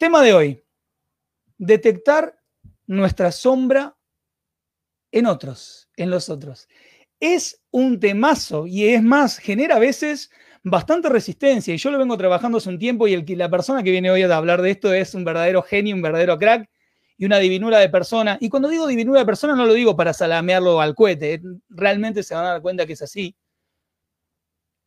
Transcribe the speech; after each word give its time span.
Tema 0.00 0.22
de 0.22 0.32
hoy. 0.32 0.64
Detectar 1.58 2.40
nuestra 2.86 3.30
sombra 3.30 3.98
en 5.12 5.26
otros, 5.26 5.90
en 5.94 6.08
los 6.08 6.30
otros. 6.30 6.68
Es 7.20 7.60
un 7.70 8.00
temazo 8.00 8.66
y 8.66 8.86
es 8.86 9.02
más, 9.02 9.36
genera 9.36 9.76
a 9.76 9.78
veces 9.78 10.30
bastante 10.62 11.10
resistencia 11.10 11.74
y 11.74 11.76
yo 11.76 11.90
lo 11.90 11.98
vengo 11.98 12.16
trabajando 12.16 12.56
hace 12.56 12.70
un 12.70 12.78
tiempo 12.78 13.08
y 13.08 13.12
el, 13.12 13.26
la 13.36 13.50
persona 13.50 13.82
que 13.82 13.90
viene 13.90 14.10
hoy 14.10 14.22
a 14.22 14.34
hablar 14.34 14.62
de 14.62 14.70
esto 14.70 14.90
es 14.94 15.14
un 15.14 15.22
verdadero 15.22 15.60
genio, 15.60 15.94
un 15.94 16.00
verdadero 16.00 16.38
crack 16.38 16.70
y 17.18 17.26
una 17.26 17.36
divinura 17.36 17.78
de 17.78 17.90
persona. 17.90 18.38
Y 18.40 18.48
cuando 18.48 18.70
digo 18.70 18.86
divinura 18.86 19.20
de 19.20 19.26
persona 19.26 19.54
no 19.54 19.66
lo 19.66 19.74
digo 19.74 19.96
para 19.96 20.14
salamearlo 20.14 20.80
al 20.80 20.94
cohete, 20.94 21.42
realmente 21.68 22.22
se 22.22 22.34
van 22.34 22.46
a 22.46 22.52
dar 22.52 22.62
cuenta 22.62 22.86
que 22.86 22.94
es 22.94 23.02
así. 23.02 23.36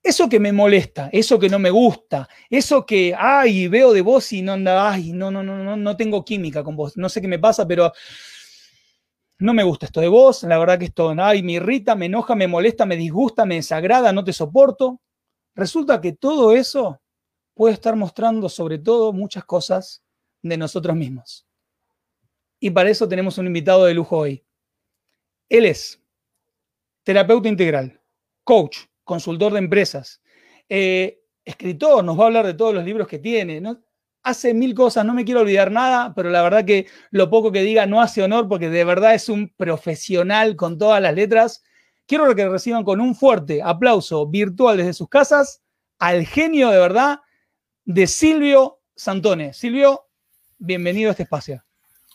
Eso 0.03 0.27
que 0.27 0.39
me 0.39 0.51
molesta, 0.51 1.09
eso 1.13 1.39
que 1.39 1.47
no 1.47 1.59
me 1.59 1.69
gusta, 1.69 2.27
eso 2.49 2.85
que, 2.85 3.15
ay, 3.17 3.69
veo 3.69 3.93
de 3.93 4.01
vos 4.01 4.33
y 4.33 4.41
no 4.41 4.51
anda, 4.51 4.91
ay, 4.91 5.13
no, 5.13 5.31
no, 5.31 5.41
no, 5.41 5.63
no, 5.63 5.77
no 5.77 5.95
tengo 5.95 6.25
química 6.25 6.61
con 6.61 6.75
vos, 6.75 6.97
no 6.97 7.07
sé 7.07 7.21
qué 7.21 7.27
me 7.29 7.39
pasa, 7.39 7.65
pero 7.65 7.93
no 9.39 9.53
me 9.53 9.63
gusta 9.63 9.85
esto 9.85 10.01
de 10.01 10.09
vos, 10.09 10.43
la 10.43 10.57
verdad 10.57 10.77
que 10.77 10.85
esto, 10.85 11.13
ay, 11.17 11.41
me 11.41 11.53
irrita, 11.53 11.95
me 11.95 12.07
enoja, 12.07 12.35
me 12.35 12.47
molesta, 12.47 12.85
me 12.85 12.97
disgusta, 12.97 13.45
me 13.45 13.55
desagrada, 13.55 14.11
no 14.11 14.23
te 14.23 14.33
soporto. 14.33 15.01
Resulta 15.55 16.01
que 16.01 16.13
todo 16.13 16.53
eso 16.53 17.01
puede 17.53 17.73
estar 17.73 17.95
mostrando 17.95 18.49
sobre 18.49 18.79
todo 18.79 19.13
muchas 19.13 19.45
cosas 19.45 20.03
de 20.41 20.57
nosotros 20.57 20.95
mismos. 20.95 21.45
Y 22.59 22.69
para 22.69 22.89
eso 22.89 23.07
tenemos 23.07 23.37
un 23.37 23.47
invitado 23.47 23.85
de 23.85 23.93
lujo 23.93 24.17
hoy. 24.17 24.43
Él 25.49 25.65
es 25.65 26.01
terapeuta 27.03 27.49
integral, 27.49 28.01
coach, 28.43 28.77
consultor 29.03 29.53
de 29.53 29.59
empresas, 29.59 30.21
eh, 30.69 31.21
escritor, 31.45 32.03
nos 32.03 32.17
va 32.17 32.23
a 32.23 32.27
hablar 32.27 32.45
de 32.45 32.53
todos 32.53 32.73
los 32.73 32.85
libros 32.85 33.07
que 33.07 33.19
tiene, 33.19 33.61
hace 34.23 34.53
mil 34.53 34.73
cosas, 34.73 35.05
no 35.05 35.13
me 35.13 35.25
quiero 35.25 35.41
olvidar 35.41 35.71
nada, 35.71 36.13
pero 36.15 36.29
la 36.29 36.41
verdad 36.41 36.65
que 36.65 36.87
lo 37.11 37.29
poco 37.29 37.51
que 37.51 37.61
diga 37.61 37.85
no 37.85 38.01
hace 38.01 38.23
honor 38.23 38.47
porque 38.47 38.69
de 38.69 38.85
verdad 38.85 39.13
es 39.13 39.29
un 39.29 39.53
profesional 39.55 40.55
con 40.55 40.77
todas 40.77 41.01
las 41.01 41.13
letras. 41.13 41.63
Quiero 42.05 42.33
que 42.33 42.47
reciban 42.47 42.83
con 42.83 43.01
un 43.01 43.15
fuerte 43.15 43.61
aplauso 43.61 44.25
virtual 44.27 44.77
desde 44.77 44.93
sus 44.93 45.09
casas 45.09 45.61
al 45.99 46.25
genio 46.25 46.69
de 46.69 46.79
verdad 46.79 47.19
de 47.85 48.07
Silvio 48.07 48.79
Santone. 48.95 49.53
Silvio, 49.53 50.07
bienvenido 50.57 51.09
a 51.09 51.11
este 51.11 51.23
espacio. 51.23 51.63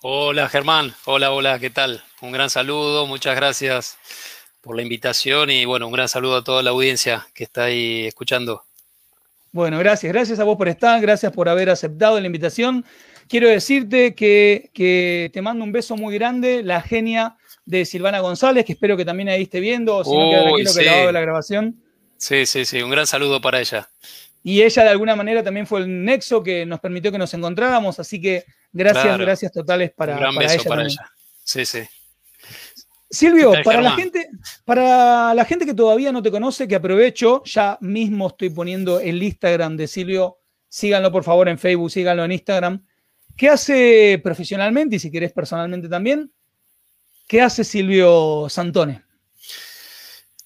Hola 0.00 0.48
Germán, 0.48 0.94
hola, 1.06 1.32
hola, 1.32 1.58
¿qué 1.58 1.70
tal? 1.70 2.02
Un 2.22 2.32
gran 2.32 2.48
saludo, 2.48 3.06
muchas 3.06 3.36
gracias 3.36 3.98
por 4.60 4.76
la 4.76 4.82
invitación 4.82 5.50
y 5.50 5.64
bueno, 5.64 5.86
un 5.86 5.92
gran 5.92 6.08
saludo 6.08 6.36
a 6.36 6.44
toda 6.44 6.62
la 6.62 6.70
audiencia 6.70 7.26
que 7.34 7.44
está 7.44 7.64
ahí 7.64 8.06
escuchando. 8.06 8.62
Bueno, 9.52 9.78
gracias, 9.78 10.12
gracias 10.12 10.38
a 10.40 10.44
vos 10.44 10.56
por 10.56 10.68
estar, 10.68 11.00
gracias 11.00 11.32
por 11.32 11.48
haber 11.48 11.70
aceptado 11.70 12.20
la 12.20 12.26
invitación. 12.26 12.84
Quiero 13.28 13.48
decirte 13.48 14.14
que, 14.14 15.30
te 15.32 15.42
mando 15.42 15.64
un 15.64 15.72
beso 15.72 15.96
muy 15.96 16.14
grande, 16.14 16.62
la 16.62 16.80
genia 16.80 17.36
de 17.64 17.84
Silvana 17.84 18.20
González, 18.20 18.64
que 18.64 18.72
espero 18.72 18.96
que 18.96 19.04
también 19.04 19.28
ahí 19.28 19.42
esté 19.42 19.60
viendo, 19.60 20.02
si 20.04 20.10
no 20.10 20.30
queda 20.30 20.42
tranquilo 20.44 20.70
que 20.74 20.84
la 20.84 21.12
la 21.12 21.20
grabación. 21.20 21.82
Sí, 22.16 22.46
sí, 22.46 22.64
sí, 22.64 22.82
un 22.82 22.90
gran 22.90 23.06
saludo 23.06 23.40
para 23.40 23.60
ella. 23.60 23.88
Y 24.42 24.62
ella 24.62 24.84
de 24.84 24.90
alguna 24.90 25.14
manera 25.14 25.42
también 25.42 25.66
fue 25.66 25.80
el 25.80 26.04
nexo 26.04 26.42
que 26.42 26.64
nos 26.64 26.80
permitió 26.80 27.12
que 27.12 27.18
nos 27.18 27.32
encontráramos, 27.34 27.98
así 27.98 28.20
que 28.20 28.44
gracias, 28.72 29.18
gracias 29.18 29.52
totales 29.52 29.92
para, 29.94 30.14
un 30.14 30.20
gran 30.20 30.36
beso 30.36 30.64
para 30.64 30.84
ella. 30.84 31.12
Sí, 31.44 31.64
sí. 31.66 31.80
Silvio, 33.10 33.52
para 33.64 33.80
la, 33.80 33.92
gente, 33.92 34.28
para 34.66 35.32
la 35.32 35.44
gente 35.46 35.64
que 35.64 35.72
todavía 35.72 36.12
no 36.12 36.22
te 36.22 36.30
conoce, 36.30 36.68
que 36.68 36.74
aprovecho, 36.74 37.42
ya 37.44 37.78
mismo 37.80 38.28
estoy 38.28 38.50
poniendo 38.50 39.00
el 39.00 39.22
Instagram 39.22 39.76
de 39.76 39.88
Silvio, 39.88 40.38
síganlo 40.68 41.10
por 41.10 41.24
favor 41.24 41.48
en 41.48 41.58
Facebook, 41.58 41.90
síganlo 41.90 42.24
en 42.24 42.32
Instagram. 42.32 42.84
¿Qué 43.34 43.48
hace 43.48 44.20
profesionalmente 44.22 44.96
y 44.96 44.98
si 44.98 45.10
querés 45.10 45.32
personalmente 45.32 45.88
también? 45.88 46.30
¿Qué 47.26 47.40
hace 47.40 47.64
Silvio 47.64 48.48
Santone? 48.50 49.02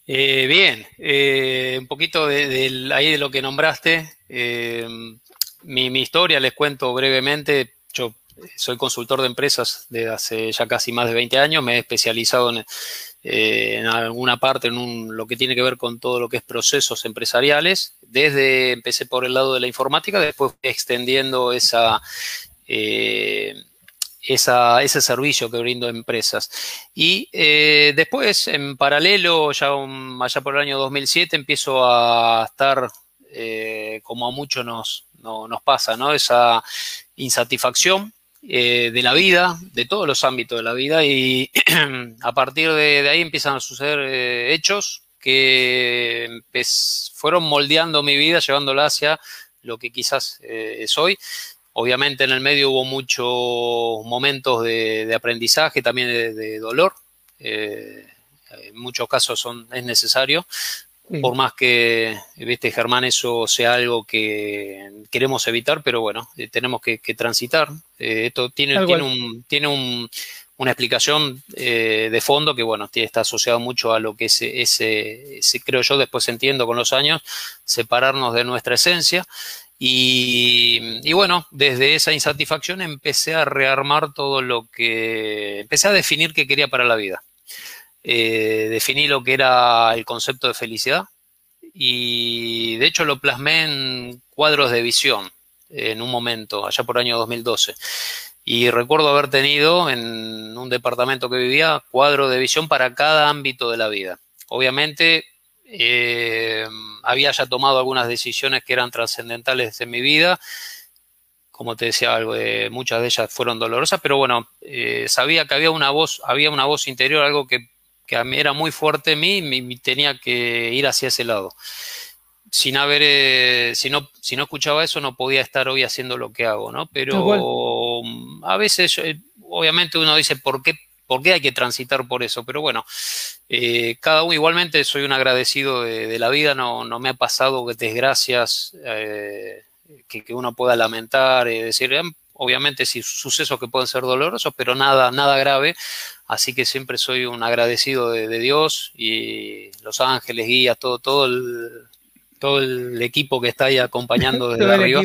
Eh, 0.06 0.46
bien, 0.46 0.86
eh, 0.98 1.78
un 1.80 1.86
poquito 1.86 2.26
de, 2.26 2.90
ahí 2.92 3.12
de 3.12 3.18
lo 3.18 3.30
que 3.30 3.42
nombraste. 3.42 4.12
Eh, 4.28 4.86
mi, 5.62 5.90
mi, 5.90 6.02
historia 6.02 6.38
les 6.38 6.52
cuento 6.52 6.92
brevemente. 6.92 7.74
Yo 7.92 8.14
soy 8.56 8.76
consultor 8.76 9.20
de 9.20 9.26
empresas 9.26 9.86
desde 9.88 10.08
hace 10.10 10.52
ya 10.52 10.66
casi 10.66 10.92
más 10.92 11.06
de 11.06 11.14
20 11.14 11.38
años. 11.38 11.62
Me 11.62 11.76
he 11.76 11.78
especializado 11.78 12.50
en, 12.50 12.64
eh, 13.22 13.84
alguna 13.86 14.38
parte 14.38 14.68
en 14.68 15.16
lo 15.16 15.26
que 15.26 15.36
tiene 15.36 15.54
que 15.54 15.62
ver 15.62 15.76
con 15.76 16.00
todo 16.00 16.18
lo 16.20 16.28
que 16.28 16.38
es 16.38 16.42
procesos 16.42 17.04
empresariales. 17.04 17.96
Desde 18.00 18.72
empecé 18.72 19.06
por 19.06 19.24
el 19.24 19.34
lado 19.34 19.54
de 19.54 19.60
la 19.60 19.66
informática, 19.66 20.20
después 20.20 20.54
extendiendo 20.62 21.52
eh, 22.66 23.54
ese 24.22 25.00
servicio 25.00 25.50
que 25.50 25.58
brindo 25.58 25.86
a 25.86 25.90
empresas. 25.90 26.50
Y 26.94 27.28
eh, 27.32 27.92
después, 27.94 28.48
en 28.48 28.76
paralelo, 28.76 29.52
ya 29.52 29.70
allá 30.20 30.40
por 30.40 30.54
el 30.54 30.62
año 30.62 30.78
2007, 30.78 31.36
empiezo 31.36 31.84
a 31.84 32.46
estar, 32.46 32.90
como 34.02 34.26
a 34.26 34.30
muchos 34.30 34.64
nos, 34.64 35.06
nos 35.22 35.62
pasa, 35.62 35.96
¿no? 35.96 36.12
Esa 36.12 36.62
insatisfacción 37.16 38.12
eh, 38.44 38.90
de 38.92 39.02
la 39.02 39.14
vida, 39.14 39.56
de 39.72 39.84
todos 39.84 40.04
los 40.04 40.24
ámbitos 40.24 40.58
de 40.58 40.64
la 40.64 40.72
vida, 40.72 41.04
y 41.04 41.48
a 42.22 42.32
partir 42.32 42.72
de, 42.72 43.08
ahí 43.08 43.20
empiezan 43.20 43.56
a 43.56 43.60
suceder 43.60 44.00
eh, 44.00 44.52
hechos 44.52 45.02
que 45.20 46.40
fueron 47.14 47.44
moldeando 47.44 48.02
mi 48.02 48.16
vida, 48.16 48.40
llevándola 48.40 48.86
hacia 48.86 49.20
lo 49.62 49.78
que 49.78 49.92
quizás 49.92 50.40
eh, 50.42 50.84
soy. 50.88 51.16
Obviamente 51.74 52.24
en 52.24 52.32
el 52.32 52.40
medio 52.40 52.70
hubo 52.70 52.84
muchos 52.84 54.04
momentos 54.04 54.64
de, 54.64 55.12
aprendizaje, 55.14 55.80
también 55.80 56.08
de, 56.08 56.58
dolor. 56.58 56.94
en 57.38 58.74
muchos 58.74 59.08
casos 59.08 59.38
son, 59.38 59.68
es 59.72 59.84
necesario, 59.84 60.44
por 61.20 61.34
más 61.34 61.52
que, 61.52 62.16
viste, 62.36 62.70
Germán, 62.70 63.04
eso 63.04 63.46
sea 63.46 63.74
algo 63.74 64.04
que 64.04 64.90
queremos 65.10 65.46
evitar, 65.46 65.82
pero 65.82 66.00
bueno, 66.00 66.28
eh, 66.36 66.48
tenemos 66.48 66.80
que, 66.80 66.98
transitar. 67.14 67.68
Eh, 67.98 68.26
esto 68.26 68.50
tiene, 68.50 68.86
tiene, 68.86 69.02
un, 69.02 69.44
tiene 69.46 69.66
un, 69.66 70.08
una 70.56 70.70
explicación 70.70 71.42
eh, 71.54 72.08
de 72.10 72.20
fondo 72.20 72.54
que, 72.54 72.62
bueno, 72.62 72.88
está 72.92 73.20
asociado 73.22 73.58
mucho 73.58 73.92
a 73.92 74.00
lo 74.00 74.14
que 74.14 74.26
es 74.26 74.40
ese, 74.42 75.40
creo 75.64 75.82
yo, 75.82 75.98
después 75.98 76.28
entiendo 76.28 76.66
con 76.66 76.76
los 76.76 76.92
años, 76.92 77.20
separarnos 77.64 78.32
de 78.34 78.44
nuestra 78.44 78.76
esencia. 78.76 79.26
Y, 79.78 81.00
y, 81.02 81.12
bueno, 81.12 81.46
desde 81.50 81.96
esa 81.96 82.12
insatisfacción 82.12 82.80
empecé 82.80 83.34
a 83.34 83.44
rearmar 83.44 84.14
todo 84.14 84.40
lo 84.40 84.68
que, 84.72 85.60
empecé 85.60 85.88
a 85.88 85.92
definir 85.92 86.32
qué 86.32 86.46
quería 86.46 86.68
para 86.68 86.84
la 86.84 86.94
vida 86.94 87.22
eh, 88.04 88.68
definí 88.70 89.06
lo 89.06 89.22
que 89.22 89.34
era 89.34 89.94
el 89.94 90.04
concepto 90.04 90.48
de 90.48 90.54
felicidad 90.54 91.04
y 91.74 92.76
de 92.76 92.86
hecho 92.86 93.04
lo 93.04 93.18
plasmé 93.18 93.64
en 93.64 94.22
cuadros 94.30 94.70
de 94.70 94.82
visión 94.82 95.30
en 95.70 96.02
un 96.02 96.10
momento, 96.10 96.66
allá 96.66 96.84
por 96.84 96.98
año 96.98 97.16
2012. 97.18 97.74
Y 98.44 98.70
recuerdo 98.70 99.08
haber 99.08 99.30
tenido 99.30 99.88
en 99.88 100.56
un 100.58 100.68
departamento 100.68 101.30
que 101.30 101.36
vivía 101.36 101.82
cuadro 101.90 102.28
de 102.28 102.38
visión 102.38 102.68
para 102.68 102.94
cada 102.94 103.28
ámbito 103.28 103.70
de 103.70 103.76
la 103.76 103.88
vida. 103.88 104.18
Obviamente 104.48 105.24
eh, 105.64 106.66
había 107.02 107.30
ya 107.30 107.46
tomado 107.46 107.78
algunas 107.78 108.08
decisiones 108.08 108.64
que 108.64 108.74
eran 108.74 108.90
trascendentales 108.90 109.80
en 109.80 109.90
mi 109.90 110.00
vida. 110.00 110.38
Como 111.50 111.76
te 111.76 111.86
decía, 111.86 112.18
muchas 112.70 113.00
de 113.00 113.06
ellas 113.06 113.32
fueron 113.32 113.58
dolorosas, 113.58 114.00
pero 114.02 114.16
bueno, 114.16 114.48
eh, 114.60 115.06
sabía 115.08 115.46
que 115.46 115.54
había 115.54 115.70
una 115.70 115.90
voz, 115.90 116.20
había 116.24 116.50
una 116.50 116.64
voz 116.64 116.88
interior, 116.88 117.24
algo 117.24 117.46
que 117.46 117.70
que 118.06 118.16
a 118.16 118.24
mí 118.24 118.38
era 118.38 118.52
muy 118.52 118.70
fuerte 118.70 119.12
en 119.12 119.20
mí 119.20 119.38
y 119.38 119.76
tenía 119.78 120.18
que 120.18 120.72
ir 120.72 120.86
hacia 120.86 121.08
ese 121.08 121.24
lado. 121.24 121.54
Sin 122.50 122.76
haber, 122.76 123.00
eh, 123.02 123.72
si, 123.74 123.88
no, 123.88 124.10
si 124.20 124.36
no 124.36 124.42
escuchaba 124.42 124.84
eso, 124.84 125.00
no 125.00 125.16
podía 125.16 125.40
estar 125.40 125.68
hoy 125.68 125.82
haciendo 125.84 126.18
lo 126.18 126.32
que 126.32 126.44
hago, 126.44 126.70
¿no? 126.70 126.86
Pero 126.86 128.02
a 128.42 128.56
veces, 128.58 128.98
eh, 128.98 129.18
obviamente 129.48 129.98
uno 129.98 130.14
dice, 130.14 130.36
¿por 130.36 130.62
qué, 130.62 130.74
¿por 131.06 131.22
qué 131.22 131.34
hay 131.34 131.40
que 131.40 131.52
transitar 131.52 132.06
por 132.06 132.22
eso? 132.22 132.44
Pero 132.44 132.60
bueno, 132.60 132.84
eh, 133.48 133.96
cada 134.00 134.22
uno, 134.24 134.34
igualmente 134.34 134.84
soy 134.84 135.02
un 135.02 135.12
agradecido 135.12 135.82
de, 135.82 136.18
la 136.18 136.28
vida, 136.28 136.54
no, 136.54 136.84
no, 136.84 136.98
me 136.98 137.08
ha 137.08 137.14
pasado 137.14 137.64
desgracias 137.66 138.76
que, 140.08 140.24
que, 140.24 140.34
uno 140.34 140.52
pueda 140.52 140.76
lamentar 140.76 141.48
y 141.48 141.62
decir, 141.62 141.98
obviamente 142.34 142.86
sí, 142.86 143.02
sucesos 143.02 143.58
que 143.58 143.68
pueden 143.68 143.86
ser 143.86 144.02
dolorosos, 144.02 144.52
pero 144.56 144.74
nada, 144.74 145.10
nada 145.10 145.38
grave. 145.38 145.74
Así 146.32 146.54
que 146.54 146.64
siempre 146.64 146.96
soy 146.96 147.26
un 147.26 147.42
agradecido 147.42 148.10
de, 148.10 148.38
Dios 148.38 148.90
y 148.94 149.70
los 149.82 150.00
ángeles, 150.00 150.46
guías, 150.46 150.78
todo, 150.78 150.98
todo 150.98 151.26
el, 151.26 151.70
todo 152.38 152.58
el 152.58 153.02
equipo 153.02 153.38
que 153.38 153.48
está 153.48 153.66
ahí 153.66 153.76
acompañando 153.76 154.48
desde 154.56 154.72
arriba. 154.72 155.02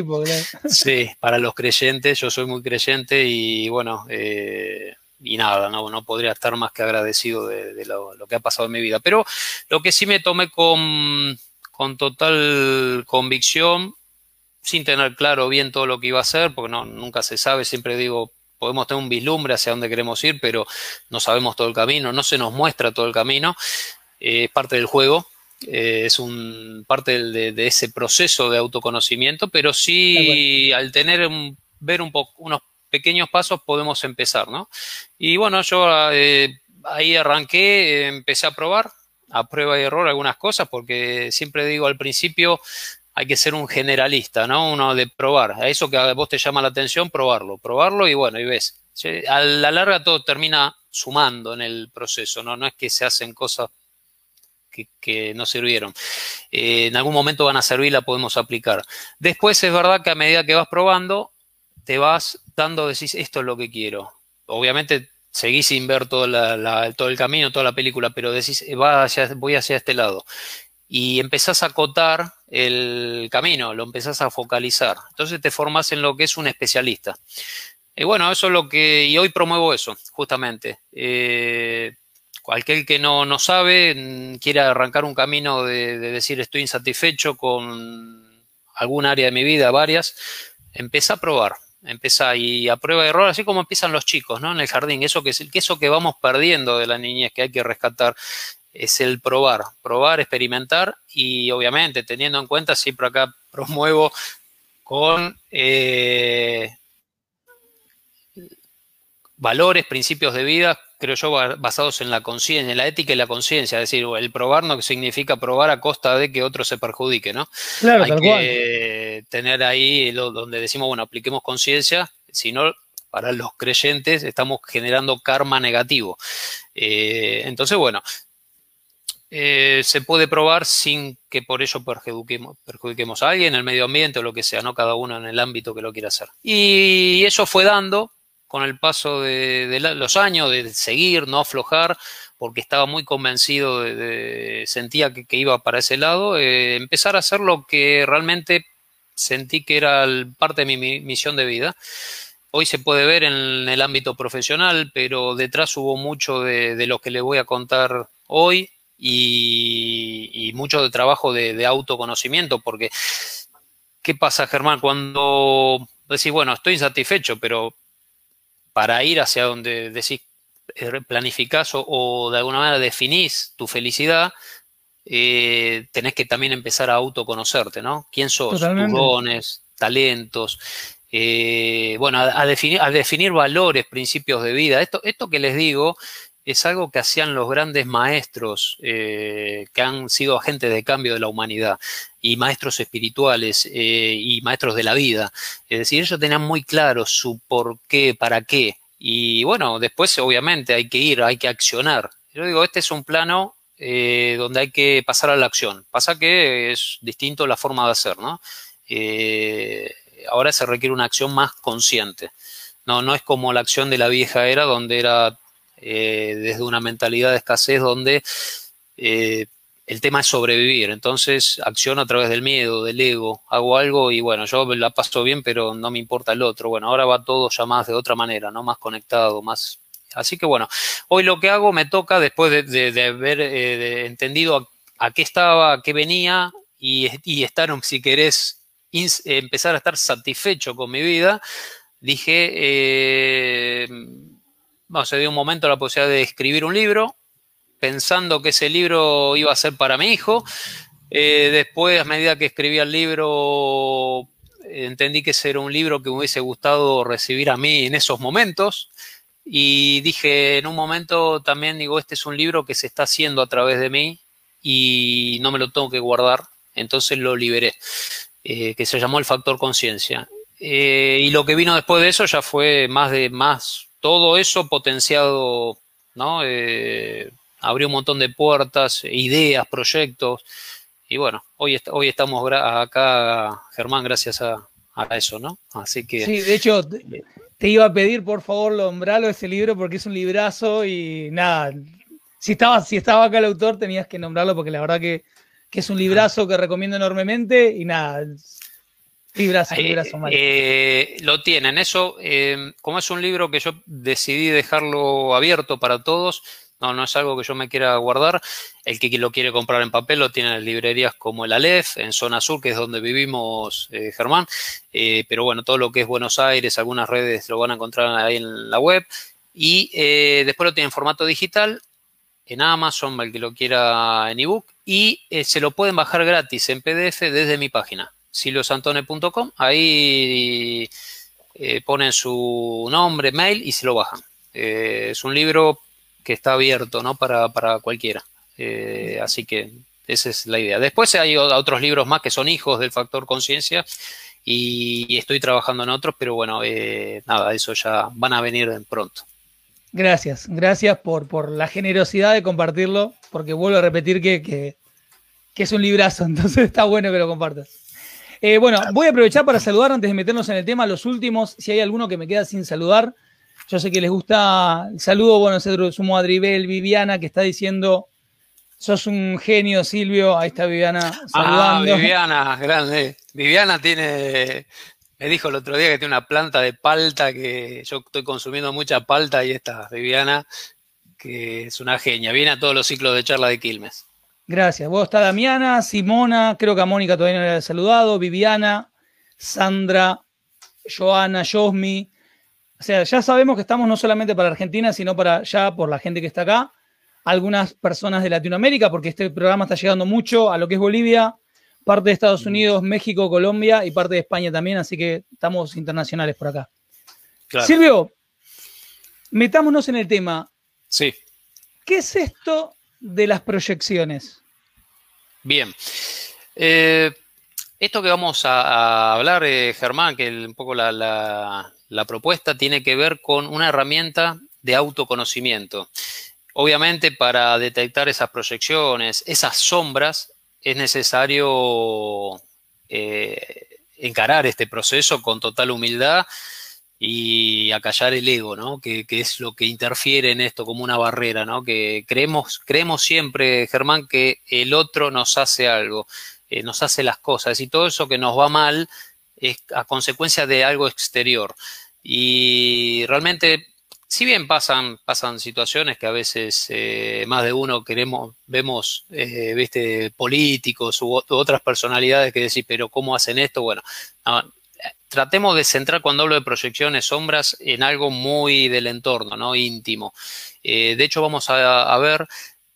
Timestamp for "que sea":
134.32-134.62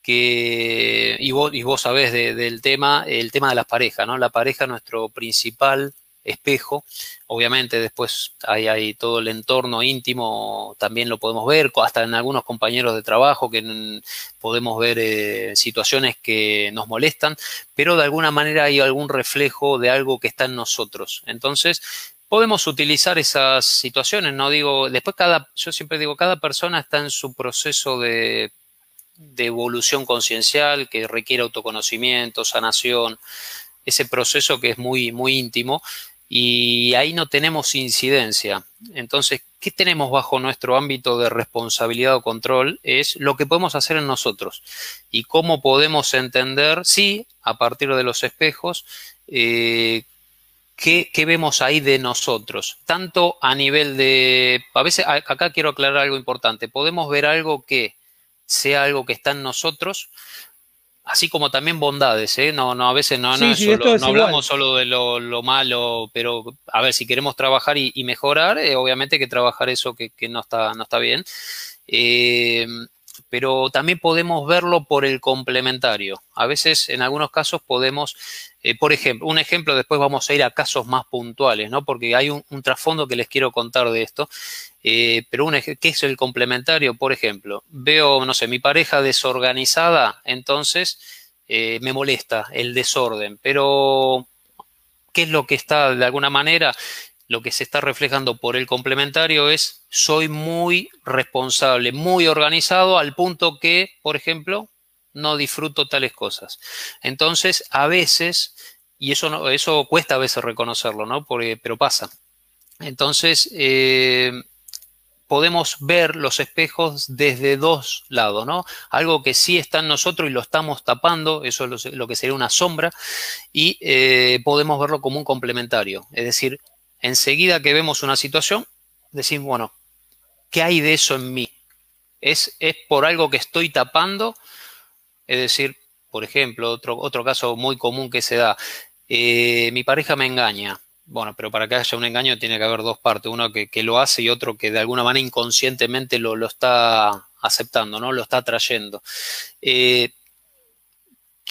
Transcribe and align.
que, 0.02 1.16
y 1.20 1.30
vos, 1.32 1.54
y 1.54 1.62
vos 1.62 1.82
sabés 1.82 2.12
del 2.12 2.60
tema, 2.62 3.04
el 3.06 3.30
tema 3.32 3.50
de 3.50 3.54
las 3.56 3.66
parejas, 3.66 4.06
¿no? 4.06 4.18
La 4.18 4.30
pareja 4.30 4.64
es 4.64 4.70
nuestro 4.70 5.08
principal 5.10 5.94
espejo. 6.24 6.84
Obviamente 7.26 7.80
después 7.80 8.34
hay, 8.42 8.68
hay, 8.68 8.94
todo 8.94 9.18
el 9.18 9.28
entorno 9.28 9.82
íntimo, 9.82 10.76
también 10.78 11.08
lo 11.08 11.18
podemos 11.18 11.46
ver, 11.46 11.72
hasta 11.82 12.02
en 12.02 12.14
algunos 12.14 12.44
compañeros 12.44 12.94
de 12.94 13.02
trabajo 13.02 13.50
que 13.50 14.00
podemos 14.40 14.78
ver 14.78 14.98
eh, 14.98 15.56
situaciones 15.56 16.16
que 16.22 16.70
nos 16.72 16.88
molestan, 16.88 17.36
pero 17.74 17.96
de 17.96 18.04
alguna 18.04 18.30
manera 18.30 18.64
hay 18.64 18.80
algún 18.80 19.08
reflejo 19.08 19.78
de 19.78 19.90
algo 19.90 20.18
que 20.20 20.28
está 20.28 20.44
en 20.44 20.56
nosotros. 20.56 21.22
Entonces, 21.26 21.82
podemos 22.32 22.66
utilizar 22.66 23.18
esas 23.18 23.66
situaciones, 23.66 24.32
no 24.32 24.48
digo, 24.48 24.88
después 24.88 25.14
cada, 25.14 25.50
yo 25.54 25.70
siempre 25.70 25.98
digo, 25.98 26.16
cada 26.16 26.40
persona 26.40 26.80
está 26.80 26.96
en 26.96 27.10
su 27.10 27.34
proceso 27.34 28.00
de, 28.00 28.52
evolución 29.36 30.06
conciencial 30.06 30.88
que 30.88 31.06
requiere 31.06 31.42
autoconocimiento, 31.42 32.46
sanación, 32.46 33.18
ese 33.84 34.06
proceso 34.06 34.58
que 34.60 34.70
es 34.70 34.78
muy, 34.78 35.12
muy 35.12 35.38
íntimo 35.38 35.82
y 36.26 36.94
ahí 36.94 37.12
no 37.12 37.26
tenemos 37.26 37.74
incidencia. 37.74 38.64
Entonces, 38.94 39.42
¿qué 39.60 39.70
tenemos 39.70 40.10
bajo 40.10 40.40
nuestro 40.40 40.78
ámbito 40.78 41.18
de 41.18 41.28
responsabilidad 41.28 42.16
o 42.16 42.22
control? 42.22 42.80
Es 42.82 43.16
lo 43.16 43.36
que 43.36 43.44
podemos 43.44 43.74
hacer 43.74 43.98
en 43.98 44.06
nosotros 44.06 44.62
y 45.10 45.24
cómo 45.24 45.60
podemos 45.60 46.14
entender, 46.14 46.80
sí, 46.86 47.26
a 47.42 47.58
partir 47.58 47.94
de 47.94 48.04
los 48.04 48.24
espejos, 48.24 48.86
eh, 49.26 50.04
qué, 50.82 51.24
vemos 51.24 51.62
ahí 51.62 51.78
de 51.78 51.98
nosotros, 51.98 52.78
tanto 52.84 53.38
a 53.40 53.54
nivel 53.54 53.96
de, 53.96 54.64
a 54.74 54.82
veces 54.82 55.06
acá 55.06 55.50
quiero 55.52 55.70
aclarar 55.70 55.98
algo 55.98 56.16
importante, 56.16 56.68
podemos 56.68 57.08
ver 57.08 57.24
algo 57.24 57.62
que 57.62 57.94
sea 58.46 58.82
algo 58.82 59.06
que 59.06 59.12
está 59.12 59.30
en 59.30 59.44
nosotros, 59.44 60.10
así 61.04 61.28
como 61.28 61.52
también 61.52 61.78
bondades, 61.78 62.36
¿eh? 62.38 62.52
No, 62.52 62.74
no, 62.74 62.88
a 62.88 62.92
veces 62.92 63.20
no, 63.20 63.36
no, 63.36 63.46
no 63.46 64.06
hablamos 64.06 64.44
solo 64.44 64.74
de 64.74 64.84
lo, 64.84 65.42
malo, 65.44 66.10
pero 66.12 66.44
a 66.66 66.82
ver, 66.82 66.92
si 66.92 67.06
queremos 67.06 67.36
trabajar 67.36 67.78
y, 67.78 68.02
mejorar, 68.02 68.58
eh, 68.58 68.74
obviamente 68.74 69.16
hay 69.16 69.20
que 69.20 69.28
trabajar 69.28 69.68
eso 69.68 69.94
que, 69.94 70.10
no, 70.28 70.40
está, 70.40 70.74
no 70.74 70.82
está 70.82 70.98
bien. 70.98 71.24
Eh, 71.86 72.66
pero 73.32 73.70
también 73.70 73.98
podemos 73.98 74.46
verlo 74.46 74.84
por 74.84 75.06
el 75.06 75.18
complementario. 75.18 76.20
A 76.34 76.44
veces, 76.44 76.90
en 76.90 77.00
algunos 77.00 77.30
casos, 77.30 77.62
podemos, 77.66 78.14
eh, 78.62 78.76
por 78.76 78.92
ejemplo, 78.92 79.26
un 79.26 79.38
ejemplo, 79.38 79.74
después 79.74 79.98
vamos 79.98 80.28
a 80.28 80.34
ir 80.34 80.42
a 80.42 80.50
casos 80.50 80.86
más 80.86 81.06
puntuales, 81.06 81.70
¿no? 81.70 81.82
Porque 81.82 82.14
hay 82.14 82.28
un, 82.28 82.44
trasfondo 82.62 83.08
que 83.08 83.16
les 83.16 83.28
quiero 83.28 83.50
contar 83.50 83.90
de 83.90 84.02
esto. 84.02 84.28
Eh, 84.84 85.24
pero 85.30 85.46
un, 85.46 85.54
¿qué 85.54 85.88
es 85.88 86.02
el 86.02 86.18
complementario? 86.18 86.92
Por 86.92 87.10
ejemplo, 87.10 87.64
veo, 87.70 88.22
no 88.26 88.34
sé, 88.34 88.48
mi 88.48 88.58
pareja 88.58 89.00
desorganizada, 89.00 90.20
entonces 90.24 90.98
eh, 91.48 91.78
me 91.80 91.94
molesta 91.94 92.48
el 92.52 92.74
desorden, 92.74 93.38
pero 93.40 94.26
¿qué 95.14 95.22
es 95.22 95.30
lo 95.30 95.46
que 95.46 95.54
está 95.54 95.94
de 95.94 96.04
alguna 96.04 96.28
manera? 96.28 96.74
Lo 97.32 97.40
que 97.40 97.50
se 97.50 97.64
está 97.64 97.80
reflejando 97.80 98.36
por 98.36 98.56
el 98.56 98.66
complementario 98.66 99.48
es 99.48 99.86
soy 99.88 100.28
muy 100.28 100.90
responsable, 101.02 101.90
muy 101.90 102.26
organizado 102.26 102.98
al 102.98 103.14
punto 103.14 103.58
que, 103.58 103.88
por 104.02 104.16
ejemplo, 104.16 104.68
no 105.14 105.38
disfruto 105.38 105.88
tales 105.88 106.12
cosas. 106.12 106.60
Entonces, 107.02 107.64
a 107.70 107.86
veces, 107.86 108.54
y 108.98 109.12
eso, 109.12 109.30
no, 109.30 109.48
eso 109.48 109.86
cuesta 109.88 110.16
a 110.16 110.18
veces 110.18 110.44
reconocerlo, 110.44 111.06
¿no? 111.06 111.26
pero 111.26 111.78
pasa. 111.78 112.10
Entonces, 112.80 113.48
eh, 113.54 114.32
podemos 115.26 115.78
ver 115.80 116.16
los 116.16 116.38
espejos 116.38 117.16
desde 117.16 117.56
dos 117.56 118.04
lados, 118.10 118.44
¿no? 118.44 118.66
Algo 118.90 119.22
que 119.22 119.32
sí 119.32 119.56
está 119.56 119.78
en 119.78 119.88
nosotros 119.88 120.28
y 120.28 120.32
lo 120.34 120.42
estamos 120.42 120.84
tapando, 120.84 121.44
eso 121.44 121.64
es 121.64 121.86
lo, 121.94 122.06
que 122.06 122.16
sería 122.16 122.34
una 122.34 122.50
sombra, 122.50 122.92
y 123.54 123.78
eh, 123.80 124.40
podemos 124.44 124.78
verlo 124.78 125.00
como 125.00 125.16
un 125.16 125.24
complementario. 125.24 126.06
Es 126.12 126.26
decir, 126.26 126.60
enseguida 127.02 127.60
que 127.60 127.74
vemos 127.74 128.02
una 128.02 128.16
situación, 128.16 128.66
decimos, 129.10 129.46
bueno, 129.46 129.72
¿qué 130.50 130.62
hay 130.62 130.80
de 130.80 130.94
eso 130.94 131.16
en 131.16 131.34
mí? 131.34 131.52
¿Es, 132.20 132.56
es 132.60 132.76
por 132.88 133.04
algo 133.04 133.28
que 133.28 133.36
estoy 133.36 133.68
tapando? 133.68 134.34
Es 135.26 135.38
decir, 135.38 135.76
por 136.10 136.24
ejemplo, 136.24 136.70
otro, 136.70 136.96
otro 136.98 137.24
caso 137.24 137.56
muy 137.56 137.76
común 137.76 138.10
que 138.10 138.22
se 138.22 138.36
da, 138.36 138.56
eh, 139.08 139.70
mi 139.72 139.84
pareja 139.84 140.16
me 140.16 140.26
engaña. 140.26 140.80
Bueno, 141.04 141.34
pero 141.34 141.50
para 141.50 141.68
que 141.68 141.74
haya 141.74 141.98
un 141.98 142.04
engaño 142.04 142.38
tiene 142.38 142.58
que 142.58 142.64
haber 142.64 142.82
dos 142.82 142.98
partes, 142.98 143.30
uno 143.30 143.52
que, 143.52 143.68
lo 143.82 143.98
hace 143.98 144.22
y 144.22 144.28
otro 144.28 144.56
que 144.56 144.70
de 144.70 144.78
alguna 144.78 145.02
manera 145.02 145.26
inconscientemente 145.26 146.18
lo, 146.18 146.36
lo 146.36 146.46
está 146.46 147.26
aceptando, 147.42 147.98
¿no? 147.98 148.12
Lo 148.12 148.22
está 148.22 148.42
trayendo. 148.42 149.02
Eh, 149.60 150.12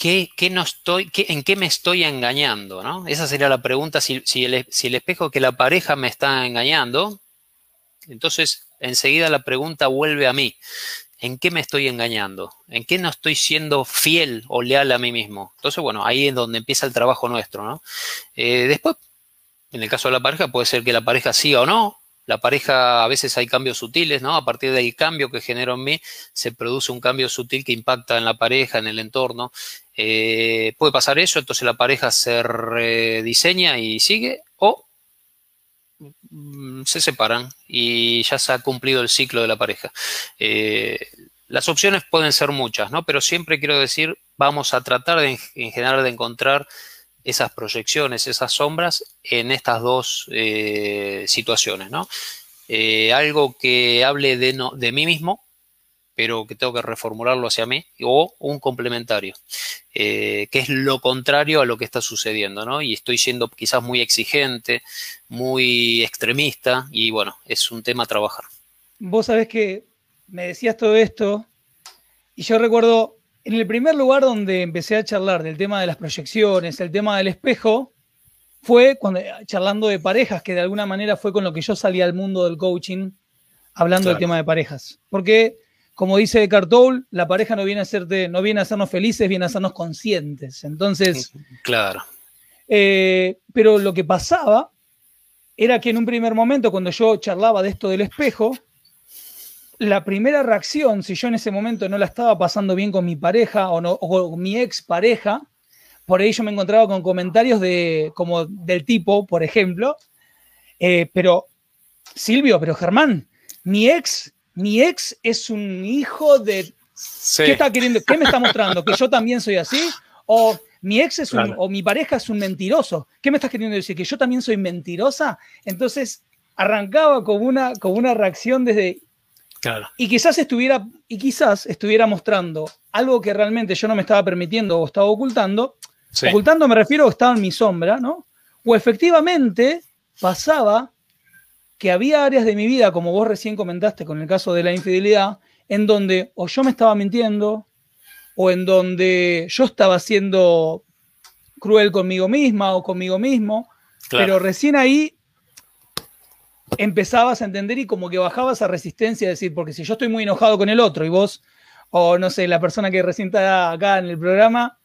¿qué, 0.02 0.50
no 0.50 0.62
estoy, 0.62 1.10
¿En 1.14 1.44
qué 1.44 1.54
me 1.54 1.66
estoy 1.66 2.02
engañando? 2.02 2.82
¿no? 2.82 3.06
Esa 3.06 3.28
sería 3.28 3.48
la 3.48 3.62
pregunta. 3.62 4.00
Si, 4.00 4.20
si, 4.24 4.44
el, 4.44 4.66
si 4.68 4.88
el 4.88 4.96
espejo 4.96 5.30
que 5.30 5.40
la 5.40 5.52
pareja 5.52 5.94
me 5.94 6.08
está 6.08 6.44
engañando, 6.44 7.20
entonces 8.08 8.66
enseguida 8.80 9.30
la 9.30 9.44
pregunta 9.44 9.86
vuelve 9.86 10.26
a 10.26 10.32
mí. 10.32 10.56
¿En 11.20 11.38
qué 11.38 11.52
me 11.52 11.60
estoy 11.60 11.86
engañando? 11.86 12.52
¿En 12.66 12.84
qué 12.84 12.98
no 12.98 13.08
estoy 13.08 13.36
siendo 13.36 13.84
fiel 13.84 14.44
o 14.48 14.60
leal 14.60 14.90
a 14.90 14.98
mí 14.98 15.12
mismo? 15.12 15.52
Entonces, 15.58 15.80
bueno, 15.80 16.04
ahí 16.04 16.26
es 16.26 16.34
donde 16.34 16.58
empieza 16.58 16.84
el 16.84 16.92
trabajo 16.92 17.28
nuestro, 17.28 17.64
¿no? 17.64 17.80
Eh, 18.34 18.66
después, 18.66 18.96
en 19.70 19.84
el 19.84 19.88
caso 19.88 20.08
de 20.08 20.12
la 20.12 20.20
pareja, 20.20 20.48
puede 20.48 20.66
ser 20.66 20.82
que 20.82 20.92
la 20.92 21.02
pareja 21.02 21.32
siga 21.32 21.60
o 21.60 21.66
no. 21.66 21.96
La 22.26 22.38
pareja, 22.38 23.04
a 23.04 23.08
veces 23.08 23.38
hay 23.38 23.46
cambios 23.46 23.78
sutiles, 23.78 24.20
¿no? 24.20 24.34
A 24.34 24.44
partir 24.44 24.72
del 24.72 24.96
cambio 24.96 25.30
que 25.30 25.40
genero 25.40 25.74
en 25.74 25.84
mí, 25.84 26.00
se 26.32 26.50
produce 26.50 26.90
un 26.90 27.00
cambio 27.00 27.28
sutil 27.28 27.64
que 27.64 27.72
impacta 27.72 28.18
en 28.18 28.24
la 28.24 28.34
pareja, 28.34 28.78
en 28.78 28.88
el 28.88 28.98
entorno. 28.98 29.52
Eh, 29.96 30.74
puede 30.78 30.92
pasar 30.92 31.18
eso, 31.18 31.38
entonces 31.38 31.64
la 31.64 31.74
pareja 31.74 32.10
se 32.10 32.42
rediseña 32.42 33.78
y 33.78 34.00
sigue, 34.00 34.40
o 34.56 34.86
Mm, 36.30 36.84
se 36.84 37.00
separan 37.00 37.48
y 37.66 38.22
ya 38.24 38.38
se 38.38 38.52
ha 38.52 38.58
cumplido 38.58 39.02
el 39.02 39.08
ciclo 39.08 39.42
de 39.42 39.48
la 39.48 39.56
pareja. 39.56 39.92
Eh, 40.38 40.98
las 41.48 41.68
opciones 41.68 42.02
pueden 42.10 42.32
ser 42.32 42.50
muchas, 42.50 42.90
¿no? 42.90 43.04
Pero 43.04 43.20
siempre 43.20 43.58
quiero 43.58 43.78
decir, 43.78 44.16
vamos 44.36 44.74
a 44.74 44.80
tratar 44.82 45.20
de, 45.20 45.38
en 45.54 45.72
general 45.72 46.02
de 46.02 46.10
encontrar 46.10 46.66
esas 47.24 47.52
proyecciones, 47.52 48.26
esas 48.26 48.52
sombras 48.52 49.04
en 49.22 49.52
estas 49.52 49.82
dos 49.82 50.26
eh, 50.32 51.24
situaciones, 51.28 51.90
¿no? 51.90 52.08
Algo 53.14 53.56
que 53.58 54.02
hable 54.04 54.38
de 54.38 54.92
mí 54.92 55.06
mismo, 55.06 55.44
pero 56.14 56.46
que 56.46 56.54
tengo 56.54 56.72
que 56.72 56.82
reformularlo 56.82 57.46
hacia 57.46 57.66
mí, 57.66 57.84
o 58.02 58.34
un 58.38 58.60
complementario, 58.60 59.34
eh, 59.94 60.48
que 60.50 60.60
es 60.60 60.68
lo 60.68 61.00
contrario 61.00 61.60
a 61.60 61.66
lo 61.66 61.76
que 61.78 61.84
está 61.84 62.00
sucediendo, 62.00 62.64
¿no? 62.64 62.82
Y 62.82 62.92
estoy 62.92 63.18
siendo 63.18 63.48
quizás 63.48 63.82
muy 63.82 64.00
exigente, 64.00 64.82
muy 65.28 66.02
extremista, 66.02 66.88
y 66.90 67.10
bueno, 67.10 67.36
es 67.44 67.70
un 67.70 67.82
tema 67.82 68.04
a 68.04 68.06
trabajar. 68.06 68.44
Vos 68.98 69.26
sabés 69.26 69.48
que 69.48 69.86
me 70.28 70.48
decías 70.48 70.76
todo 70.76 70.96
esto, 70.96 71.46
y 72.34 72.42
yo 72.42 72.58
recuerdo, 72.58 73.18
en 73.44 73.54
el 73.54 73.66
primer 73.66 73.94
lugar 73.94 74.22
donde 74.22 74.62
empecé 74.62 74.96
a 74.96 75.04
charlar 75.04 75.42
del 75.42 75.56
tema 75.56 75.80
de 75.80 75.86
las 75.86 75.96
proyecciones, 75.96 76.80
el 76.80 76.90
tema 76.90 77.18
del 77.18 77.28
espejo, 77.28 77.92
fue 78.62 78.96
cuando 78.96 79.20
charlando 79.46 79.88
de 79.88 79.98
parejas, 79.98 80.42
que 80.42 80.54
de 80.54 80.60
alguna 80.60 80.86
manera 80.86 81.16
fue 81.16 81.32
con 81.32 81.42
lo 81.42 81.52
que 81.52 81.60
yo 81.60 81.74
salí 81.74 82.00
al 82.00 82.14
mundo 82.14 82.44
del 82.44 82.56
coaching, 82.56 83.10
hablando 83.74 84.08
del 84.08 84.18
tema 84.18 84.36
de 84.36 84.44
parejas. 84.44 85.00
Porque 85.10 85.58
como 85.94 86.16
dice 86.16 86.48
Cartoul, 86.48 87.06
la 87.10 87.28
pareja 87.28 87.54
no 87.54 87.64
viene 87.64 87.80
a 87.80 87.82
hacerte, 87.82 88.28
no 88.28 88.42
viene 88.42 88.60
a 88.60 88.62
hacernos 88.62 88.90
felices, 88.90 89.28
viene 89.28 89.44
a 89.44 89.46
hacernos 89.46 89.72
conscientes. 89.72 90.64
Entonces. 90.64 91.32
Claro. 91.62 92.02
Eh, 92.68 93.38
pero 93.52 93.78
lo 93.78 93.92
que 93.92 94.04
pasaba 94.04 94.70
era 95.56 95.80
que 95.80 95.90
en 95.90 95.98
un 95.98 96.06
primer 96.06 96.34
momento, 96.34 96.70
cuando 96.70 96.90
yo 96.90 97.16
charlaba 97.16 97.62
de 97.62 97.68
esto 97.68 97.88
del 97.88 98.00
espejo, 98.00 98.56
la 99.78 100.04
primera 100.04 100.42
reacción, 100.42 101.02
si 101.02 101.14
yo 101.14 101.28
en 101.28 101.34
ese 101.34 101.50
momento 101.50 101.88
no 101.88 101.98
la 101.98 102.06
estaba 102.06 102.38
pasando 102.38 102.74
bien 102.74 102.92
con 102.92 103.04
mi 103.04 103.16
pareja 103.16 103.70
o, 103.70 103.80
no, 103.80 103.98
con 103.98 104.40
mi 104.40 104.56
ex 104.56 104.82
pareja, 104.82 105.42
por 106.06 106.20
ahí 106.20 106.32
yo 106.32 106.42
me 106.44 106.52
encontraba 106.52 106.86
con 106.86 107.02
comentarios 107.02 107.60
de, 107.60 108.12
como 108.14 108.46
del 108.46 108.84
tipo, 108.84 109.26
por 109.26 109.42
ejemplo, 109.42 109.96
eh, 110.78 111.10
pero 111.12 111.46
Silvio, 112.14 112.58
pero 112.58 112.74
Germán, 112.74 113.28
mi 113.64 113.88
ex 113.88 114.32
mi 114.54 114.82
ex 114.82 115.16
es 115.22 115.50
un 115.50 115.84
hijo 115.84 116.38
de... 116.38 116.72
¿Qué 117.36 117.52
está 117.52 117.70
queriendo? 117.70 118.00
¿Qué 118.06 118.16
me 118.16 118.24
está 118.24 118.38
mostrando? 118.38 118.84
¿Que 118.84 118.94
yo 118.94 119.08
también 119.08 119.40
soy 119.40 119.56
así? 119.56 119.80
¿O 120.26 120.58
mi 120.82 121.00
ex 121.00 121.18
es 121.18 121.32
un, 121.32 121.54
o 121.56 121.68
mi 121.68 121.82
pareja 121.82 122.16
es 122.16 122.28
un 122.28 122.38
mentiroso? 122.38 123.08
¿Qué 123.20 123.30
me 123.30 123.38
estás 123.38 123.50
queriendo 123.50 123.74
decir? 123.74 123.96
¿Que 123.96 124.04
yo 124.04 124.18
también 124.18 124.42
soy 124.42 124.56
mentirosa? 124.56 125.38
Entonces 125.64 126.22
arrancaba 126.56 127.24
como 127.24 127.46
una, 127.46 127.72
una 127.82 128.14
reacción 128.14 128.64
desde... 128.64 129.00
Claro. 129.60 129.88
Y 129.96 130.08
quizás 130.08 130.38
estuviera, 130.38 130.86
y 131.08 131.18
quizás 131.18 131.66
estuviera 131.66 132.06
mostrando 132.06 132.68
algo 132.90 133.20
que 133.20 133.32
realmente 133.32 133.74
yo 133.74 133.88
no 133.88 133.94
me 133.94 134.02
estaba 134.02 134.24
permitiendo 134.24 134.78
o 134.78 134.86
estaba 134.86 135.06
ocultando. 135.06 135.76
Ocultando 136.28 136.68
me 136.68 136.74
refiero 136.74 137.06
a 137.06 137.10
estaba 137.10 137.34
en 137.34 137.40
mi 137.40 137.50
sombra, 137.50 137.96
¿no? 137.96 138.26
O 138.64 138.76
efectivamente 138.76 139.82
pasaba 140.20 140.91
que 141.82 141.90
había 141.90 142.24
áreas 142.24 142.44
de 142.44 142.54
mi 142.54 142.68
vida, 142.68 142.92
como 142.92 143.10
vos 143.10 143.26
recién 143.26 143.56
comentaste 143.56 144.04
con 144.04 144.22
el 144.22 144.28
caso 144.28 144.54
de 144.54 144.62
la 144.62 144.72
infidelidad, 144.72 145.40
en 145.68 145.88
donde 145.88 146.30
o 146.36 146.46
yo 146.46 146.62
me 146.62 146.70
estaba 146.70 146.94
mintiendo, 146.94 147.66
o 148.36 148.52
en 148.52 148.64
donde 148.64 149.48
yo 149.50 149.64
estaba 149.64 149.98
siendo 149.98 150.84
cruel 151.58 151.90
conmigo 151.90 152.28
misma 152.28 152.72
o 152.76 152.84
conmigo 152.84 153.18
mismo, 153.18 153.68
pero 154.12 154.38
recién 154.38 154.76
ahí 154.76 155.18
empezabas 156.78 157.42
a 157.42 157.46
entender 157.46 157.80
y 157.80 157.86
como 157.88 158.08
que 158.10 158.18
bajabas 158.18 158.58
esa 158.58 158.68
resistencia, 158.68 159.26
de 159.26 159.32
decir, 159.32 159.52
porque 159.52 159.72
si 159.72 159.82
yo 159.82 159.94
estoy 159.94 160.06
muy 160.06 160.22
enojado 160.22 160.58
con 160.58 160.68
el 160.68 160.78
otro 160.78 161.04
y 161.04 161.08
vos, 161.08 161.42
o 161.90 162.16
no 162.16 162.30
sé, 162.30 162.46
la 162.46 162.60
persona 162.60 162.92
que 162.92 163.02
recién 163.02 163.26
está 163.26 163.72
acá 163.72 163.98
en 163.98 164.06
el 164.06 164.20
programa, 164.20 164.78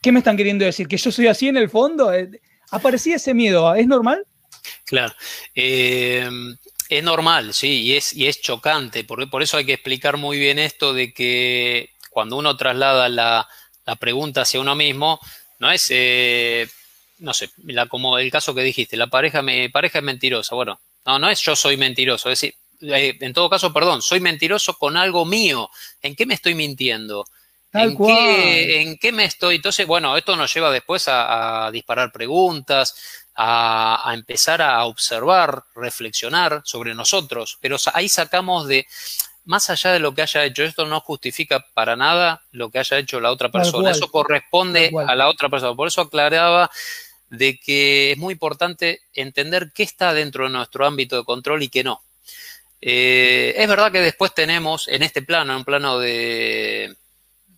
¿qué 0.00 0.12
me 0.12 0.20
están 0.20 0.36
queriendo 0.36 0.64
decir? 0.64 0.86
¿Que 0.86 0.96
yo 0.96 1.10
soy 1.10 1.26
así 1.26 1.48
en 1.48 1.56
el 1.56 1.68
fondo? 1.68 2.14
Eh, 2.14 2.40
aparecía 2.70 3.16
ese 3.16 3.34
miedo, 3.34 3.74
¿es 3.74 3.88
normal? 3.88 4.28
Claro. 4.84 5.14
Eh, 5.54 6.28
es 6.88 7.02
normal, 7.02 7.52
sí, 7.52 7.82
y 7.82 7.96
es, 7.96 8.12
y 8.12 8.26
es 8.26 8.40
chocante. 8.40 9.04
Por, 9.04 9.28
por 9.28 9.42
eso 9.42 9.56
hay 9.56 9.66
que 9.66 9.74
explicar 9.74 10.16
muy 10.16 10.38
bien 10.38 10.58
esto 10.58 10.92
de 10.92 11.12
que 11.12 11.90
cuando 12.10 12.36
uno 12.36 12.56
traslada 12.56 13.08
la, 13.08 13.48
pregunta 13.98 14.42
hacia 14.42 14.60
uno 14.60 14.74
mismo, 14.74 15.20
no 15.58 15.70
es, 15.70 15.86
eh, 15.90 16.68
no 17.18 17.34
sé, 17.34 17.50
la, 17.58 17.86
como 17.86 18.18
el 18.18 18.30
caso 18.30 18.54
que 18.54 18.62
dijiste, 18.62 18.96
la 18.96 19.08
pareja, 19.08 19.42
me, 19.42 19.70
pareja 19.70 19.98
es 19.98 20.04
mentirosa. 20.04 20.54
Bueno, 20.54 20.80
no, 21.04 21.18
no 21.18 21.28
es 21.28 21.40
yo 21.40 21.54
soy 21.54 21.76
mentiroso, 21.76 22.30
es 22.30 22.40
decir, 22.40 22.54
eh, 22.80 23.16
en 23.20 23.32
todo 23.32 23.50
caso, 23.50 23.72
perdón, 23.72 24.02
soy 24.02 24.20
mentiroso 24.20 24.74
con 24.74 24.96
algo 24.96 25.24
mío. 25.24 25.70
¿En 26.02 26.14
qué 26.14 26.26
me 26.26 26.34
estoy 26.34 26.54
mintiendo? 26.54 27.26
¿En 27.72 27.96
qué, 27.96 28.80
¿En 28.80 28.96
qué, 28.96 29.12
me 29.12 29.24
estoy? 29.24 29.56
Entonces, 29.56 29.86
bueno, 29.86 30.16
esto 30.16 30.36
nos 30.36 30.52
lleva 30.54 30.70
después 30.70 31.08
a, 31.08 31.66
a 31.66 31.70
disparar 31.70 32.10
preguntas, 32.12 33.25
a, 33.36 34.12
empezar 34.14 34.62
a 34.62 34.84
observar, 34.84 35.64
reflexionar 35.74 36.62
sobre 36.64 36.94
nosotros, 36.94 37.58
pero 37.60 37.76
ahí 37.92 38.08
sacamos 38.08 38.66
de, 38.66 38.86
más 39.44 39.68
allá 39.68 39.92
de 39.92 39.98
lo 39.98 40.14
que 40.14 40.22
haya 40.22 40.44
hecho, 40.44 40.64
esto 40.64 40.86
no 40.86 41.00
justifica 41.00 41.66
para 41.74 41.96
nada 41.96 42.42
lo 42.52 42.70
que 42.70 42.78
haya 42.78 42.98
hecho 42.98 43.20
la 43.20 43.30
otra 43.30 43.50
persona, 43.50 43.90
eso 43.90 44.10
corresponde 44.10 44.90
a 45.06 45.14
la 45.14 45.28
otra 45.28 45.48
persona, 45.48 45.74
por 45.74 45.88
eso 45.88 46.00
aclaraba 46.00 46.70
de 47.28 47.58
que 47.58 48.12
es 48.12 48.18
muy 48.18 48.32
importante 48.32 49.02
entender 49.12 49.72
qué 49.74 49.82
está 49.82 50.14
dentro 50.14 50.44
de 50.44 50.50
nuestro 50.50 50.86
ámbito 50.86 51.16
de 51.16 51.24
control 51.24 51.62
y 51.62 51.68
qué 51.68 51.84
no. 51.84 52.02
Eh, 52.80 53.54
es 53.56 53.68
verdad 53.68 53.90
que 53.90 54.00
después 54.00 54.32
tenemos 54.32 54.86
en 54.88 55.02
este 55.02 55.22
plano, 55.22 55.52
en 55.52 55.58
un 55.58 55.64
plano 55.64 55.98
de 55.98 56.94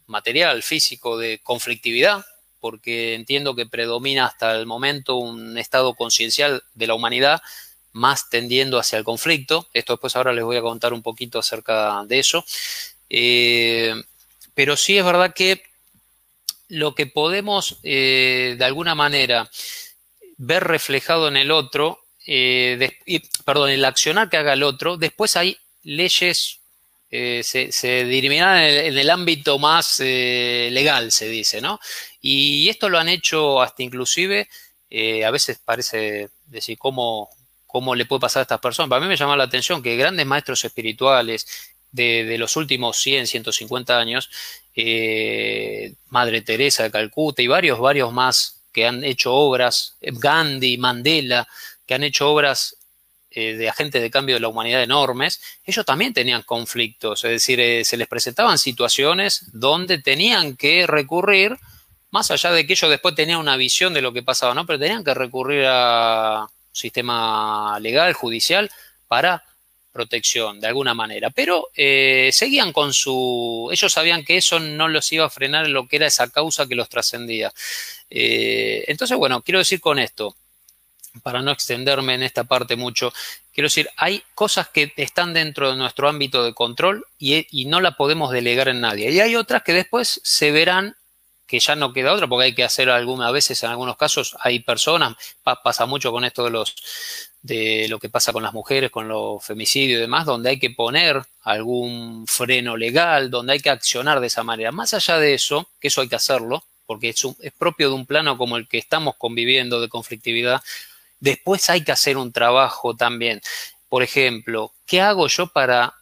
material, 0.06 0.62
físico, 0.62 1.18
de 1.18 1.40
conflictividad, 1.42 2.24
porque 2.60 3.14
entiendo 3.14 3.54
que 3.54 3.66
predomina 3.66 4.26
hasta 4.26 4.56
el 4.56 4.66
momento 4.66 5.16
un 5.16 5.58
estado 5.58 5.94
conciencial 5.94 6.62
de 6.74 6.86
la 6.86 6.94
humanidad 6.94 7.42
más 7.92 8.28
tendiendo 8.30 8.78
hacia 8.78 8.98
el 8.98 9.04
conflicto. 9.04 9.68
Esto 9.74 9.94
después 9.94 10.16
ahora 10.16 10.32
les 10.32 10.44
voy 10.44 10.56
a 10.56 10.62
contar 10.62 10.92
un 10.92 11.02
poquito 11.02 11.38
acerca 11.38 12.04
de 12.06 12.18
eso. 12.18 12.44
Eh, 13.10 13.94
pero 14.54 14.76
sí 14.76 14.98
es 14.98 15.04
verdad 15.04 15.34
que 15.34 15.62
lo 16.68 16.94
que 16.94 17.06
podemos 17.06 17.78
eh, 17.82 18.56
de 18.58 18.64
alguna 18.64 18.94
manera 18.94 19.50
ver 20.36 20.64
reflejado 20.64 21.28
en 21.28 21.36
el 21.36 21.50
otro, 21.50 22.00
eh, 22.26 22.98
perdón, 23.44 23.70
el 23.70 23.84
accionar 23.84 24.28
que 24.28 24.36
haga 24.36 24.52
el 24.52 24.62
otro, 24.62 24.96
después 24.96 25.36
hay 25.36 25.56
leyes 25.82 26.60
eh, 27.10 27.42
se, 27.42 27.72
se 27.72 28.04
dirimirán 28.04 28.58
en 28.62 28.98
el, 28.98 29.08
ámbito 29.10 29.58
más 29.58 29.98
eh, 30.00 30.68
legal, 30.72 31.10
se 31.10 31.26
dice, 31.28 31.62
¿no? 31.62 31.80
Y 32.20 32.68
esto 32.68 32.90
lo 32.90 32.98
han 32.98 33.08
hecho 33.08 33.62
hasta 33.62 33.82
inclusive, 33.82 34.46
eh, 34.90 35.24
a 35.24 35.30
veces 35.30 35.58
parece 35.64 36.28
decir, 36.46 36.76
¿cómo, 36.76 37.30
¿cómo 37.66 37.94
le 37.94 38.04
puede 38.04 38.20
pasar 38.20 38.40
a 38.40 38.42
estas 38.42 38.60
personas? 38.60 38.90
Para 38.90 39.00
mí 39.00 39.08
me 39.08 39.16
llama 39.16 39.36
la 39.38 39.44
atención 39.44 39.82
que 39.82 39.96
grandes 39.96 40.26
maestros 40.26 40.62
espirituales 40.66 41.46
de, 41.92 42.24
de 42.24 42.36
los 42.36 42.56
últimos 42.56 42.98
100, 42.98 43.26
150 43.26 43.98
años, 43.98 44.30
Madre 46.08 46.42
Teresa 46.42 46.84
de 46.84 46.90
Calcuta 46.90 47.40
y 47.42 47.46
varios, 47.46 47.78
varios 47.78 48.12
más 48.12 48.62
que 48.72 48.86
han 48.86 49.02
hecho 49.02 49.34
obras, 49.34 49.96
Gandhi, 50.02 50.76
Mandela, 50.76 51.48
que 51.86 51.94
han 51.94 52.04
hecho 52.04 52.30
obras 52.30 52.77
eh, 53.30 53.56
de 53.56 53.68
agentes 53.68 54.00
de 54.00 54.10
cambio 54.10 54.36
de 54.36 54.40
la 54.40 54.48
humanidad 54.48 54.82
enormes, 54.82 55.42
ellos 55.62 55.84
también 55.84 56.14
tenían 56.14 56.42
conflictos, 56.44 57.24
es 57.24 57.30
decir, 57.30 57.60
eh, 57.60 57.84
se 57.84 57.98
les 57.98 58.08
presentaban 58.08 58.56
situaciones 58.56 59.50
donde 59.52 59.98
tenían 59.98 60.56
que 60.56 60.86
recurrir, 60.86 61.58
más 62.10 62.30
allá 62.30 62.52
de 62.52 62.66
que 62.66 62.72
ellos 62.72 62.88
después 62.88 63.14
tenían 63.14 63.38
una 63.38 63.58
visión 63.58 63.92
de 63.92 64.00
lo 64.00 64.14
que 64.14 64.22
pasaba, 64.22 64.54
¿no? 64.54 64.64
Pero 64.64 64.78
tenían 64.78 65.04
que 65.04 65.12
recurrir 65.12 65.66
a 65.66 66.46
un 66.48 66.74
sistema 66.74 67.78
legal, 67.80 68.14
judicial, 68.14 68.70
para 69.08 69.44
protección 69.92 70.58
de 70.58 70.68
alguna 70.68 70.94
manera. 70.94 71.28
Pero 71.28 71.68
eh, 71.74 72.30
seguían 72.32 72.72
con 72.72 72.94
su... 72.94 73.68
Ellos 73.70 73.92
sabían 73.92 74.24
que 74.24 74.38
eso 74.38 74.58
no 74.58 74.88
los 74.88 75.12
iba 75.12 75.26
a 75.26 75.30
frenar 75.30 75.66
en 75.66 75.74
lo 75.74 75.86
que 75.86 75.96
era 75.96 76.06
esa 76.06 76.30
causa 76.30 76.66
que 76.66 76.74
los 76.74 76.88
trascendía. 76.88 77.52
entonces, 78.08 79.18
bueno, 79.18 79.42
quiero 79.42 79.58
decir 79.58 79.80
con 79.80 79.98
esto, 79.98 80.34
para 81.22 81.42
no 81.42 81.50
extenderme 81.50 82.14
en 82.14 82.22
esta 82.22 82.44
parte 82.44 82.76
mucho, 82.76 83.12
quiero 83.52 83.66
decir, 83.66 83.88
hay 83.96 84.22
cosas 84.34 84.68
que 84.68 84.92
están 84.96 85.34
dentro 85.34 85.70
de 85.70 85.76
nuestro 85.76 86.08
ámbito 86.08 86.44
de 86.44 86.54
control 86.54 87.04
y, 87.18 87.46
no 87.66 87.80
la 87.80 87.96
podemos 87.96 88.30
delegar 88.30 88.68
en 88.68 88.80
nadie. 88.80 89.10
Y 89.10 89.20
hay 89.20 89.36
otras 89.36 89.62
que 89.62 89.72
después 89.72 90.20
se 90.22 90.50
verán 90.50 90.96
que 91.46 91.60
ya 91.60 91.74
no 91.74 91.94
queda 91.94 92.12
otra, 92.12 92.26
porque 92.26 92.44
hay 92.44 92.54
que 92.54 92.62
hacer 92.62 92.90
algunas 92.90 93.32
veces, 93.32 93.62
en 93.62 93.70
algunos 93.70 93.96
casos, 93.96 94.36
hay 94.40 94.60
personas, 94.60 95.16
pasa 95.42 95.86
mucho 95.86 96.12
con 96.12 96.24
esto 96.24 96.44
de 96.44 96.50
los 96.50 96.74
de 97.42 97.86
lo 97.88 97.98
que 97.98 98.08
pasa 98.08 98.32
con 98.32 98.42
las 98.42 98.52
mujeres, 98.52 98.90
con 98.90 99.08
los 99.08 99.44
femicidios 99.44 99.98
y 99.98 100.00
demás, 100.00 100.26
donde 100.26 100.50
hay 100.50 100.58
que 100.58 100.70
poner 100.70 101.22
algún 101.42 102.26
freno 102.26 102.76
legal, 102.76 103.30
donde 103.30 103.54
hay 103.54 103.60
que 103.60 103.70
accionar 103.70 104.20
de 104.20 104.26
esa 104.26 104.42
manera. 104.42 104.72
Más 104.72 104.92
allá 104.94 105.18
de 105.18 105.34
eso, 105.34 105.68
que 105.80 105.88
eso 105.88 106.00
hay 106.00 106.08
que 106.08 106.16
hacerlo, 106.16 106.64
porque 106.86 107.10
es, 107.10 107.22
es 107.40 107.52
propio 107.52 107.88
de 107.88 107.94
un 107.94 108.06
plano 108.06 108.36
como 108.36 108.56
el 108.56 108.68
que 108.68 108.78
estamos 108.78 109.14
conviviendo 109.16 109.80
de 109.80 109.88
conflictividad, 109.88 110.62
Después 111.20 111.68
hay 111.70 111.82
que 111.82 111.92
hacer 111.92 112.16
un 112.16 112.32
trabajo 112.32 112.94
también. 112.94 113.40
Por 113.88 114.02
ejemplo, 114.02 114.72
¿qué 114.86 115.00
hago 115.00 115.26
yo 115.28 115.48
para 115.48 115.94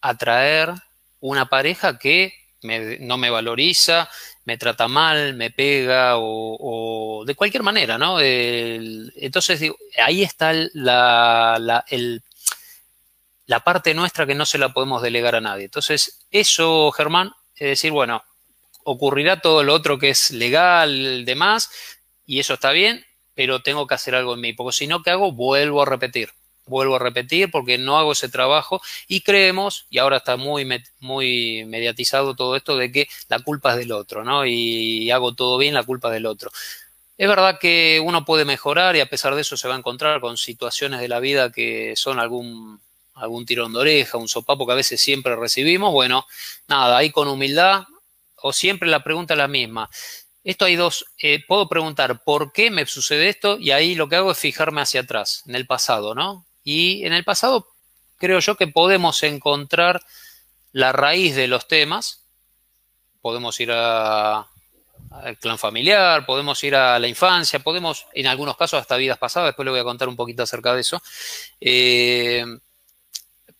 atraer 0.00 0.72
una 1.20 1.48
pareja 1.48 1.98
que 1.98 2.32
no 2.62 3.18
me 3.18 3.30
valoriza, 3.30 4.08
me 4.44 4.58
trata 4.58 4.88
mal, 4.88 5.34
me 5.34 5.50
pega 5.50 6.14
o, 6.16 7.22
de 7.26 7.34
cualquier 7.34 7.62
manera, 7.62 7.98
¿no? 7.98 8.18
entonces, 8.20 9.70
ahí 10.02 10.22
está 10.22 10.52
la, 10.72 11.84
la 13.46 13.60
parte 13.60 13.94
nuestra 13.94 14.26
que 14.26 14.34
no 14.34 14.46
se 14.46 14.58
la 14.58 14.72
podemos 14.72 15.02
delegar 15.02 15.36
a 15.36 15.40
nadie. 15.40 15.66
Entonces, 15.66 16.26
eso, 16.30 16.90
Germán, 16.92 17.32
es 17.56 17.68
decir, 17.68 17.92
bueno, 17.92 18.22
ocurrirá 18.84 19.40
todo 19.40 19.62
lo 19.62 19.74
otro 19.74 19.98
que 19.98 20.10
es 20.10 20.30
legal, 20.30 21.24
demás, 21.24 21.70
y 22.26 22.40
eso 22.40 22.54
está 22.54 22.72
bien, 22.72 23.04
pero 23.38 23.62
tengo 23.62 23.86
que 23.86 23.94
hacer 23.94 24.16
algo 24.16 24.34
en 24.34 24.40
mí, 24.40 24.52
porque 24.52 24.72
si 24.72 24.88
no, 24.88 25.00
¿qué 25.00 25.10
hago? 25.10 25.30
Vuelvo 25.30 25.80
a 25.82 25.84
repetir, 25.84 26.30
vuelvo 26.66 26.96
a 26.96 26.98
repetir 26.98 27.52
porque 27.52 27.78
no 27.78 27.96
hago 27.96 28.10
ese 28.10 28.28
trabajo 28.28 28.82
y 29.06 29.20
creemos, 29.20 29.86
y 29.90 29.98
ahora 29.98 30.16
está 30.16 30.36
muy, 30.36 30.66
muy 30.98 31.64
mediatizado 31.64 32.34
todo 32.34 32.56
esto, 32.56 32.76
de 32.76 32.90
que 32.90 33.08
la 33.28 33.38
culpa 33.38 33.74
es 33.74 33.78
del 33.78 33.92
otro, 33.92 34.24
¿no? 34.24 34.44
Y 34.44 35.12
hago 35.12 35.36
todo 35.36 35.56
bien, 35.56 35.72
la 35.72 35.84
culpa 35.84 36.08
es 36.08 36.14
del 36.14 36.26
otro. 36.26 36.50
Es 37.16 37.28
verdad 37.28 37.60
que 37.60 38.02
uno 38.04 38.24
puede 38.24 38.44
mejorar 38.44 38.96
y 38.96 39.00
a 39.02 39.08
pesar 39.08 39.36
de 39.36 39.42
eso 39.42 39.56
se 39.56 39.68
va 39.68 39.76
a 39.76 39.78
encontrar 39.78 40.20
con 40.20 40.36
situaciones 40.36 40.98
de 40.98 41.06
la 41.06 41.20
vida 41.20 41.52
que 41.52 41.94
son 41.94 42.18
algún, 42.18 42.80
algún 43.14 43.46
tirón 43.46 43.72
de 43.72 43.78
oreja, 43.78 44.18
un 44.18 44.26
sopapo 44.26 44.66
que 44.66 44.72
a 44.72 44.74
veces 44.74 45.00
siempre 45.00 45.36
recibimos. 45.36 45.92
Bueno, 45.92 46.26
nada, 46.66 46.96
ahí 46.96 47.12
con 47.12 47.28
humildad 47.28 47.84
o 48.42 48.52
siempre 48.52 48.88
la 48.88 49.04
pregunta 49.04 49.34
es 49.34 49.38
la 49.38 49.46
misma. 49.46 49.88
Esto 50.44 50.64
hay 50.64 50.76
dos, 50.76 51.04
eh, 51.18 51.44
puedo 51.46 51.68
preguntar 51.68 52.22
por 52.24 52.52
qué 52.52 52.70
me 52.70 52.86
sucede 52.86 53.28
esto 53.28 53.58
y 53.58 53.70
ahí 53.70 53.94
lo 53.94 54.08
que 54.08 54.16
hago 54.16 54.30
es 54.30 54.38
fijarme 54.38 54.80
hacia 54.80 55.02
atrás, 55.02 55.42
en 55.46 55.54
el 55.54 55.66
pasado, 55.66 56.14
¿no? 56.14 56.46
Y 56.64 57.04
en 57.04 57.12
el 57.12 57.24
pasado 57.24 57.68
creo 58.18 58.38
yo 58.40 58.56
que 58.56 58.66
podemos 58.66 59.22
encontrar 59.22 60.02
la 60.72 60.92
raíz 60.92 61.34
de 61.34 61.48
los 61.48 61.66
temas, 61.66 62.24
podemos 63.20 63.58
ir 63.60 63.72
al 63.72 64.46
clan 65.40 65.58
familiar, 65.58 66.26
podemos 66.26 66.62
ir 66.64 66.74
a 66.74 66.98
la 66.98 67.08
infancia, 67.08 67.58
podemos, 67.60 68.06
en 68.12 68.26
algunos 68.26 68.56
casos, 68.56 68.80
hasta 68.80 68.96
vidas 68.96 69.18
pasadas, 69.18 69.48
después 69.48 69.64
le 69.64 69.70
voy 69.70 69.80
a 69.80 69.84
contar 69.84 70.08
un 70.08 70.16
poquito 70.16 70.42
acerca 70.42 70.74
de 70.74 70.80
eso. 70.80 71.02
Eh, 71.60 72.44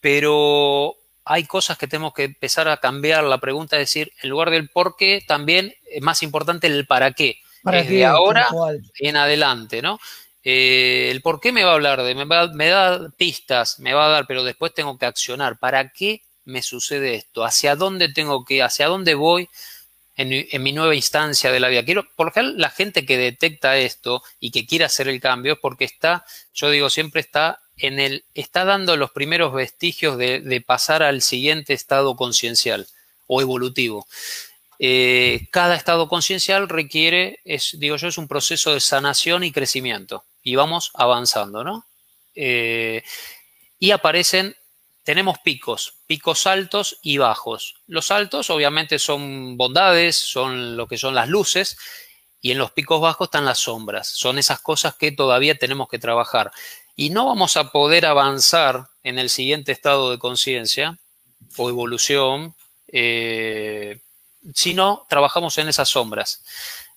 pero 0.00 0.96
hay 1.28 1.44
cosas 1.44 1.76
que 1.76 1.86
tenemos 1.86 2.14
que 2.14 2.24
empezar 2.24 2.68
a 2.68 2.78
cambiar 2.78 3.22
la 3.22 3.36
pregunta, 3.36 3.76
es 3.76 3.82
decir, 3.82 4.12
en 4.22 4.30
lugar 4.30 4.50
del 4.50 4.70
por 4.70 4.96
qué, 4.96 5.22
también 5.26 5.74
es 5.90 6.02
más 6.02 6.22
importante 6.22 6.66
el 6.66 6.86
para 6.86 7.12
qué. 7.12 7.42
¿Para 7.62 7.82
Desde 7.82 8.06
ahora 8.06 8.48
en 8.98 9.16
adelante, 9.16 9.82
¿no? 9.82 10.00
Eh, 10.42 11.08
el 11.10 11.20
por 11.20 11.38
qué 11.38 11.52
me 11.52 11.64
va 11.64 11.72
a 11.72 11.74
hablar 11.74 12.02
de, 12.02 12.14
me, 12.14 12.24
me 12.24 12.68
da 12.68 13.10
pistas, 13.10 13.78
me 13.78 13.92
va 13.92 14.06
a 14.06 14.08
dar, 14.08 14.26
pero 14.26 14.42
después 14.42 14.72
tengo 14.72 14.96
que 14.96 15.04
accionar. 15.04 15.58
¿Para 15.58 15.90
qué 15.90 16.22
me 16.46 16.62
sucede 16.62 17.16
esto? 17.16 17.44
¿Hacia 17.44 17.76
dónde 17.76 18.08
tengo 18.08 18.46
que, 18.46 18.62
hacia 18.62 18.86
dónde 18.86 19.14
voy 19.14 19.50
en, 20.16 20.32
en, 20.32 20.62
mi 20.62 20.72
nueva 20.72 20.94
instancia 20.94 21.52
de 21.52 21.60
la 21.60 21.68
vida? 21.68 21.84
Quiero, 21.84 22.06
por 22.16 22.34
lo 22.34 22.42
la 22.54 22.70
gente 22.70 23.04
que 23.04 23.18
detecta 23.18 23.76
esto 23.76 24.22
y 24.40 24.50
que 24.50 24.64
quiere 24.64 24.86
hacer 24.86 25.08
el 25.08 25.20
cambio 25.20 25.54
es 25.54 25.58
porque 25.58 25.84
está, 25.84 26.24
yo 26.54 26.70
digo 26.70 26.88
siempre 26.88 27.20
está 27.20 27.60
en 27.78 28.00
el, 28.00 28.24
está 28.34 28.64
dando 28.64 28.96
los 28.96 29.10
primeros 29.10 29.52
vestigios 29.52 30.18
de, 30.18 30.62
pasar 30.66 31.02
al 31.02 31.22
siguiente 31.22 31.74
estado 31.74 32.16
conciencial 32.16 32.86
o 33.26 33.40
evolutivo. 33.40 34.06
Eh, 34.78 35.48
cada 35.50 35.74
estado 35.74 36.08
conciencial 36.08 36.68
requiere, 36.68 37.40
digo 37.74 37.96
yo, 37.96 38.08
es 38.08 38.18
un 38.18 38.28
proceso 38.28 38.74
de 38.74 38.80
sanación 38.80 39.44
y 39.44 39.52
crecimiento. 39.52 40.24
Y 40.42 40.56
vamos 40.56 40.90
avanzando, 40.94 41.64
¿no? 41.64 41.86
Eh, 42.34 43.02
y 43.78 43.90
aparecen, 43.90 44.56
tenemos 45.04 45.38
picos, 45.38 45.94
picos 46.06 46.46
altos 46.46 46.98
y 47.02 47.18
bajos. 47.18 47.76
Los 47.86 48.10
altos 48.10 48.50
obviamente 48.50 48.98
son 48.98 49.56
bondades, 49.56 50.16
son 50.16 50.76
lo 50.76 50.86
que 50.86 50.98
son 50.98 51.14
las 51.14 51.28
luces, 51.28 51.76
y 52.40 52.52
en 52.52 52.58
los 52.58 52.70
picos 52.70 53.00
bajos 53.00 53.26
están 53.26 53.44
las 53.44 53.58
sombras. 53.58 54.08
Son 54.08 54.38
esas 54.38 54.60
cosas 54.60 54.94
que 54.94 55.12
todavía 55.12 55.56
tenemos 55.56 55.88
que 55.88 55.98
trabajar 55.98 56.52
y 56.98 57.10
no 57.10 57.26
vamos 57.26 57.56
a 57.56 57.70
poder 57.70 58.06
avanzar 58.06 58.88
en 59.04 59.20
el 59.20 59.30
siguiente 59.30 59.70
estado 59.70 60.10
de 60.10 60.18
conciencia 60.18 60.98
o 61.56 61.68
evolución 61.68 62.56
eh, 62.88 64.00
si 64.52 64.74
no 64.74 65.06
trabajamos 65.08 65.56
en 65.58 65.68
esas 65.68 65.90
sombras. 65.90 66.42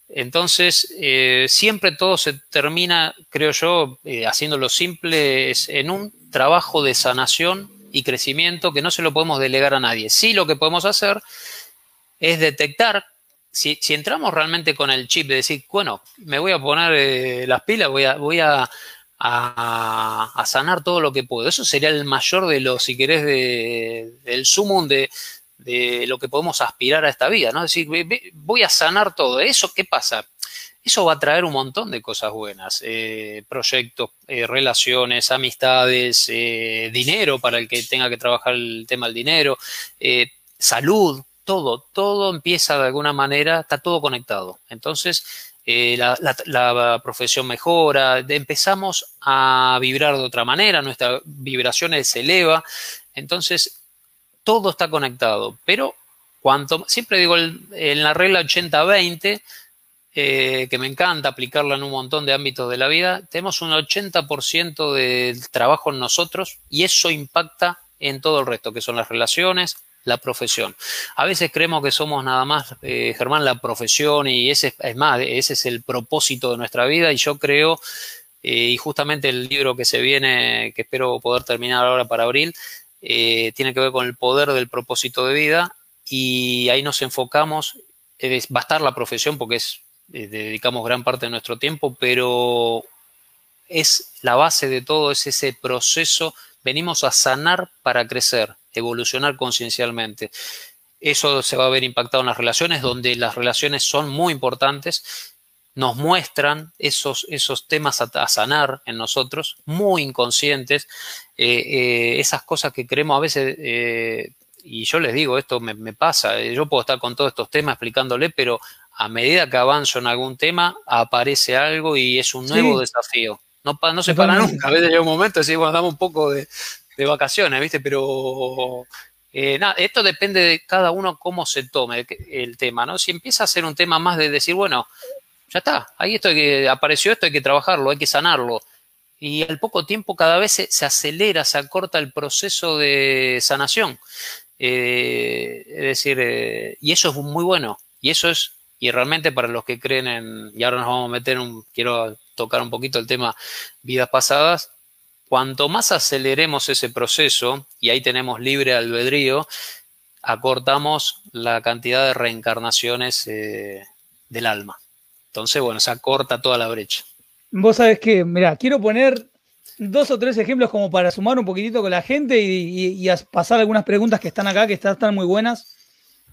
Entonces, 0.09 0.91
eh, 0.99 1.45
siempre 1.47 1.91
todo 1.91 2.17
se 2.17 2.33
termina, 2.49 3.13
creo 3.29 3.51
yo, 3.51 3.99
eh, 4.03 4.25
haciéndolo 4.25 4.69
simple, 4.69 5.53
en 5.67 5.91
un 5.91 6.31
trabajo 6.31 6.81
de 6.81 6.95
sanación 6.95 7.71
y 7.91 8.01
crecimiento 8.01 8.73
que 8.73 8.81
no 8.81 8.89
se 8.89 9.03
lo 9.03 9.13
podemos 9.13 9.39
delegar 9.39 9.75
a 9.75 9.79
nadie. 9.79 10.09
Sí 10.09 10.33
lo 10.33 10.47
que 10.47 10.55
podemos 10.55 10.85
hacer 10.85 11.21
es 12.19 12.39
detectar, 12.39 13.05
si, 13.51 13.77
entramos 13.89 14.33
realmente 14.33 14.73
con 14.73 14.89
el 14.89 15.07
chip 15.07 15.27
de 15.27 15.35
decir, 15.35 15.63
bueno, 15.71 16.01
me 16.17 16.39
voy 16.39 16.53
a 16.53 16.59
poner 16.59 17.47
las 17.47 17.61
pilas, 17.61 17.89
voy 17.89 18.05
a, 18.05 18.15
voy 18.15 18.39
a 18.39 18.67
a, 19.23 20.43
sanar 20.45 20.83
todo 20.83 20.99
lo 20.99 21.13
que 21.13 21.23
puedo. 21.23 21.47
Eso 21.47 21.63
sería 21.63 21.89
el 21.89 22.05
mayor 22.05 22.47
de 22.47 22.59
los, 22.59 22.83
si 22.83 22.97
querés, 22.97 23.23
de, 23.23 24.13
del 24.23 24.45
sumum 24.45 24.87
de, 24.87 25.09
de 25.59 26.05
lo 26.07 26.17
que 26.17 26.27
podemos 26.27 26.59
aspirar 26.61 27.05
a 27.05 27.09
esta 27.09 27.29
vida, 27.29 27.51
¿no? 27.51 27.63
Es 27.63 27.71
decir, 27.71 27.87
voy 28.33 28.63
a 28.63 28.69
sanar 28.69 29.15
todo. 29.15 29.39
¿Eso 29.39 29.71
qué 29.73 29.85
pasa? 29.85 30.25
Eso 30.83 31.05
va 31.05 31.13
a 31.13 31.19
traer 31.19 31.45
un 31.45 31.53
montón 31.53 31.91
de 31.91 32.01
cosas 32.01 32.31
buenas, 32.31 32.81
eh, 32.83 33.43
proyectos, 33.47 34.09
eh, 34.27 34.47
relaciones, 34.47 35.29
amistades, 35.31 36.25
eh, 36.29 36.89
dinero 36.91 37.37
para 37.37 37.59
el 37.59 37.67
que 37.67 37.83
tenga 37.83 38.09
que 38.09 38.17
trabajar 38.17 38.55
el 38.55 38.85
tema 38.87 39.05
del 39.05 39.13
dinero, 39.13 39.57
salud, 40.57 41.21
todo, 41.43 41.85
todo 41.93 42.33
empieza 42.33 42.79
de 42.79 42.87
alguna 42.87 43.13
manera, 43.13 43.59
está 43.59 43.77
todo 43.77 44.01
conectado. 44.01 44.59
Entonces, 44.69 45.50
eh, 45.71 45.97
la, 45.97 47.01
profesión 47.03 47.47
mejora, 47.47 48.19
empezamos 48.19 49.05
a 49.21 49.77
vibrar 49.81 50.15
de 50.15 50.23
otra 50.23 50.45
manera, 50.45 50.81
nuestra 50.81 51.21
vibración 51.23 51.91
se 52.03 52.21
eleva, 52.21 52.63
entonces 53.13 53.81
todo 54.43 54.71
está 54.71 54.89
conectado, 54.89 55.57
pero 55.65 55.95
cuanto, 56.41 56.85
siempre 56.87 57.19
digo 57.19 57.37
en 57.37 58.03
la 58.03 58.13
regla 58.13 58.41
80-20, 58.41 59.41
eh, 60.13 60.67
que 60.69 60.77
me 60.77 60.87
encanta 60.87 61.29
aplicarla 61.29 61.75
en 61.75 61.83
un 61.83 61.91
montón 61.91 62.25
de 62.25 62.33
ámbitos 62.33 62.69
de 62.69 62.75
la 62.75 62.89
vida, 62.89 63.21
tenemos 63.29 63.61
un 63.61 63.71
80% 63.71 64.93
del 64.93 65.49
trabajo 65.49 65.91
en 65.91 65.99
nosotros 65.99 66.59
y 66.69 66.83
eso 66.83 67.09
impacta 67.09 67.79
en 67.97 68.19
todo 68.19 68.41
el 68.41 68.45
resto, 68.45 68.73
que 68.73 68.81
son 68.81 68.97
las 68.97 69.07
relaciones, 69.07 69.77
la 70.03 70.17
profesión. 70.17 70.75
A 71.15 71.25
veces 71.25 71.51
creemos 71.51 71.83
que 71.83 71.91
somos 71.91 72.23
nada 72.23 72.45
más, 72.45 72.75
eh, 72.81 73.13
Germán, 73.17 73.45
la 73.45 73.59
profesión 73.59 74.27
y 74.27 74.49
ese 74.49 74.73
es 74.79 74.95
más, 74.95 75.19
ese 75.21 75.53
es 75.53 75.65
el 75.65 75.83
propósito 75.83 76.51
de 76.51 76.57
nuestra 76.57 76.85
vida 76.85 77.11
y 77.11 77.17
yo 77.17 77.37
creo, 77.37 77.79
eh, 78.43 78.69
y 78.69 78.77
justamente 78.77 79.29
el 79.29 79.47
libro 79.47 79.75
que 79.75 79.85
se 79.85 80.01
viene, 80.01 80.73
que 80.75 80.83
espero 80.83 81.19
poder 81.19 81.43
terminar 81.43 81.85
ahora 81.85 82.05
para 82.05 82.23
abril, 82.23 82.53
eh, 83.01 83.51
tiene 83.55 83.73
que 83.73 83.79
ver 83.79 83.91
con 83.91 84.05
el 84.05 84.15
poder 84.15 84.51
del 84.53 84.69
propósito 84.69 85.25
de 85.27 85.33
vida 85.33 85.75
y 86.05 86.69
ahí 86.69 86.83
nos 86.83 87.01
enfocamos, 87.01 87.77
va 88.23 88.59
a 88.59 88.63
estar 88.63 88.81
la 88.81 88.95
profesión 88.95 89.37
porque 89.37 89.55
es, 89.55 89.81
dedicamos 90.07 90.85
gran 90.85 91.03
parte 91.03 91.25
de 91.27 91.31
nuestro 91.31 91.57
tiempo, 91.57 91.95
pero 91.99 92.83
es 93.69 94.11
la 94.21 94.35
base 94.35 94.67
de 94.67 94.81
todo, 94.81 95.11
es 95.11 95.25
ese 95.27 95.53
proceso, 95.59 96.35
venimos 96.63 97.03
a 97.03 97.11
sanar 97.11 97.71
para 97.81 98.07
crecer 98.07 98.55
evolucionar 98.73 99.35
conciencialmente. 99.35 100.31
Eso 100.99 101.41
se 101.41 101.57
va 101.57 101.65
a 101.65 101.69
ver 101.69 101.83
impactado 101.83 102.21
en 102.21 102.27
las 102.27 102.37
relaciones, 102.37 102.81
donde 102.81 103.15
las 103.15 103.35
relaciones 103.35 103.83
son 103.83 104.09
muy 104.09 104.33
importantes, 104.33 105.33
nos 105.73 105.95
muestran 105.95 106.73
esos, 106.77 107.25
esos 107.29 107.67
temas 107.67 108.01
a, 108.01 108.27
sanar 108.27 108.81
en 108.85 108.97
nosotros, 108.97 109.57
muy 109.65 110.03
inconscientes, 110.03 110.87
eh, 111.37 111.59
eh, 111.65 112.19
esas 112.19 112.43
cosas 112.43 112.73
que 112.73 112.85
creemos 112.85 113.17
a 113.17 113.21
veces, 113.21 113.55
eh, 113.57 114.33
y 114.63 114.85
yo 114.85 114.99
les 114.99 115.13
digo, 115.13 115.39
esto 115.39 115.59
me, 115.59 115.93
pasa, 115.93 116.39
yo 116.39 116.67
puedo 116.67 116.81
estar 116.81 116.99
con 116.99 117.15
todos 117.15 117.29
estos 117.29 117.49
temas 117.49 117.73
explicándole, 117.73 118.29
pero 118.29 118.59
a 118.93 119.07
medida 119.07 119.49
que 119.49 119.57
avanzo 119.57 119.97
en 119.97 120.07
algún 120.07 120.37
tema, 120.37 120.75
aparece 120.85 121.57
algo 121.57 121.97
y 121.97 122.19
es 122.19 122.35
un 122.35 122.45
nuevo 122.45 122.79
desafío. 122.79 123.41
No, 123.63 123.79
no 123.93 124.03
se 124.03 124.15
para 124.15 124.35
nunca. 124.35 124.67
A 124.67 124.71
veces 124.71 124.89
llega 124.89 125.01
un 125.01 125.07
momento 125.07 125.39
y 125.39 125.41
decimos, 125.41 125.71
damos 125.71 125.93
un 125.93 125.97
poco 125.97 126.31
de, 126.31 126.47
de 126.97 127.05
vacaciones, 127.05 127.59
¿viste? 127.61 127.79
Pero 127.79 128.85
eh, 129.33 129.57
nada, 129.59 129.73
esto 129.77 130.03
depende 130.03 130.41
de 130.41 130.59
cada 130.65 130.91
uno 130.91 131.17
cómo 131.17 131.45
se 131.45 131.63
tome 131.69 132.05
el, 132.29 132.57
tema, 132.57 132.85
¿no? 132.85 132.97
Si 132.97 133.11
empieza 133.11 133.43
a 133.43 133.47
ser 133.47 133.63
un 133.65 133.75
tema 133.75 133.97
más 133.97 134.17
de 134.17 134.29
decir, 134.29 134.55
bueno, 134.55 134.87
ya 135.49 135.59
está, 135.59 135.87
ahí 135.97 136.15
esto 136.15 136.29
que 136.29 136.67
apareció 136.67 137.11
esto, 137.11 137.25
hay 137.25 137.31
que 137.31 137.41
trabajarlo, 137.41 137.89
hay 137.89 137.97
que 137.97 138.07
sanarlo. 138.07 138.61
Y 139.19 139.43
al 139.43 139.59
poco 139.59 139.85
tiempo 139.85 140.15
cada 140.15 140.37
vez 140.37 140.51
se, 140.69 140.85
acelera, 140.85 141.45
se 141.45 141.57
acorta 141.57 141.99
el 141.99 142.11
proceso 142.11 142.77
de 142.77 143.39
sanación. 143.41 143.99
Eh, 144.59 145.63
es 145.67 145.81
decir, 145.81 146.17
eh, 146.19 146.77
y 146.81 146.91
eso 146.91 147.09
es 147.09 147.15
muy 147.15 147.43
bueno. 147.43 147.77
Y 148.01 148.09
eso 148.09 148.29
es, 148.29 148.53
y 148.79 148.91
realmente 148.91 149.31
para 149.31 149.47
los 149.47 149.63
que 149.63 149.79
creen 149.79 150.07
en, 150.07 150.51
y 150.55 150.63
ahora 150.63 150.77
nos 150.77 150.87
vamos 150.87 151.09
a 151.09 151.11
meter 151.11 151.39
un, 151.39 151.63
quiero 151.73 152.17
tocar 152.35 152.61
un 152.61 152.69
poquito 152.69 152.99
el 152.99 153.07
tema 153.07 153.35
vidas 153.81 154.09
pasadas, 154.09 154.71
Cuanto 155.31 155.69
más 155.69 155.93
aceleremos 155.93 156.67
ese 156.67 156.89
proceso, 156.89 157.65
y 157.79 157.89
ahí 157.89 158.01
tenemos 158.01 158.41
libre 158.41 158.73
albedrío, 158.73 159.47
acortamos 160.21 161.21
la 161.31 161.61
cantidad 161.61 162.05
de 162.05 162.13
reencarnaciones 162.13 163.27
eh, 163.27 163.81
del 164.27 164.45
alma. 164.45 164.77
Entonces, 165.27 165.61
bueno, 165.61 165.79
se 165.79 165.89
acorta 165.89 166.41
toda 166.41 166.57
la 166.57 166.67
brecha. 166.67 167.05
Vos 167.49 167.77
sabés 167.77 168.01
que, 168.01 168.25
mira, 168.25 168.57
quiero 168.57 168.81
poner 168.81 169.25
dos 169.77 170.11
o 170.11 170.19
tres 170.19 170.37
ejemplos 170.37 170.69
como 170.69 170.91
para 170.91 171.09
sumar 171.11 171.39
un 171.39 171.45
poquitito 171.45 171.81
con 171.81 171.91
la 171.91 172.01
gente 172.01 172.37
y, 172.37 173.07
pasar 173.31 173.61
algunas 173.61 173.85
preguntas 173.85 174.19
que 174.19 174.27
están 174.27 174.47
acá, 174.47 174.67
que 174.67 174.73
están, 174.73 175.15
muy 175.15 175.25
buenas. 175.25 175.77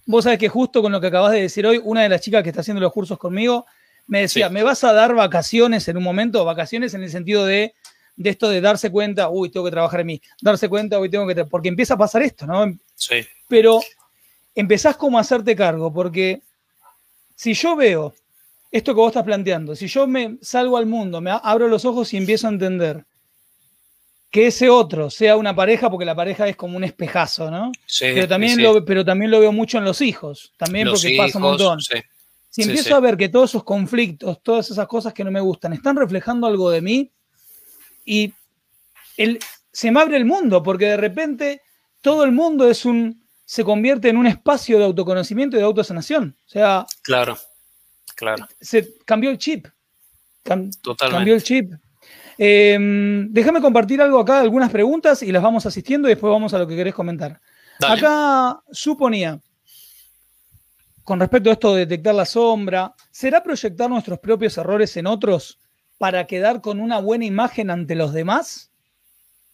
Vos 0.06 0.24
sabés 0.24 0.40
que 0.40 0.48
justo 0.48 0.82
con 0.82 0.90
lo 0.90 1.00
que 1.00 1.06
acabas 1.06 1.30
de 1.30 1.42
decir 1.42 1.64
hoy, 1.64 1.80
una 1.84 2.02
de 2.02 2.08
las 2.08 2.20
chicas 2.20 2.42
que 2.42 2.48
está 2.48 2.62
haciendo 2.62 2.80
los 2.80 2.92
cursos 2.92 3.16
conmigo 3.16 3.64
me 4.08 4.22
decía, 4.22 4.48
¿me 4.48 4.64
vas 4.64 4.82
a 4.82 4.92
dar 4.92 5.14
vacaciones 5.14 5.86
en 5.86 5.96
un 5.96 6.02
momento? 6.02 6.44
Vacaciones 6.44 6.94
en 6.94 7.04
el 7.04 7.10
sentido 7.10 7.46
de 7.46 7.74
de 8.18 8.30
esto 8.30 8.50
de 8.50 8.60
darse 8.60 8.90
cuenta, 8.90 9.30
uy, 9.30 9.48
tengo 9.48 9.64
que 9.64 9.70
trabajar 9.70 10.00
en 10.00 10.08
mí, 10.08 10.22
darse 10.42 10.68
cuenta, 10.68 10.98
uy, 10.98 11.08
tengo 11.08 11.26
que... 11.26 11.44
Porque 11.44 11.68
empieza 11.68 11.94
a 11.94 11.98
pasar 11.98 12.20
esto, 12.22 12.46
¿no? 12.46 12.76
Sí. 12.96 13.24
Pero 13.46 13.80
empezás 14.56 14.96
como 14.96 15.18
a 15.18 15.20
hacerte 15.20 15.54
cargo, 15.54 15.92
porque 15.92 16.42
si 17.36 17.54
yo 17.54 17.76
veo 17.76 18.12
esto 18.72 18.92
que 18.92 19.00
vos 19.00 19.10
estás 19.10 19.22
planteando, 19.22 19.76
si 19.76 19.86
yo 19.86 20.08
me 20.08 20.36
salgo 20.42 20.76
al 20.76 20.86
mundo, 20.86 21.20
me 21.20 21.30
abro 21.30 21.68
los 21.68 21.84
ojos 21.84 22.12
y 22.12 22.16
empiezo 22.16 22.48
a 22.48 22.50
entender 22.50 23.04
que 24.30 24.48
ese 24.48 24.68
otro 24.68 25.10
sea 25.10 25.36
una 25.36 25.54
pareja, 25.54 25.88
porque 25.88 26.04
la 26.04 26.16
pareja 26.16 26.48
es 26.48 26.56
como 26.56 26.76
un 26.76 26.82
espejazo, 26.82 27.52
¿no? 27.52 27.70
Sí, 27.86 28.06
pero, 28.12 28.26
también 28.26 28.60
Lo, 28.60 28.84
pero 28.84 29.04
también 29.04 29.30
lo 29.30 29.38
veo 29.38 29.52
mucho 29.52 29.78
en 29.78 29.84
los 29.84 30.00
hijos, 30.02 30.52
también 30.56 30.88
porque 30.88 31.16
pasa 31.16 31.38
un 31.38 31.42
montón. 31.42 31.78
Si 32.48 32.62
empiezo 32.62 32.96
a 32.96 33.00
ver 33.00 33.16
que 33.16 33.28
todos 33.28 33.50
esos 33.50 33.64
conflictos, 33.64 34.42
todas 34.42 34.70
esas 34.70 34.86
cosas 34.86 35.12
que 35.12 35.24
no 35.24 35.30
me 35.30 35.40
gustan, 35.40 35.72
están 35.72 35.96
reflejando 35.96 36.46
algo 36.46 36.70
de 36.70 36.80
mí, 36.80 37.12
y 38.04 38.32
el, 39.16 39.38
se 39.70 39.90
me 39.90 40.00
abre 40.00 40.16
el 40.16 40.24
mundo, 40.24 40.62
porque 40.62 40.86
de 40.86 40.96
repente 40.96 41.62
todo 42.00 42.24
el 42.24 42.32
mundo 42.32 42.68
es 42.68 42.84
un, 42.84 43.22
se 43.44 43.64
convierte 43.64 44.08
en 44.08 44.16
un 44.16 44.26
espacio 44.26 44.78
de 44.78 44.84
autoconocimiento 44.84 45.56
y 45.56 45.60
de 45.60 45.66
autosanación. 45.66 46.36
O 46.46 46.48
sea, 46.48 46.86
claro, 47.02 47.38
claro. 48.14 48.48
Se 48.60 48.96
cambió 49.04 49.30
el 49.30 49.38
chip. 49.38 49.66
Cambió 50.42 51.34
el 51.34 51.42
chip. 51.42 51.72
Em, 52.38 53.32
déjame 53.32 53.60
compartir 53.60 54.00
algo 54.00 54.20
acá, 54.20 54.40
algunas 54.40 54.70
preguntas 54.70 55.22
y 55.22 55.32
las 55.32 55.42
vamos 55.42 55.66
asistiendo 55.66 56.08
y 56.08 56.12
después 56.12 56.30
vamos 56.30 56.54
a 56.54 56.58
lo 56.58 56.66
que 56.66 56.76
querés 56.76 56.94
comentar. 56.94 57.40
Acá 57.80 58.60
suponía, 58.70 59.40
con 61.08 61.20
respecto 61.20 61.48
a 61.48 61.54
esto 61.54 61.74
de 61.74 61.86
detectar 61.86 62.14
la 62.14 62.26
sombra, 62.26 62.94
¿será 63.10 63.42
proyectar 63.42 63.88
nuestros 63.88 64.18
propios 64.18 64.58
errores 64.58 64.94
en 64.98 65.06
otros 65.06 65.58
para 65.96 66.26
quedar 66.26 66.60
con 66.60 66.80
una 66.80 66.98
buena 66.98 67.24
imagen 67.24 67.70
ante 67.70 67.94
los 67.94 68.12
demás? 68.12 68.70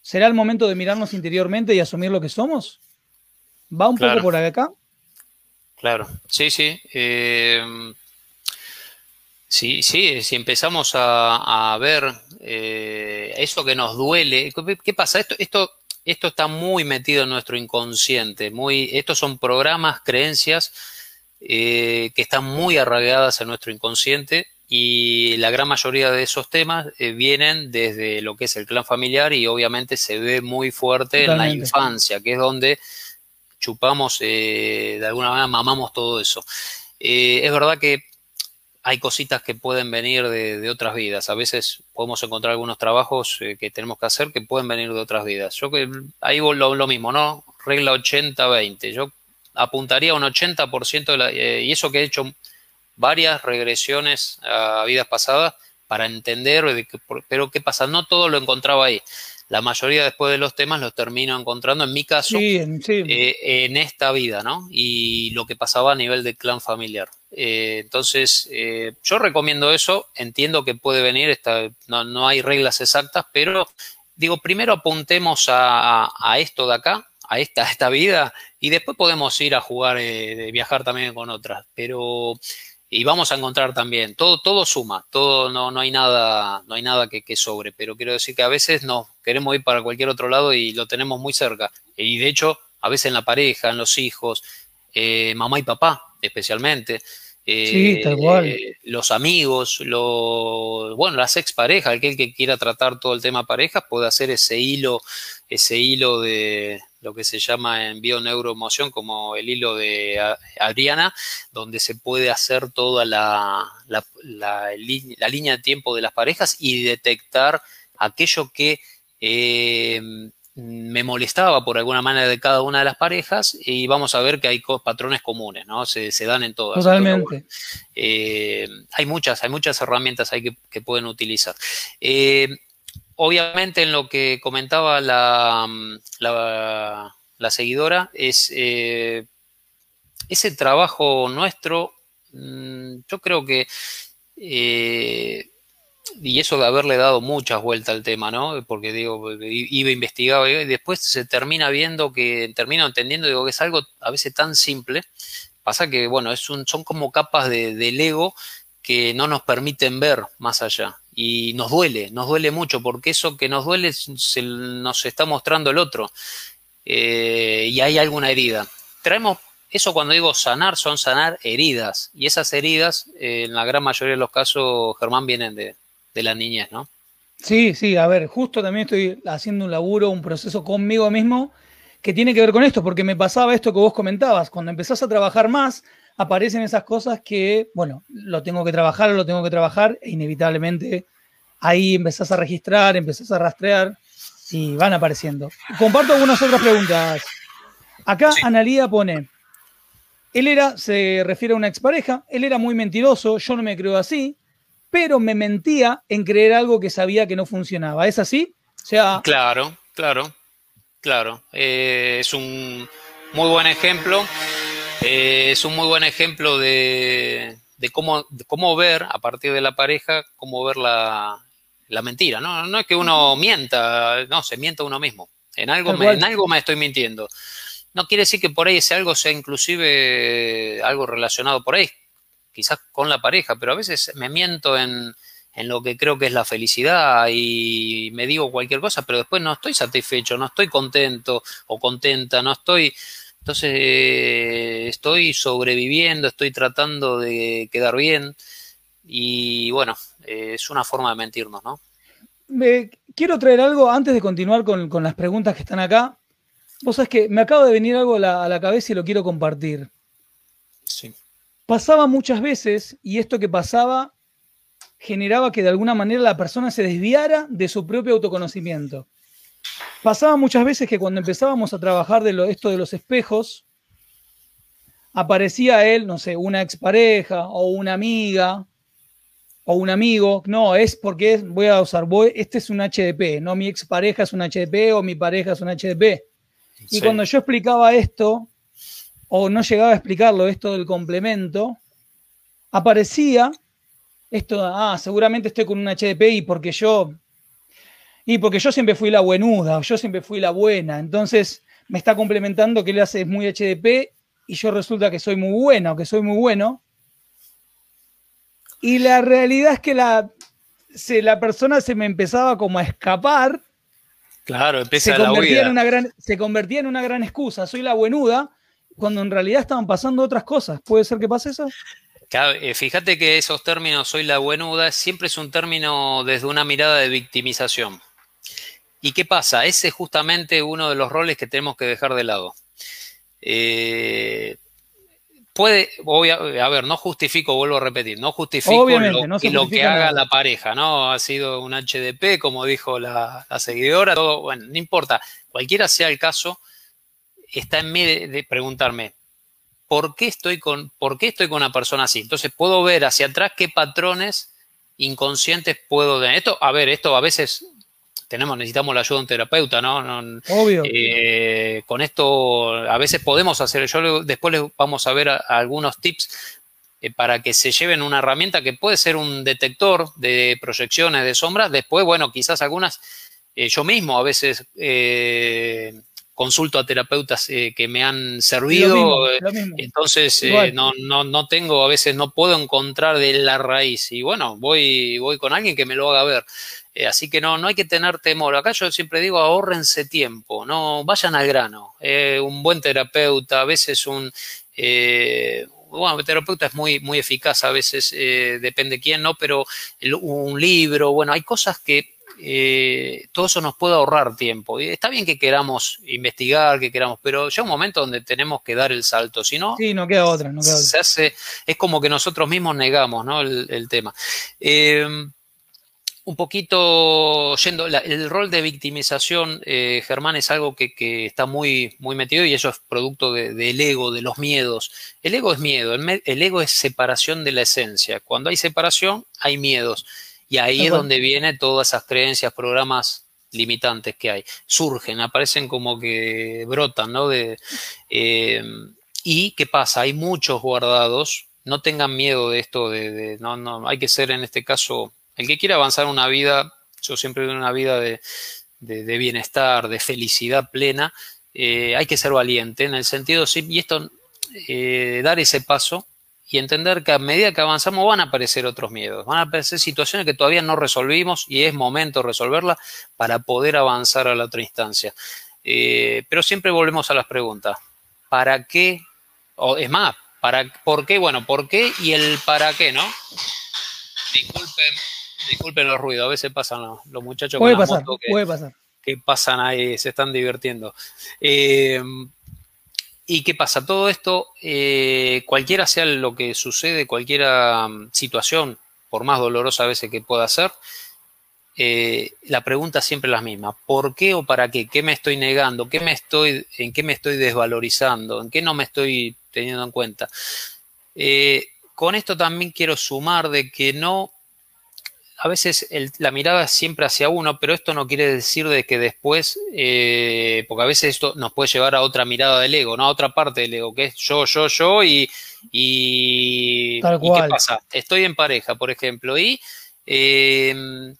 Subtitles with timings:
[0.03, 2.81] ¿Será el momento de mirarnos interiormente y asumir lo que somos?
[3.71, 4.69] ¿Va un poco por acá?
[5.77, 6.77] Claro, sí, sí.
[6.93, 7.62] Eh,
[9.47, 12.03] sí, sí, si empezamos a, ver
[12.40, 15.21] eh, eso que nos duele, ¿qué pasa?
[15.21, 15.71] Esto, esto,
[16.05, 20.73] esto está muy metido en nuestro inconsciente, muy, estos son programas, creencias
[21.40, 26.87] eh, que están muy arraigadas en nuestro inconsciente y la gran mayoría de esos temas
[26.99, 31.25] eh, vienen desde lo que es el clan familiar y obviamente se ve muy fuerte
[31.25, 32.79] en la infancia, que es donde
[33.61, 36.44] chupamos, eh, de alguna manera mamamos todo eso.
[36.99, 38.05] Es verdad que
[38.83, 41.29] hay cositas que pueden venir de, otras vidas.
[41.29, 45.25] A veces podemos encontrar algunos trabajos que tenemos que hacer que pueden venir de otras
[45.25, 45.55] vidas.
[45.57, 47.44] Yo que ahí lo, lo mismo, ¿no?
[47.66, 48.92] Regla 80-20.
[48.92, 49.11] Yo
[49.55, 52.33] apuntaría a un 80% de la, y eso que he hecho
[52.97, 55.55] varias regresiones a vidas pasadas
[55.87, 56.87] para entender, de
[57.29, 59.03] pero qué pasa, no todo lo encontraba ahí.
[59.49, 64.11] La mayoría después de los temas los termino encontrando, en mi caso, eh, en esta
[64.11, 64.67] vida, ¿no?
[64.71, 67.11] Y lo que pasaba a nivel de clan familiar.
[67.31, 72.81] Eh, entonces, eh, yo recomiendo eso, entiendo que puede venir, esta, no, no, hay reglas
[72.81, 73.69] exactas, pero
[74.17, 78.97] digo, primero apuntemos a, a esto de acá, a esta, a esta vida, y después
[78.97, 79.99] podemos ir a jugar,
[80.53, 81.66] viajar también con otras.
[81.75, 82.38] Pero
[82.97, 86.83] y vamos a encontrar también, todo, todo suma, todo no, no hay nada, no hay
[86.83, 90.09] nada que, que, sobre, pero quiero decir que a veces no, queremos ir para cualquier
[90.11, 91.73] otro lado y lo tenemos muy cerca.
[91.97, 94.44] Y de hecho, a veces en la pareja, en los hijos,
[94.94, 97.03] eh, mamá y papá especialmente.
[97.44, 98.47] sí, tal cual.
[98.47, 103.83] Eh, los amigos, los, bueno, las exparejas, aquel que quiera tratar todo el tema parejas
[103.90, 105.01] puede hacer ese hilo,
[105.49, 110.19] ese hilo de, lo que se llama en bioneuroemoción como el hilo de
[110.59, 111.14] Adriana,
[111.53, 117.62] donde se puede hacer toda la, la, línea de tiempo de las parejas y detectar
[117.99, 118.81] aquello que
[119.21, 120.01] eh,
[120.55, 124.40] me molestaba por alguna manera de cada una de las parejas y vamos a ver
[124.40, 125.85] que hay patrones comunes, ¿no?
[125.85, 126.83] Se, dan en todas.
[126.83, 127.45] Totalmente.
[127.95, 131.55] Eh, hay muchas, hay muchas herramientas ahí que, pueden utilizar.
[132.01, 132.49] Eh,
[133.16, 135.68] obviamente en lo que comentaba la,
[136.18, 139.27] la, seguidora es eh,
[140.29, 141.92] ese trabajo nuestro,
[142.33, 143.66] mm, yo creo que
[146.20, 148.62] y eso de haberle dado muchas vueltas al tema, ¿no?
[148.66, 153.61] Porque digo, iba investigado y después se termina viendo que, termino entendiendo, digo, que es
[153.61, 155.03] algo a veces tan simple.
[155.62, 158.35] Pasa que, bueno, es un, son como capas de, del ego
[158.85, 160.99] que no nos permiten ver más allá.
[161.14, 165.70] Y nos duele, nos duele mucho, porque eso que nos duele se, nos está mostrando
[165.70, 166.11] el otro.
[166.85, 168.66] Eh, y hay alguna herida.
[169.03, 169.38] Traemos,
[169.70, 172.11] eso cuando digo sanar, son sanar heridas.
[172.12, 175.77] Y esas heridas, en la gran mayoría de los casos, Germán, vienen de,
[176.12, 176.87] de la niñez, ¿no?
[177.38, 181.53] Sí, sí, a ver, justo también estoy haciendo un laburo, un proceso conmigo mismo
[182.03, 185.03] que tiene que ver con esto, porque me pasaba esto que vos comentabas, cuando empezás
[185.03, 185.83] a trabajar más,
[186.16, 191.07] aparecen esas cosas que, bueno, lo tengo que trabajar, lo tengo que trabajar, e inevitablemente
[191.61, 193.96] ahí empezás a registrar, empezás a rastrear
[194.50, 195.50] y van apareciendo.
[195.79, 197.22] Comparto algunas otras preguntas.
[198.05, 199.29] Acá Analía pone,
[200.35, 203.96] él era, se refiere a una expareja, él era muy mentiroso, yo no me creo
[203.96, 204.37] así,
[204.90, 208.07] pero me mentía en creer algo que sabía que no funcionaba.
[208.07, 208.55] ¿Es así?
[208.83, 210.33] O sea, claro, claro,
[211.00, 211.42] claro.
[211.53, 212.88] Eh, es un
[213.33, 214.24] muy buen ejemplo.
[215.05, 217.59] Eh, es un muy buen ejemplo de,
[217.93, 221.40] cómo, cómo ver a partir de la pareja, cómo ver la,
[222.03, 222.40] mentira.
[222.40, 222.67] ¿no?
[222.67, 225.29] no es que uno mienta, no, se mienta uno mismo.
[225.57, 227.29] En algo, me, en algo me estoy mintiendo.
[227.93, 231.88] No quiere decir que por ahí ese algo sea inclusive algo relacionado por ahí
[232.55, 235.14] quizás con la pareja, pero a veces me miento en,
[235.57, 239.53] lo que creo que es la felicidad y me digo cualquier cosa, pero después no
[239.53, 242.95] estoy satisfecho, no estoy contento o contenta, no estoy...
[243.44, 248.35] Entonces eh, estoy sobreviviendo, estoy tratando de quedar bien
[249.04, 251.78] y bueno, eh, es una forma de mentirnos, ¿no?
[253.14, 256.16] quiero traer algo antes de continuar con, las preguntas que están acá.
[256.80, 259.04] Vos sabés que me acaba de venir algo a la, a la cabeza y lo
[259.04, 259.90] quiero compartir.
[260.85, 261.12] Sí.
[261.66, 264.14] Pasaba muchas veces, y esto que pasaba
[264.98, 269.07] generaba que de alguna manera la persona se desviara de su propio autoconocimiento.
[270.05, 273.64] Pasaba muchas veces que cuando empezábamos a trabajar de lo, esto de los espejos,
[275.14, 278.67] aparecía él, no sé, una expareja o una amiga
[279.64, 280.43] o un amigo.
[280.45, 284.35] No, es porque voy a usar, voy, este es un HDP, no mi expareja es
[284.35, 286.23] un HDP o mi pareja es un HDP.
[286.90, 288.47] Y cuando yo explicaba esto,
[289.29, 291.79] o no llegaba a explicarlo esto del complemento,
[292.73, 293.51] aparecía
[294.31, 297.14] esto, ah, seguramente estoy con un HDP y porque yo,
[298.26, 302.16] y porque yo siempre fui la buenuda, yo siempre fui la buena, entonces me está
[302.16, 304.12] complementando que él hace muy HDP
[304.46, 306.82] y yo resulta que soy muy buena o que soy muy bueno.
[308.80, 310.30] Y la realidad es que la,
[310.94, 313.62] se, la persona se me empezaba como a escapar.
[314.44, 317.66] Claro, empieza se convertía En una gran, se convertía en una gran excusa.
[317.66, 318.50] Soy la buenuda,
[318.96, 320.80] cuando en realidad estaban pasando otras cosas.
[320.84, 321.66] ¿Puede ser que pase eso?
[322.60, 326.98] Eh, fíjate que esos términos, soy la buenuda, siempre es un término desde una mirada
[326.98, 328.00] de victimización.
[329.05, 329.67] ¿Y qué pasa?
[329.67, 332.55] Ese es justamente uno de los roles que tenemos que dejar de lado.
[333.43, 334.57] Eh,
[335.53, 335.90] puede,
[336.33, 341.12] a, ver, no justifico, vuelvo a repetir, no justifico lo, que haga la pareja, ¿no?
[341.12, 346.09] Ha sido un HDP, como dijo la, la seguidora, todo, bueno, no importa, cualquiera sea
[346.09, 346.59] el caso,
[347.53, 349.12] está en mí de, preguntarme,
[349.87, 352.21] ¿por qué, estoy con, ¿por qué estoy con una persona así?
[352.21, 354.55] Entonces puedo ver hacia atrás qué patrones
[354.97, 356.37] inconscientes puedo tener.
[356.37, 357.67] Esto, a ver, esto a veces
[358.28, 360.40] tenemos, necesitamos la ayuda de un terapeuta, ¿no?
[360.48, 360.82] Obvio.
[360.84, 366.60] Eh, con esto a veces podemos hacer, yo después les vamos a ver algunos tips
[367.00, 371.34] eh, para que se lleven una herramienta que puede ser un detector de proyecciones de
[371.34, 371.70] sombras.
[371.70, 373.00] Después, bueno, quizás algunas,
[373.54, 374.64] eh, yo mismo a veces
[376.35, 379.38] consulto a terapeutas eh, que me han servido, eh,
[379.77, 384.23] entonces eh, no, no, no, tengo, a veces no puedo encontrar de la raíz y
[384.23, 386.44] bueno, voy, voy con alguien que me lo haga ver.
[387.06, 388.56] así que no, no hay que tener temor.
[388.56, 391.94] Acá yo siempre digo, ahórrense tiempo, no vayan al grano.
[392.42, 394.33] un buen terapeuta, a veces un...
[395.88, 399.35] bueno, el terapeuta es muy, muy eficaz, a veces depende quién, ¿no?
[399.35, 399.67] Pero
[400.21, 404.80] un libro, bueno, hay cosas que eh, todo eso nos puede ahorrar tiempo.
[404.80, 408.74] Y está bien que queramos investigar, que queramos, pero llega un momento donde tenemos que
[408.74, 409.44] dar el salto.
[409.44, 410.52] Si no, sí, no queda otra.
[410.52, 411.35] No queda hace,
[411.66, 413.40] es como que nosotros mismos negamos ¿no?
[413.40, 414.14] el, tema.
[414.60, 415.06] Eh,
[416.26, 422.16] un poquito yendo, el rol de victimización, eh, Germán, es algo que, está muy, muy
[422.16, 424.90] metido y eso es producto del ego, de los miedos.
[425.22, 428.20] El ego es miedo, el, ego es separación de la esencia.
[428.20, 430.06] Cuando hay separación, hay miedos.
[430.49, 434.45] Y ahí es donde vienen todas esas creencias, programas limitantes que hay.
[434.67, 437.29] Surgen, aparecen como que brotan, ¿no?
[437.29, 437.59] De,
[438.11, 438.63] eh,
[439.23, 440.03] y ¿qué pasa?
[440.03, 441.47] Hay muchos guardados.
[441.65, 445.47] No tengan miedo de esto, de, no, no, hay que ser en este caso el
[445.47, 446.73] que quiera avanzar una vida,
[447.03, 448.21] yo siempre digo una vida de,
[448.81, 451.13] bienestar, de felicidad plena,
[451.55, 454.11] eh, hay que ser valiente en el sentido, sí, y esto,
[454.69, 456.07] eh, dar ese paso
[456.55, 459.81] y entender que a medida que avanzamos van a aparecer otros miedos, van a aparecer
[459.81, 462.79] situaciones que todavía no resolvimos y es momento de resolverlas
[463.17, 465.13] para poder avanzar a la otra instancia.
[465.65, 467.77] Eh, pero siempre volvemos a las preguntas.
[468.29, 469.00] ¿Para qué?
[469.57, 471.19] O es más, ¿para, ¿por qué?
[471.19, 473.02] Bueno, ¿por qué y el para qué, no?
[474.33, 474.94] Disculpen,
[475.50, 478.73] Disculpen los ruidos, a veces pasan los, muchachos puede pasar, que, puede pasar.
[479.02, 480.94] que pasan ahí, se están divirtiendo.
[481.40, 482.00] Eh,
[483.27, 483.87] ¿Y qué pasa?
[483.87, 489.87] Todo esto, eh, cualquiera sea lo que sucede, cualquiera mm, situación, por más dolorosa a
[489.87, 490.72] veces que pueda ser,
[491.77, 493.77] eh, la pregunta siempre es la misma.
[493.87, 494.87] ¿Por qué o para qué?
[494.87, 495.88] ¿Qué me estoy negando?
[495.88, 498.40] ¿Qué me estoy, ¿En qué me estoy desvalorizando?
[498.42, 500.29] ¿En qué no me estoy teniendo en cuenta?
[501.94, 504.33] con esto también quiero sumar de que no
[505.37, 508.98] a veces la mirada es siempre hacia uno, pero esto no quiere decir de que
[508.98, 513.04] después, eh, porque a veces esto nos puede llevar a otra mirada del ego, ¿no?
[513.04, 515.28] A otra parte del ego, que es yo, yo, yo y,
[515.72, 517.80] y, ¿qué pasa?
[517.92, 519.60] Estoy en pareja, por ejemplo, y
[520.06, 520.74] eh,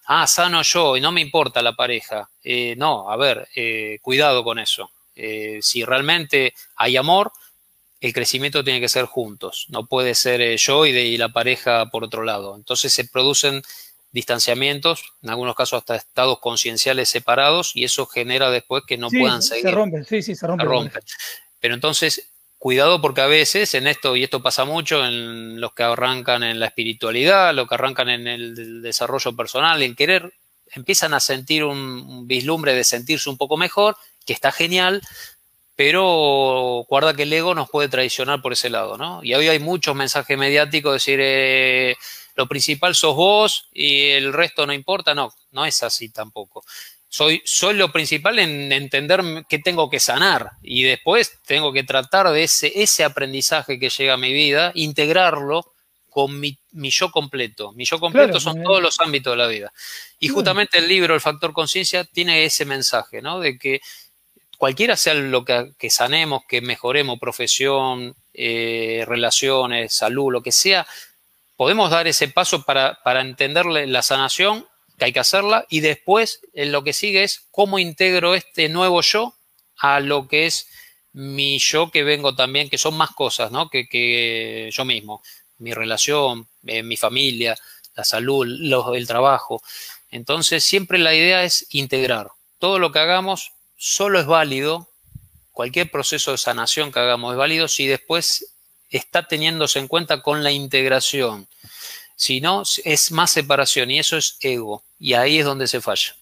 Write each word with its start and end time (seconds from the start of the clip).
ah, 0.06 0.26
sano 0.26 0.62
yo 0.62 0.96
y 0.96 1.00
no 1.00 1.10
me 1.10 1.20
importa 1.20 1.60
la 1.60 1.74
pareja. 1.74 2.30
Eh, 2.42 2.74
no, 2.76 3.10
a 3.10 3.16
ver, 3.16 3.48
cuidado 4.00 4.44
con 4.44 4.58
eso. 4.60 4.90
si 5.60 5.84
realmente 5.84 6.54
hay 6.76 6.96
amor, 6.96 7.32
el 8.00 8.12
crecimiento 8.12 8.62
tiene 8.62 8.80
que 8.80 8.88
ser 8.88 9.06
juntos, 9.06 9.66
no 9.70 9.86
puede 9.86 10.14
ser 10.14 10.56
yo 10.56 10.86
y, 10.86 10.92
de, 10.92 11.04
y 11.04 11.16
la 11.16 11.30
pareja 11.30 11.86
por 11.86 12.04
otro 12.04 12.22
lado. 12.22 12.54
Entonces 12.54 12.92
se 12.92 13.06
producen 13.06 13.62
distanciamientos, 14.14 15.12
en 15.22 15.30
algunos 15.30 15.56
casos 15.56 15.78
hasta 15.78 15.96
estados 15.96 16.38
concienciales 16.38 17.08
separados, 17.08 17.72
y 17.74 17.82
eso 17.82 18.06
genera 18.06 18.48
después 18.48 18.84
que 18.86 18.96
no 18.96 19.10
puedan 19.10 19.42
seguir. 19.42 19.64
Se 19.64 19.70
rompen, 19.72 20.04
sí, 20.04 20.22
sí, 20.22 20.36
se 20.36 20.46
rompen. 20.46 20.92
Pero 21.58 21.74
entonces, 21.74 22.30
cuidado 22.56 23.00
porque 23.00 23.22
a 23.22 23.26
veces 23.26 23.74
en 23.74 23.88
esto, 23.88 24.14
y 24.14 24.22
esto 24.22 24.40
pasa 24.40 24.64
mucho 24.64 25.04
en 25.04 25.60
los 25.60 25.74
que 25.74 25.82
arrancan 25.82 26.44
en 26.44 26.60
la 26.60 26.66
espiritualidad, 26.66 27.52
los 27.54 27.68
que 27.68 27.74
arrancan 27.74 28.08
en 28.08 28.28
el 28.28 28.82
desarrollo 28.82 29.34
personal, 29.34 29.82
en 29.82 29.96
querer, 29.96 30.32
empiezan 30.72 31.12
a 31.12 31.18
sentir 31.18 31.64
un, 31.64 32.28
vislumbre 32.28 32.72
de 32.72 32.84
sentirse 32.84 33.28
un 33.28 33.36
poco 33.36 33.56
mejor, 33.56 33.96
que 34.24 34.32
está 34.32 34.52
genial, 34.52 35.02
pero 35.74 36.86
guarda 36.88 37.14
que 37.14 37.24
el 37.24 37.32
ego 37.32 37.52
nos 37.52 37.68
puede 37.68 37.88
traicionar 37.88 38.40
por 38.40 38.52
ese 38.52 38.70
lado, 38.70 38.96
¿no? 38.96 39.24
Y 39.24 39.34
hoy 39.34 39.48
hay 39.48 39.58
muchos 39.58 39.96
mensajes 39.96 40.38
mediáticos, 40.38 40.92
decir, 40.92 41.18
eh, 41.20 41.96
lo 42.35 42.47
principal 42.49 42.95
sos 42.95 43.16
vos 43.16 43.68
y 43.72 44.09
el 44.11 44.32
resto 44.32 44.66
no 44.66 44.72
importa. 44.72 45.14
No, 45.14 45.32
no 45.53 45.64
es 45.64 45.82
así 45.82 46.09
tampoco. 46.09 46.64
Soy, 47.09 47.43
soy 47.45 47.74
lo 47.74 47.93
principal 47.93 48.41
en 48.41 48.72
entender 48.72 49.22
qué 49.49 49.61
tengo 49.61 49.89
que 49.89 50.01
sanar 50.01 50.51
y 50.62 50.82
después 50.82 51.39
tengo 51.47 51.72
que 51.72 51.85
tratar 51.85 52.28
de 52.30 52.43
ese, 52.43 52.72
ese 52.82 53.05
aprendizaje 53.05 53.78
que 53.78 53.89
llega 53.89 54.14
a 54.14 54.18
mi 54.18 54.32
vida, 54.32 54.72
integrarlo 54.74 55.74
con 56.14 56.39
mi, 56.39 56.57
yo 56.72 57.11
completo. 57.11 57.72
Mi 57.72 57.85
yo 57.85 57.99
completo 57.99 58.39
son 58.39 58.62
todos 58.62 58.80
los 58.80 59.01
ámbitos 59.01 59.32
de 59.32 59.37
la 59.37 59.49
vida. 59.49 59.72
Y 60.20 60.28
justamente 60.28 60.78
el 60.78 60.87
libro, 60.87 61.12
El 61.12 61.20
Factor 61.20 61.53
Conciencia, 61.53 62.05
tiene 62.05 62.45
ese 62.45 62.64
mensaje, 62.64 63.20
¿no? 63.20 63.41
De 63.41 63.59
que 63.59 63.80
cualquiera 64.57 64.97
sea 64.97 65.14
lo 65.14 65.45
que, 65.45 65.91
sanemos, 65.91 66.43
que 66.49 66.61
mejoremos, 66.61 67.18
profesión, 67.18 68.14
eh, 68.32 69.05
relaciones, 69.09 69.93
salud, 69.93 70.32
lo 70.32 70.41
que 70.41 70.53
sea, 70.53 70.87
podemos 71.57 71.90
dar 71.90 72.07
ese 72.07 72.28
paso 72.28 72.62
para, 72.62 73.00
para 73.02 73.20
entender 73.20 73.66
la 73.66 74.02
sanación, 74.02 74.66
que 74.98 75.07
hay 75.07 75.12
que 75.12 75.20
hacerla, 75.20 75.66
y 75.68 75.80
después 75.80 76.40
lo 76.55 76.84
que 76.84 76.92
sigue 76.92 77.24
es 77.24 77.46
cómo 77.50 77.78
integro 77.78 78.34
este 78.34 78.68
nuevo 78.68 79.00
yo 79.00 79.34
a 79.78 80.00
lo 80.00 80.28
que 80.28 80.46
es 80.46 80.68
mi 81.12 81.59
yo 81.59 81.90
que 81.90 82.02
vengo 82.02 82.34
también, 82.34 82.68
que 82.68 82.78
son 82.78 82.96
más 82.96 83.11
cosas, 83.11 83.50
¿no? 83.50 83.70
Que, 83.70 84.70
yo 84.72 84.84
mismo, 84.84 85.22
mi 85.59 85.72
relación, 85.72 86.48
eh, 86.66 86.82
mi 86.82 86.96
familia, 86.96 87.57
la 87.94 88.05
salud, 88.05 88.46
el 88.94 89.07
trabajo. 89.07 89.62
Entonces, 90.11 90.64
siempre 90.64 90.98
la 90.98 91.14
idea 91.14 91.44
es 91.44 91.66
integrar. 91.70 92.30
Todo 92.59 92.78
lo 92.78 92.92
que 92.92 92.98
hagamos 92.98 93.52
solo 93.76 94.18
es 94.18 94.26
válido, 94.26 94.88
cualquier 95.52 95.90
proceso 95.90 96.32
de 96.32 96.38
sanación 96.38 96.90
que 96.90 96.98
hagamos 96.98 97.32
es 97.32 97.38
válido 97.38 97.68
si 97.68 97.86
después 97.86 98.53
está 98.97 99.26
teniéndose 99.26 99.78
en 99.78 99.88
cuenta 99.88 100.22
con 100.22 100.42
la 100.42 100.53
integración. 100.53 101.47
Si 102.16 102.40
no, 102.40 102.62
es 102.84 103.11
más 103.12 103.30
separación 103.30 103.90
y 103.90 103.99
eso 103.99 104.16
es 104.16 104.36
ego. 104.40 104.82
Y 104.99 105.14
ahí 105.14 105.38
es 105.38 105.45
donde 105.45 105.66
se 105.66 105.80
falla. 105.80 106.14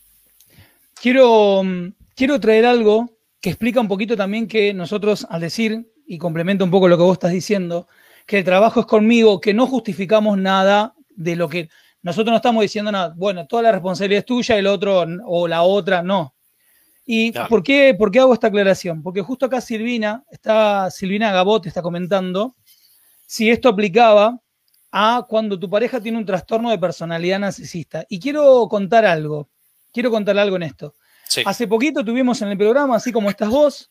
Quiero, 0.94 1.62
mm, 1.62 1.92
quiero 2.14 2.40
traer 2.40 2.64
algo 2.64 3.10
que 3.40 3.50
explica 3.50 3.80
un 3.80 3.88
poquito 3.88 4.16
también 4.16 4.46
que 4.46 4.72
nosotros, 4.72 5.26
al 5.28 5.40
decir, 5.42 5.92
y 6.06 6.16
complementa 6.16 6.64
un 6.64 6.70
poco 6.70 6.88
lo 6.88 6.96
que 6.96 7.02
vos 7.02 7.14
estás 7.14 7.32
diciendo, 7.32 7.88
que 8.24 8.38
el 8.38 8.44
trabajo 8.44 8.80
es 8.80 8.86
conmigo, 8.86 9.40
que 9.40 9.52
no 9.52 9.66
justificamos 9.66 10.38
nada 10.38 10.94
de 11.14 11.36
lo 11.36 11.48
que 11.48 11.68
nosotros 12.02 12.30
no 12.30 12.36
estamos 12.36 12.62
diciendo 12.62 12.90
nada. 12.90 13.12
Bueno, 13.16 13.46
toda 13.46 13.62
la 13.62 13.72
responsabilidad 13.72 14.20
es 14.20 14.26
tuya, 14.26 14.56
el 14.56 14.66
otro 14.66 15.04
o 15.26 15.46
la 15.46 15.62
otra 15.62 16.02
no. 16.02 16.34
¿Y 17.04 17.32
por, 17.32 17.62
qué, 17.62 17.94
por 17.98 18.10
qué 18.10 18.20
hago 18.20 18.32
esta 18.32 18.46
aclaración? 18.46 19.02
Porque 19.02 19.22
justo 19.22 19.46
acá 19.46 19.60
Silvina, 19.60 20.24
está, 20.30 20.90
Silvina 20.90 21.32
Gabot 21.32 21.66
está 21.66 21.82
comentando 21.82 22.54
si 23.32 23.48
esto 23.48 23.70
aplicaba 23.70 24.38
a 24.90 25.24
cuando 25.26 25.58
tu 25.58 25.70
pareja 25.70 25.98
tiene 26.02 26.18
un 26.18 26.26
trastorno 26.26 26.68
de 26.68 26.78
personalidad 26.78 27.38
narcisista. 27.38 28.04
Y 28.10 28.20
quiero 28.20 28.68
contar 28.68 29.06
algo, 29.06 29.48
quiero 29.90 30.10
contar 30.10 30.36
algo 30.38 30.56
en 30.56 30.64
esto. 30.64 30.96
Hace 31.46 31.66
poquito 31.66 32.04
tuvimos 32.04 32.42
en 32.42 32.48
el 32.48 32.58
programa, 32.58 32.96
así 32.96 33.10
como 33.10 33.30
estás 33.30 33.48
vos, 33.48 33.90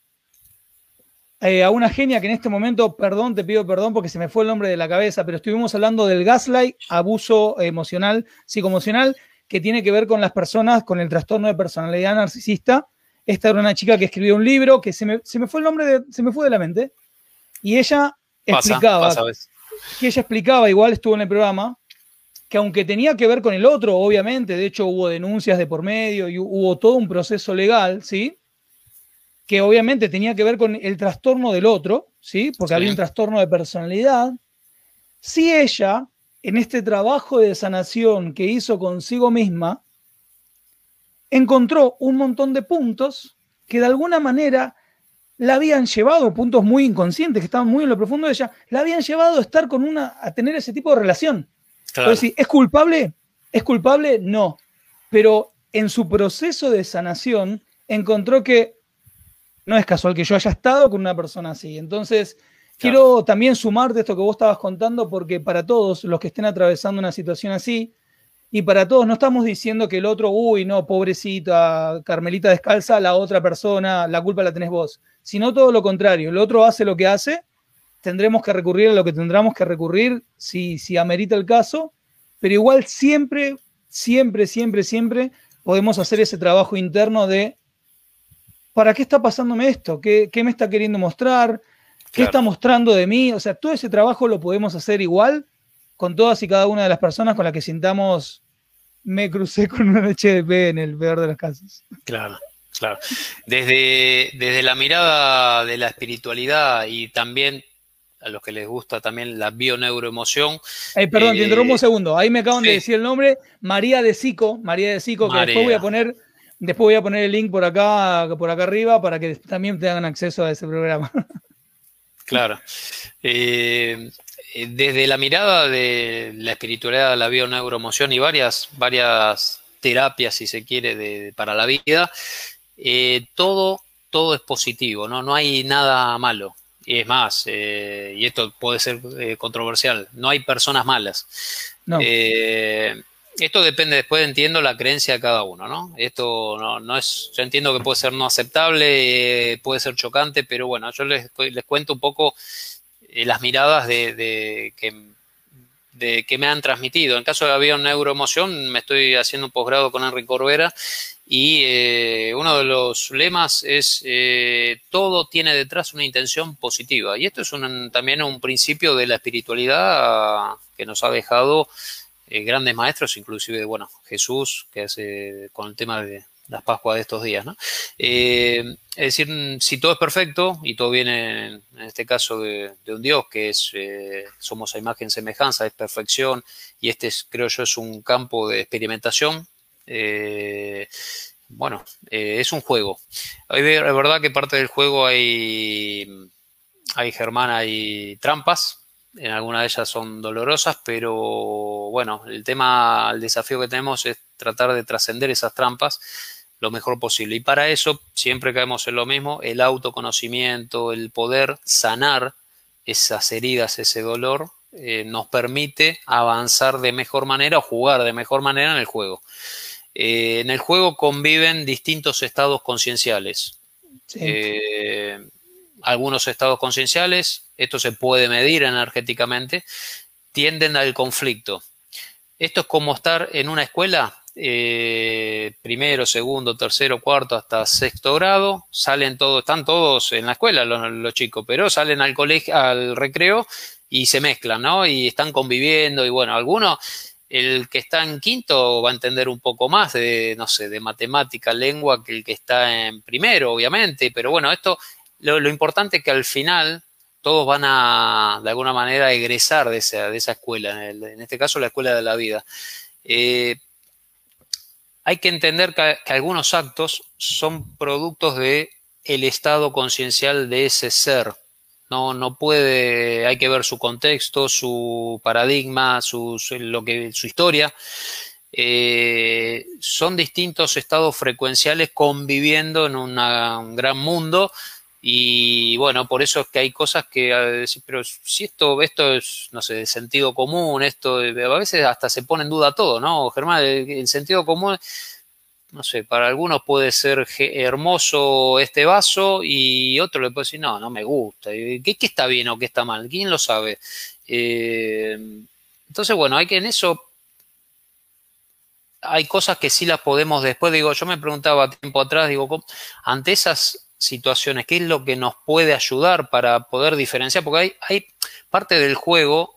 eh, 1.39 1.63
a 1.63 1.71
una 1.71 1.89
genia 1.89 2.21
que 2.21 2.27
en 2.27 2.33
este 2.33 2.49
momento, 2.49 2.95
perdón, 2.95 3.33
te 3.33 3.43
pido 3.43 3.65
perdón 3.65 3.95
porque 3.95 4.09
se 4.09 4.19
me 4.19 4.29
fue 4.29 4.43
el 4.43 4.47
nombre 4.49 4.69
de 4.69 4.77
la 4.77 4.87
cabeza, 4.87 5.25
pero 5.25 5.37
estuvimos 5.37 5.73
hablando 5.73 6.05
del 6.05 6.23
gaslight, 6.23 6.75
abuso 6.89 7.59
emocional, 7.59 8.27
psicoemocional, 8.45 9.17
que 9.47 9.59
tiene 9.59 9.81
que 9.81 9.91
ver 9.91 10.05
con 10.05 10.21
las 10.21 10.33
personas 10.33 10.83
con 10.83 10.99
el 10.99 11.09
trastorno 11.09 11.47
de 11.47 11.55
personalidad 11.55 12.13
narcisista. 12.13 12.89
Esta 13.25 13.49
era 13.49 13.59
una 13.59 13.73
chica 13.73 13.97
que 13.97 14.05
escribió 14.05 14.35
un 14.35 14.45
libro 14.45 14.79
que 14.79 14.93
se 14.93 15.07
me, 15.07 15.19
se 15.23 15.39
me 15.39 15.47
fue 15.47 15.61
el 15.61 15.63
nombre, 15.63 15.85
de, 15.85 16.01
se 16.11 16.21
me 16.21 16.31
fue 16.31 16.45
de 16.45 16.51
la 16.51 16.59
mente, 16.59 16.93
y 17.63 17.79
ella 17.79 18.15
explicaba, 18.51 19.13
que 19.99 20.07
ella 20.07 20.21
explicaba, 20.21 20.69
igual 20.69 20.93
estuvo 20.93 21.15
en 21.15 21.21
el 21.21 21.27
programa, 21.27 21.77
que 22.47 22.57
aunque 22.57 22.83
tenía 22.83 23.15
que 23.15 23.27
ver 23.27 23.41
con 23.41 23.53
el 23.53 23.65
otro, 23.65 23.97
obviamente, 23.97 24.57
de 24.57 24.65
hecho 24.65 24.85
hubo 24.85 25.07
denuncias 25.07 25.57
de 25.57 25.67
por 25.67 25.83
medio 25.83 26.27
y 26.27 26.37
hubo 26.37 26.77
todo 26.77 26.95
un 26.95 27.07
proceso 27.07 27.55
legal, 27.55 28.03
¿sí? 28.03 28.37
Que 29.47 29.61
obviamente 29.61 30.09
tenía 30.09 30.35
que 30.35 30.43
ver 30.43 30.57
con 30.57 30.75
el 30.75 30.97
trastorno 30.97 31.53
del 31.53 31.65
otro, 31.65 32.09
¿sí? 32.19 32.51
Porque 32.57 32.73
había 32.73 32.89
un 32.89 32.95
trastorno 32.95 33.39
de 33.39 33.47
personalidad. 33.47 34.33
Si 35.21 35.53
ella, 35.53 36.07
en 36.43 36.57
este 36.57 36.81
trabajo 36.81 37.39
de 37.39 37.55
sanación 37.55 38.33
que 38.33 38.43
hizo 38.43 38.77
consigo 38.77 39.31
misma, 39.31 39.81
encontró 41.29 41.95
un 41.99 42.17
montón 42.17 42.51
de 42.51 42.63
puntos 42.63 43.37
que 43.65 43.79
de 43.79 43.85
alguna 43.85 44.19
manera 44.19 44.75
la 45.41 45.55
habían 45.55 45.87
llevado, 45.87 46.31
puntos 46.35 46.63
muy 46.63 46.85
inconscientes 46.85 47.41
que 47.41 47.45
estaban 47.45 47.67
muy 47.67 47.83
en 47.83 47.89
lo 47.89 47.97
profundo 47.97 48.27
de 48.27 48.33
ella, 48.33 48.51
la 48.69 48.81
habían 48.81 49.01
llevado 49.01 49.39
a 49.39 49.41
estar 49.41 49.67
con 49.67 49.83
una, 49.83 50.15
a 50.21 50.31
tener 50.35 50.53
ese 50.55 50.71
tipo 50.71 50.91
de 50.91 51.01
relación. 51.01 51.49
¿es 52.37 52.47
culpable? 52.47 53.13
¿Es 53.51 53.63
culpable? 53.63 54.19
No. 54.21 54.59
pero 55.09 55.51
en 55.73 55.89
su 55.89 56.07
proceso 56.07 56.69
de 56.69 56.83
sanación 56.83 57.63
encontró 57.87 58.43
que 58.43 58.75
no 59.65 59.75
es 59.77 59.85
casual 59.85 60.13
que 60.13 60.23
yo 60.23 60.35
haya 60.35 60.51
estado 60.51 60.91
con 60.91 61.01
una 61.01 61.15
persona 61.15 61.51
así. 61.51 61.75
Entonces, 61.79 62.37
quiero 62.77 63.25
también 63.25 63.55
sumarte 63.55 64.01
esto 64.01 64.15
que 64.15 64.21
vos 64.21 64.35
estabas 64.35 64.59
contando, 64.59 65.09
porque 65.09 65.39
para 65.39 65.65
todos 65.65 66.03
los 66.03 66.19
que 66.19 66.27
estén 66.27 66.45
atravesando 66.45 66.99
una 66.99 67.11
situación 67.11 67.51
así, 67.51 67.95
y 68.51 68.61
para 68.63 68.87
todos, 68.87 69.07
no 69.07 69.13
estamos 69.13 69.45
diciendo 69.45 69.87
que 69.87 69.97
el 69.97 70.05
otro, 70.05 70.29
uy, 70.29 70.65
no, 70.65 70.85
pobrecita, 70.85 72.01
Carmelita 72.03 72.49
descalza, 72.49 72.99
la 72.99 73.15
otra 73.15 73.41
persona, 73.41 74.07
la 74.07 74.21
culpa 74.21 74.43
la 74.43 74.53
tenés 74.53 74.69
vos, 74.69 75.01
sino 75.23 75.53
todo 75.53 75.71
lo 75.71 75.81
contrario. 75.81 76.29
El 76.29 76.37
otro 76.37 76.65
hace 76.65 76.83
lo 76.83 76.97
que 76.97 77.07
hace, 77.07 77.45
tendremos 78.01 78.41
que 78.41 78.51
recurrir 78.51 78.89
a 78.89 78.93
lo 78.93 79.05
que 79.05 79.13
tendremos 79.13 79.53
que 79.53 79.63
recurrir 79.63 80.25
si, 80.35 80.77
si 80.77 80.97
amerita 80.97 81.35
el 81.35 81.45
caso, 81.45 81.93
pero 82.41 82.53
igual 82.53 82.85
siempre, 82.85 83.55
siempre, 83.87 84.45
siempre, 84.45 84.83
siempre 84.83 85.31
podemos 85.63 85.97
hacer 85.97 86.19
ese 86.19 86.37
trabajo 86.37 86.75
interno 86.75 87.27
de 87.27 87.57
¿para 88.73 88.93
qué 88.93 89.01
está 89.01 89.21
pasándome 89.21 89.67
esto? 89.67 90.01
¿Qué, 90.01 90.29
me 90.43 90.51
está 90.51 90.69
queriendo 90.69 90.97
mostrar? 90.97 91.61
¿Qué 92.11 92.23
está 92.23 92.41
mostrando 92.41 92.93
de 92.93 93.07
mí? 93.07 93.31
O 93.31 93.39
sea, 93.39 93.55
todo 93.55 93.71
ese 93.71 93.89
trabajo 93.89 94.27
lo 94.27 94.39
podemos 94.39 94.75
hacer 94.75 95.01
igual 95.01 95.45
con 95.95 96.15
todas 96.15 96.41
y 96.43 96.47
cada 96.47 96.67
una 96.67 96.83
de 96.83 96.89
las 96.89 96.97
personas 96.97 97.35
con 97.35 97.45
las 97.45 97.53
que 97.53 97.61
sintamos 97.61 98.40
me 99.03 99.29
crucé 99.29 99.67
con 99.67 99.89
una 99.89 100.09
HDP 100.09 100.51
en 100.69 100.77
el 100.77 100.97
peor 100.97 101.19
de 101.19 101.27
los 101.27 101.37
casos. 101.37 101.83
Claro, 102.03 102.37
claro. 102.77 102.99
Desde, 103.45 104.31
desde 104.33 104.63
la 104.63 104.75
mirada 104.75 105.65
de 105.65 105.77
la 105.77 105.87
espiritualidad 105.87 106.85
y 106.87 107.09
también 107.09 107.63
a 108.21 108.29
los 108.29 108.41
que 108.41 108.51
les 108.51 108.67
gusta 108.67 109.01
también 109.01 109.39
la 109.39 109.49
bioneuroemoción. 109.49 110.59
Eh, 110.95 111.07
perdón, 111.07 111.35
te 111.35 111.43
interrumpo 111.43 111.73
un 111.73 111.79
segundo. 111.79 112.17
Ahí 112.17 112.29
me 112.29 112.39
acaban 112.39 112.63
de 112.63 112.73
decir 112.73 112.95
el 112.95 113.01
nombre, 113.01 113.39
María 113.61 114.03
de 114.03 114.13
Sico, 114.13 114.59
María 114.59 114.93
de 114.93 114.99
Sico, 114.99 115.27
que 115.29 115.39
después 115.39 115.65
voy 115.65 115.73
a 115.73 115.79
poner 115.79 116.15
Después 116.61 116.85
voy 116.85 116.93
a 116.93 117.01
poner 117.01 117.23
el 117.23 117.31
link 117.31 117.49
por 117.49 117.63
acá, 117.63 118.29
por 118.37 118.51
acá 118.51 118.63
arriba, 118.63 119.01
para 119.01 119.19
que 119.19 119.35
también 119.35 119.79
tengan 119.79 120.05
acceso 120.05 120.45
a 120.45 120.51
ese 120.51 120.67
programa. 120.67 121.11
Claro. 122.23 122.61
Eh, 123.21 124.09
desde 124.67 125.07
la 125.07 125.17
mirada 125.17 125.67
de 125.67 126.33
la 126.35 126.53
espiritualidad, 126.53 127.17
la 127.17 127.29
bioneuromoción 127.29 128.11
y 128.11 128.19
varias, 128.19 128.69
varias 128.73 129.61
terapias, 129.79 130.35
si 130.35 130.47
se 130.47 130.63
quiere, 130.63 131.33
para 131.33 131.55
la 131.55 131.65
vida, 131.65 132.11
eh, 132.77 133.25
todo, 133.35 133.81
todo 134.09 134.35
es 134.35 134.41
positivo, 134.41 135.07
¿no? 135.07 135.23
no 135.23 135.35
hay 135.35 135.63
nada 135.63 136.17
malo. 136.17 136.55
Y 136.83 136.99
es 136.99 137.07
más, 137.07 137.43
eh, 137.45 138.13
y 138.17 138.25
esto 138.25 138.53
puede 138.59 138.79
ser 138.79 139.01
controversial, 139.37 140.07
no 140.13 140.29
hay 140.29 140.39
personas 140.39 140.85
malas. 140.85 141.27
No 141.85 141.99
esto 143.39 143.63
depende, 143.63 143.95
después 143.95 144.25
entiendo 144.25 144.61
la 144.61 144.75
creencia 144.75 145.13
de 145.13 145.19
cada 145.19 145.43
uno, 145.43 145.67
¿no? 145.67 145.93
Esto 145.97 146.79
no, 146.81 146.97
es, 146.97 147.31
yo 147.35 147.43
entiendo 147.43 147.75
que 147.75 147.83
puede 147.83 147.95
ser 147.95 148.13
no 148.13 148.25
aceptable, 148.25 149.53
eh, 149.53 149.57
puede 149.59 149.79
ser 149.79 149.95
chocante, 149.95 150.43
pero 150.43 150.67
bueno, 150.67 150.91
yo 150.91 151.05
les, 151.05 151.31
les 151.37 151.63
cuento 151.63 151.93
un 151.93 151.99
poco 151.99 152.33
eh, 152.33 152.37
las 153.11 153.41
miradas 153.41 153.87
de, 153.87 154.73
que, 154.77 156.37
me 156.37 156.47
han 156.47 156.61
transmitido. 156.61 157.17
En 157.17 157.23
caso 157.23 157.45
de 157.45 157.51
había 157.51 157.75
una 157.75 157.89
neuroemoción, 157.89 158.69
me 158.69 158.79
estoy 158.79 159.15
haciendo 159.15 159.47
un 159.47 159.51
posgrado 159.51 159.91
con 159.91 160.03
Enrique 160.03 160.27
Corbera 160.27 160.73
y 161.25 161.63
eh, 161.63 162.33
uno 162.35 162.57
de 162.57 162.63
los 162.63 163.11
lemas 163.11 163.63
es 163.63 164.03
todo 164.89 165.27
tiene 165.27 165.53
detrás 165.53 165.93
una 165.93 166.05
intención 166.05 166.55
positiva. 166.55 167.17
Y 167.17 167.25
esto 167.25 167.41
es 167.41 167.51
también 167.91 168.21
un 168.21 168.39
principio 168.39 168.95
de 168.95 169.07
la 169.07 169.15
espiritualidad 169.15 170.55
que 170.77 170.85
nos 170.85 171.03
ha 171.03 171.11
dejado 171.11 171.67
eh, 172.33 172.43
grandes 172.45 172.73
maestros, 172.73 173.17
inclusive, 173.17 173.65
bueno, 173.65 173.89
Jesús, 174.05 174.65
que 174.73 174.83
hace 174.83 175.49
con 175.51 175.67
el 175.67 175.75
tema 175.75 176.01
de 176.01 176.23
las 176.51 176.63
Pascuas 176.63 176.95
de 176.95 177.01
estos 177.01 177.23
días, 177.23 177.45
¿no? 177.45 177.55
Eh, 177.97 178.75
es 178.95 179.17
decir, 179.17 179.57
si 179.61 179.79
todo 179.79 179.93
es 179.93 179.97
perfecto 179.97 180.59
y 180.63 180.75
todo 180.75 180.89
viene, 180.89 181.45
en 181.45 181.81
este 181.81 182.05
caso, 182.05 182.39
de, 182.41 182.73
un 182.87 183.01
Dios 183.01 183.23
que 183.31 183.49
es, 183.49 183.71
eh, 183.73 184.25
somos 184.37 184.75
a 184.75 184.77
imagen 184.77 185.09
semejanza, 185.09 185.65
es 185.65 185.71
perfección, 185.71 186.43
y 186.81 186.89
este, 186.89 187.07
es, 187.07 187.25
creo 187.27 187.47
yo, 187.47 187.63
es 187.63 187.77
un 187.77 188.01
campo 188.01 188.49
de 188.49 188.59
experimentación, 188.59 189.47
bueno, 191.47 191.83
es 192.09 192.51
un 192.53 192.61
juego. 192.61 192.99
Es 193.49 193.63
verdad 193.63 194.21
que 194.21 194.29
parte 194.29 194.57
del 194.57 194.67
juego 194.67 195.05
hay, 195.05 196.07
hay 196.95 197.11
Germán, 197.11 197.49
hay 197.49 198.17
trampas, 198.17 198.81
en 199.15 199.31
algunas 199.31 199.61
de 199.61 199.67
ellas 199.67 199.89
son 199.89 200.21
dolorosas, 200.21 200.77
pero 200.83 201.13
bueno, 201.91 202.23
el 202.27 202.43
tema, 202.43 203.11
el 203.13 203.19
desafío 203.19 203.59
que 203.59 203.67
tenemos 203.67 204.05
es 204.05 204.17
tratar 204.37 204.73
de 204.73 204.83
trascender 204.83 205.29
esas 205.29 205.53
trampas 205.53 205.99
lo 206.61 206.71
mejor 206.71 206.99
posible. 206.99 207.35
Y 207.35 207.39
para 207.41 207.67
eso 207.67 208.01
siempre 208.13 208.53
caemos 208.53 208.87
en 208.87 208.95
lo 208.95 209.05
mismo, 209.05 209.41
el 209.41 209.59
autoconocimiento, 209.59 210.93
el 210.93 211.09
poder 211.11 211.59
sanar 211.65 212.35
esas 212.85 213.31
heridas, 213.31 213.79
ese 213.79 214.01
dolor, 214.01 214.51
eh, 214.71 215.03
nos 215.05 215.27
permite 215.27 215.99
avanzar 216.05 216.79
de 216.79 216.93
mejor 216.93 217.25
manera 217.25 217.57
o 217.57 217.61
jugar 217.61 218.03
de 218.03 218.13
mejor 218.13 218.41
manera 218.41 218.71
en 218.71 218.77
el 218.77 218.85
juego. 218.85 219.21
Eh, 219.93 220.39
en 220.39 220.51
el 220.51 220.59
juego 220.59 220.95
conviven 220.95 221.65
distintos 221.65 222.23
estados 222.23 222.61
concienciales. 222.61 223.57
Eh, 224.15 225.19
algunos 225.81 226.27
estados 226.27 226.59
concienciales, 226.59 227.47
esto 227.57 227.79
se 227.79 227.91
puede 227.91 228.29
medir 228.29 228.63
energéticamente, 228.63 229.65
tienden 230.31 230.77
al 230.77 230.93
conflicto. 230.93 231.63
Esto 232.37 232.61
es 232.61 232.67
como 232.67 232.93
estar 232.93 233.29
en 233.33 233.49
una 233.49 233.63
escuela, 233.63 234.20
eh, 234.35 235.53
primero, 235.61 236.05
segundo, 236.05 236.55
tercero, 236.55 237.01
cuarto, 237.01 237.35
hasta 237.35 237.65
sexto 237.65 238.13
grado, 238.15 238.65
salen 238.71 239.17
todos, 239.17 239.39
están 239.39 239.65
todos 239.65 240.11
en 240.13 240.25
la 240.25 240.33
escuela 240.33 240.63
los, 240.65 241.13
chicos, 241.13 241.43
pero 241.45 241.69
salen 241.69 242.01
al 242.01 242.13
colegio, 242.13 242.55
al 242.55 242.95
recreo 242.95 243.45
y 243.89 244.05
se 244.05 244.21
mezclan, 244.21 244.61
¿no? 244.61 244.85
Y 244.85 245.07
están 245.07 245.33
conviviendo 245.33 246.05
y 246.05 246.09
bueno, 246.09 246.33
algunos, 246.35 246.77
el 247.29 247.67
que 247.69 247.79
está 247.79 248.03
en 248.03 248.19
quinto 248.19 248.81
va 248.81 248.91
a 248.91 248.93
entender 248.93 249.27
un 249.27 249.39
poco 249.39 249.67
más 249.69 249.93
de, 249.93 250.35
no 250.37 250.47
sé, 250.47 250.69
de 250.69 250.79
matemática, 250.79 251.53
lengua 251.53 252.03
que 252.03 252.13
el 252.13 252.23
que 252.23 252.33
está 252.33 252.87
en 252.87 253.01
primero, 253.01 253.53
obviamente, 253.53 254.11
pero 254.13 254.31
bueno, 254.31 254.51
esto 254.51 254.77
lo, 255.19 255.49
importante 255.49 255.97
es 255.97 256.03
que 256.03 256.11
al 256.11 256.25
final 256.25 256.83
todos 257.21 257.45
van 257.45 257.63
a, 257.65 258.41
de 258.43 258.49
alguna 258.49 258.73
manera, 258.73 259.11
egresar 259.11 259.69
de 259.69 259.77
esa, 259.77 260.09
de 260.09 260.17
esa 260.17 260.33
escuela, 260.33 260.89
en, 260.89 261.21
este 261.21 261.37
caso 261.37 261.59
la 261.59 261.67
escuela 261.67 261.93
de 261.95 262.01
la 262.01 262.15
vida. 262.15 262.43
Eh, 263.03 263.57
hay 265.03 265.17
que 265.17 265.29
entender 265.29 265.73
que, 265.73 265.97
algunos 266.07 266.53
actos 266.53 267.03
son 267.17 267.75
productos 267.77 268.37
de 268.37 268.69
el 269.03 269.23
estado 269.23 269.71
conciencial 269.71 270.49
de 270.49 270.65
ese 270.65 270.91
ser. 270.91 271.33
No, 271.89 272.13
no 272.13 272.37
puede, 272.37 273.25
hay 273.27 273.37
que 273.37 273.49
ver 273.49 273.65
su 273.65 273.77
contexto, 273.77 274.47
su 274.47 275.19
paradigma, 275.23 276.01
su, 276.01 276.39
lo 276.59 276.85
que, 276.85 277.11
su 277.11 277.27
historia. 277.27 277.73
Eh, 278.53 279.65
son 279.79 280.15
distintos 280.15 280.77
estados 280.77 281.15
frecuenciales 281.15 281.91
conviviendo 281.93 282.85
en 282.85 282.95
un 282.95 283.75
gran 283.75 283.97
mundo 283.97 284.51
y 285.03 285.77
bueno, 285.77 286.07
por 286.07 286.21
eso 286.21 286.41
es 286.41 286.47
que 286.49 286.59
hay 286.59 286.71
cosas 286.71 287.05
que, 287.07 287.65
pero 287.85 288.03
si 288.03 288.43
esto, 288.43 288.81
esto 288.83 289.13
es, 289.15 289.47
no 289.51 289.61
sé, 289.61 289.73
de 289.73 289.85
sentido 289.87 290.33
común, 290.35 290.83
esto, 290.83 291.17
a 291.17 291.57
veces 291.57 291.83
hasta 291.85 292.07
se 292.07 292.21
pone 292.23 292.43
en 292.43 292.49
duda 292.51 292.73
todo, 292.73 292.99
¿no? 292.99 293.31
Germán, 293.31 293.63
el, 293.63 294.07
sentido 294.07 294.45
común, 294.45 294.77
no 295.71 295.83
sé, 295.83 296.03
para 296.03 296.27
algunos 296.27 296.61
puede 296.63 296.91
ser 296.91 297.27
hermoso 297.39 298.59
este 298.59 298.85
vaso 298.85 299.41
y 299.43 299.99
otro 299.99 300.21
le 300.21 300.29
puede 300.29 300.43
decir, 300.45 300.59
no, 300.59 300.79
no 300.79 300.91
me 300.91 301.03
gusta. 301.03 301.51
¿Qué, 301.51 301.81
qué 301.99 302.05
está 302.05 302.27
bien 302.27 302.49
o 302.49 302.59
qué 302.59 302.65
está 302.65 302.85
mal? 302.85 303.07
¿Quién 303.09 303.29
lo 303.29 303.39
sabe? 303.39 303.79
Eh, 304.27 305.17
entonces, 305.87 306.15
bueno, 306.15 306.37
hay 306.37 306.45
que 306.45 306.57
en 306.57 306.67
eso 306.67 307.01
hay 309.01 309.25
cosas 309.25 309.57
que 309.57 309.69
sí 309.71 309.85
las 309.85 309.99
podemos 310.01 310.43
después, 310.43 310.71
digo, 310.71 310.93
yo 310.93 311.05
me 311.07 311.17
preguntaba 311.17 311.69
tiempo 311.71 312.01
atrás, 312.01 312.29
digo, 312.29 312.63
ante 313.03 313.31
esas 313.31 313.87
situaciones, 314.01 314.65
qué 314.65 314.77
es 314.77 314.81
lo 314.81 315.05
que 315.05 315.15
nos 315.15 315.35
puede 315.45 315.73
ayudar 315.73 316.29
para 316.29 316.61
poder 316.61 316.95
diferenciar, 316.95 317.43
porque 317.43 317.59
hay, 317.59 317.73
hay 317.87 318.07
parte 318.49 318.79
del 318.79 318.95
juego 318.95 319.55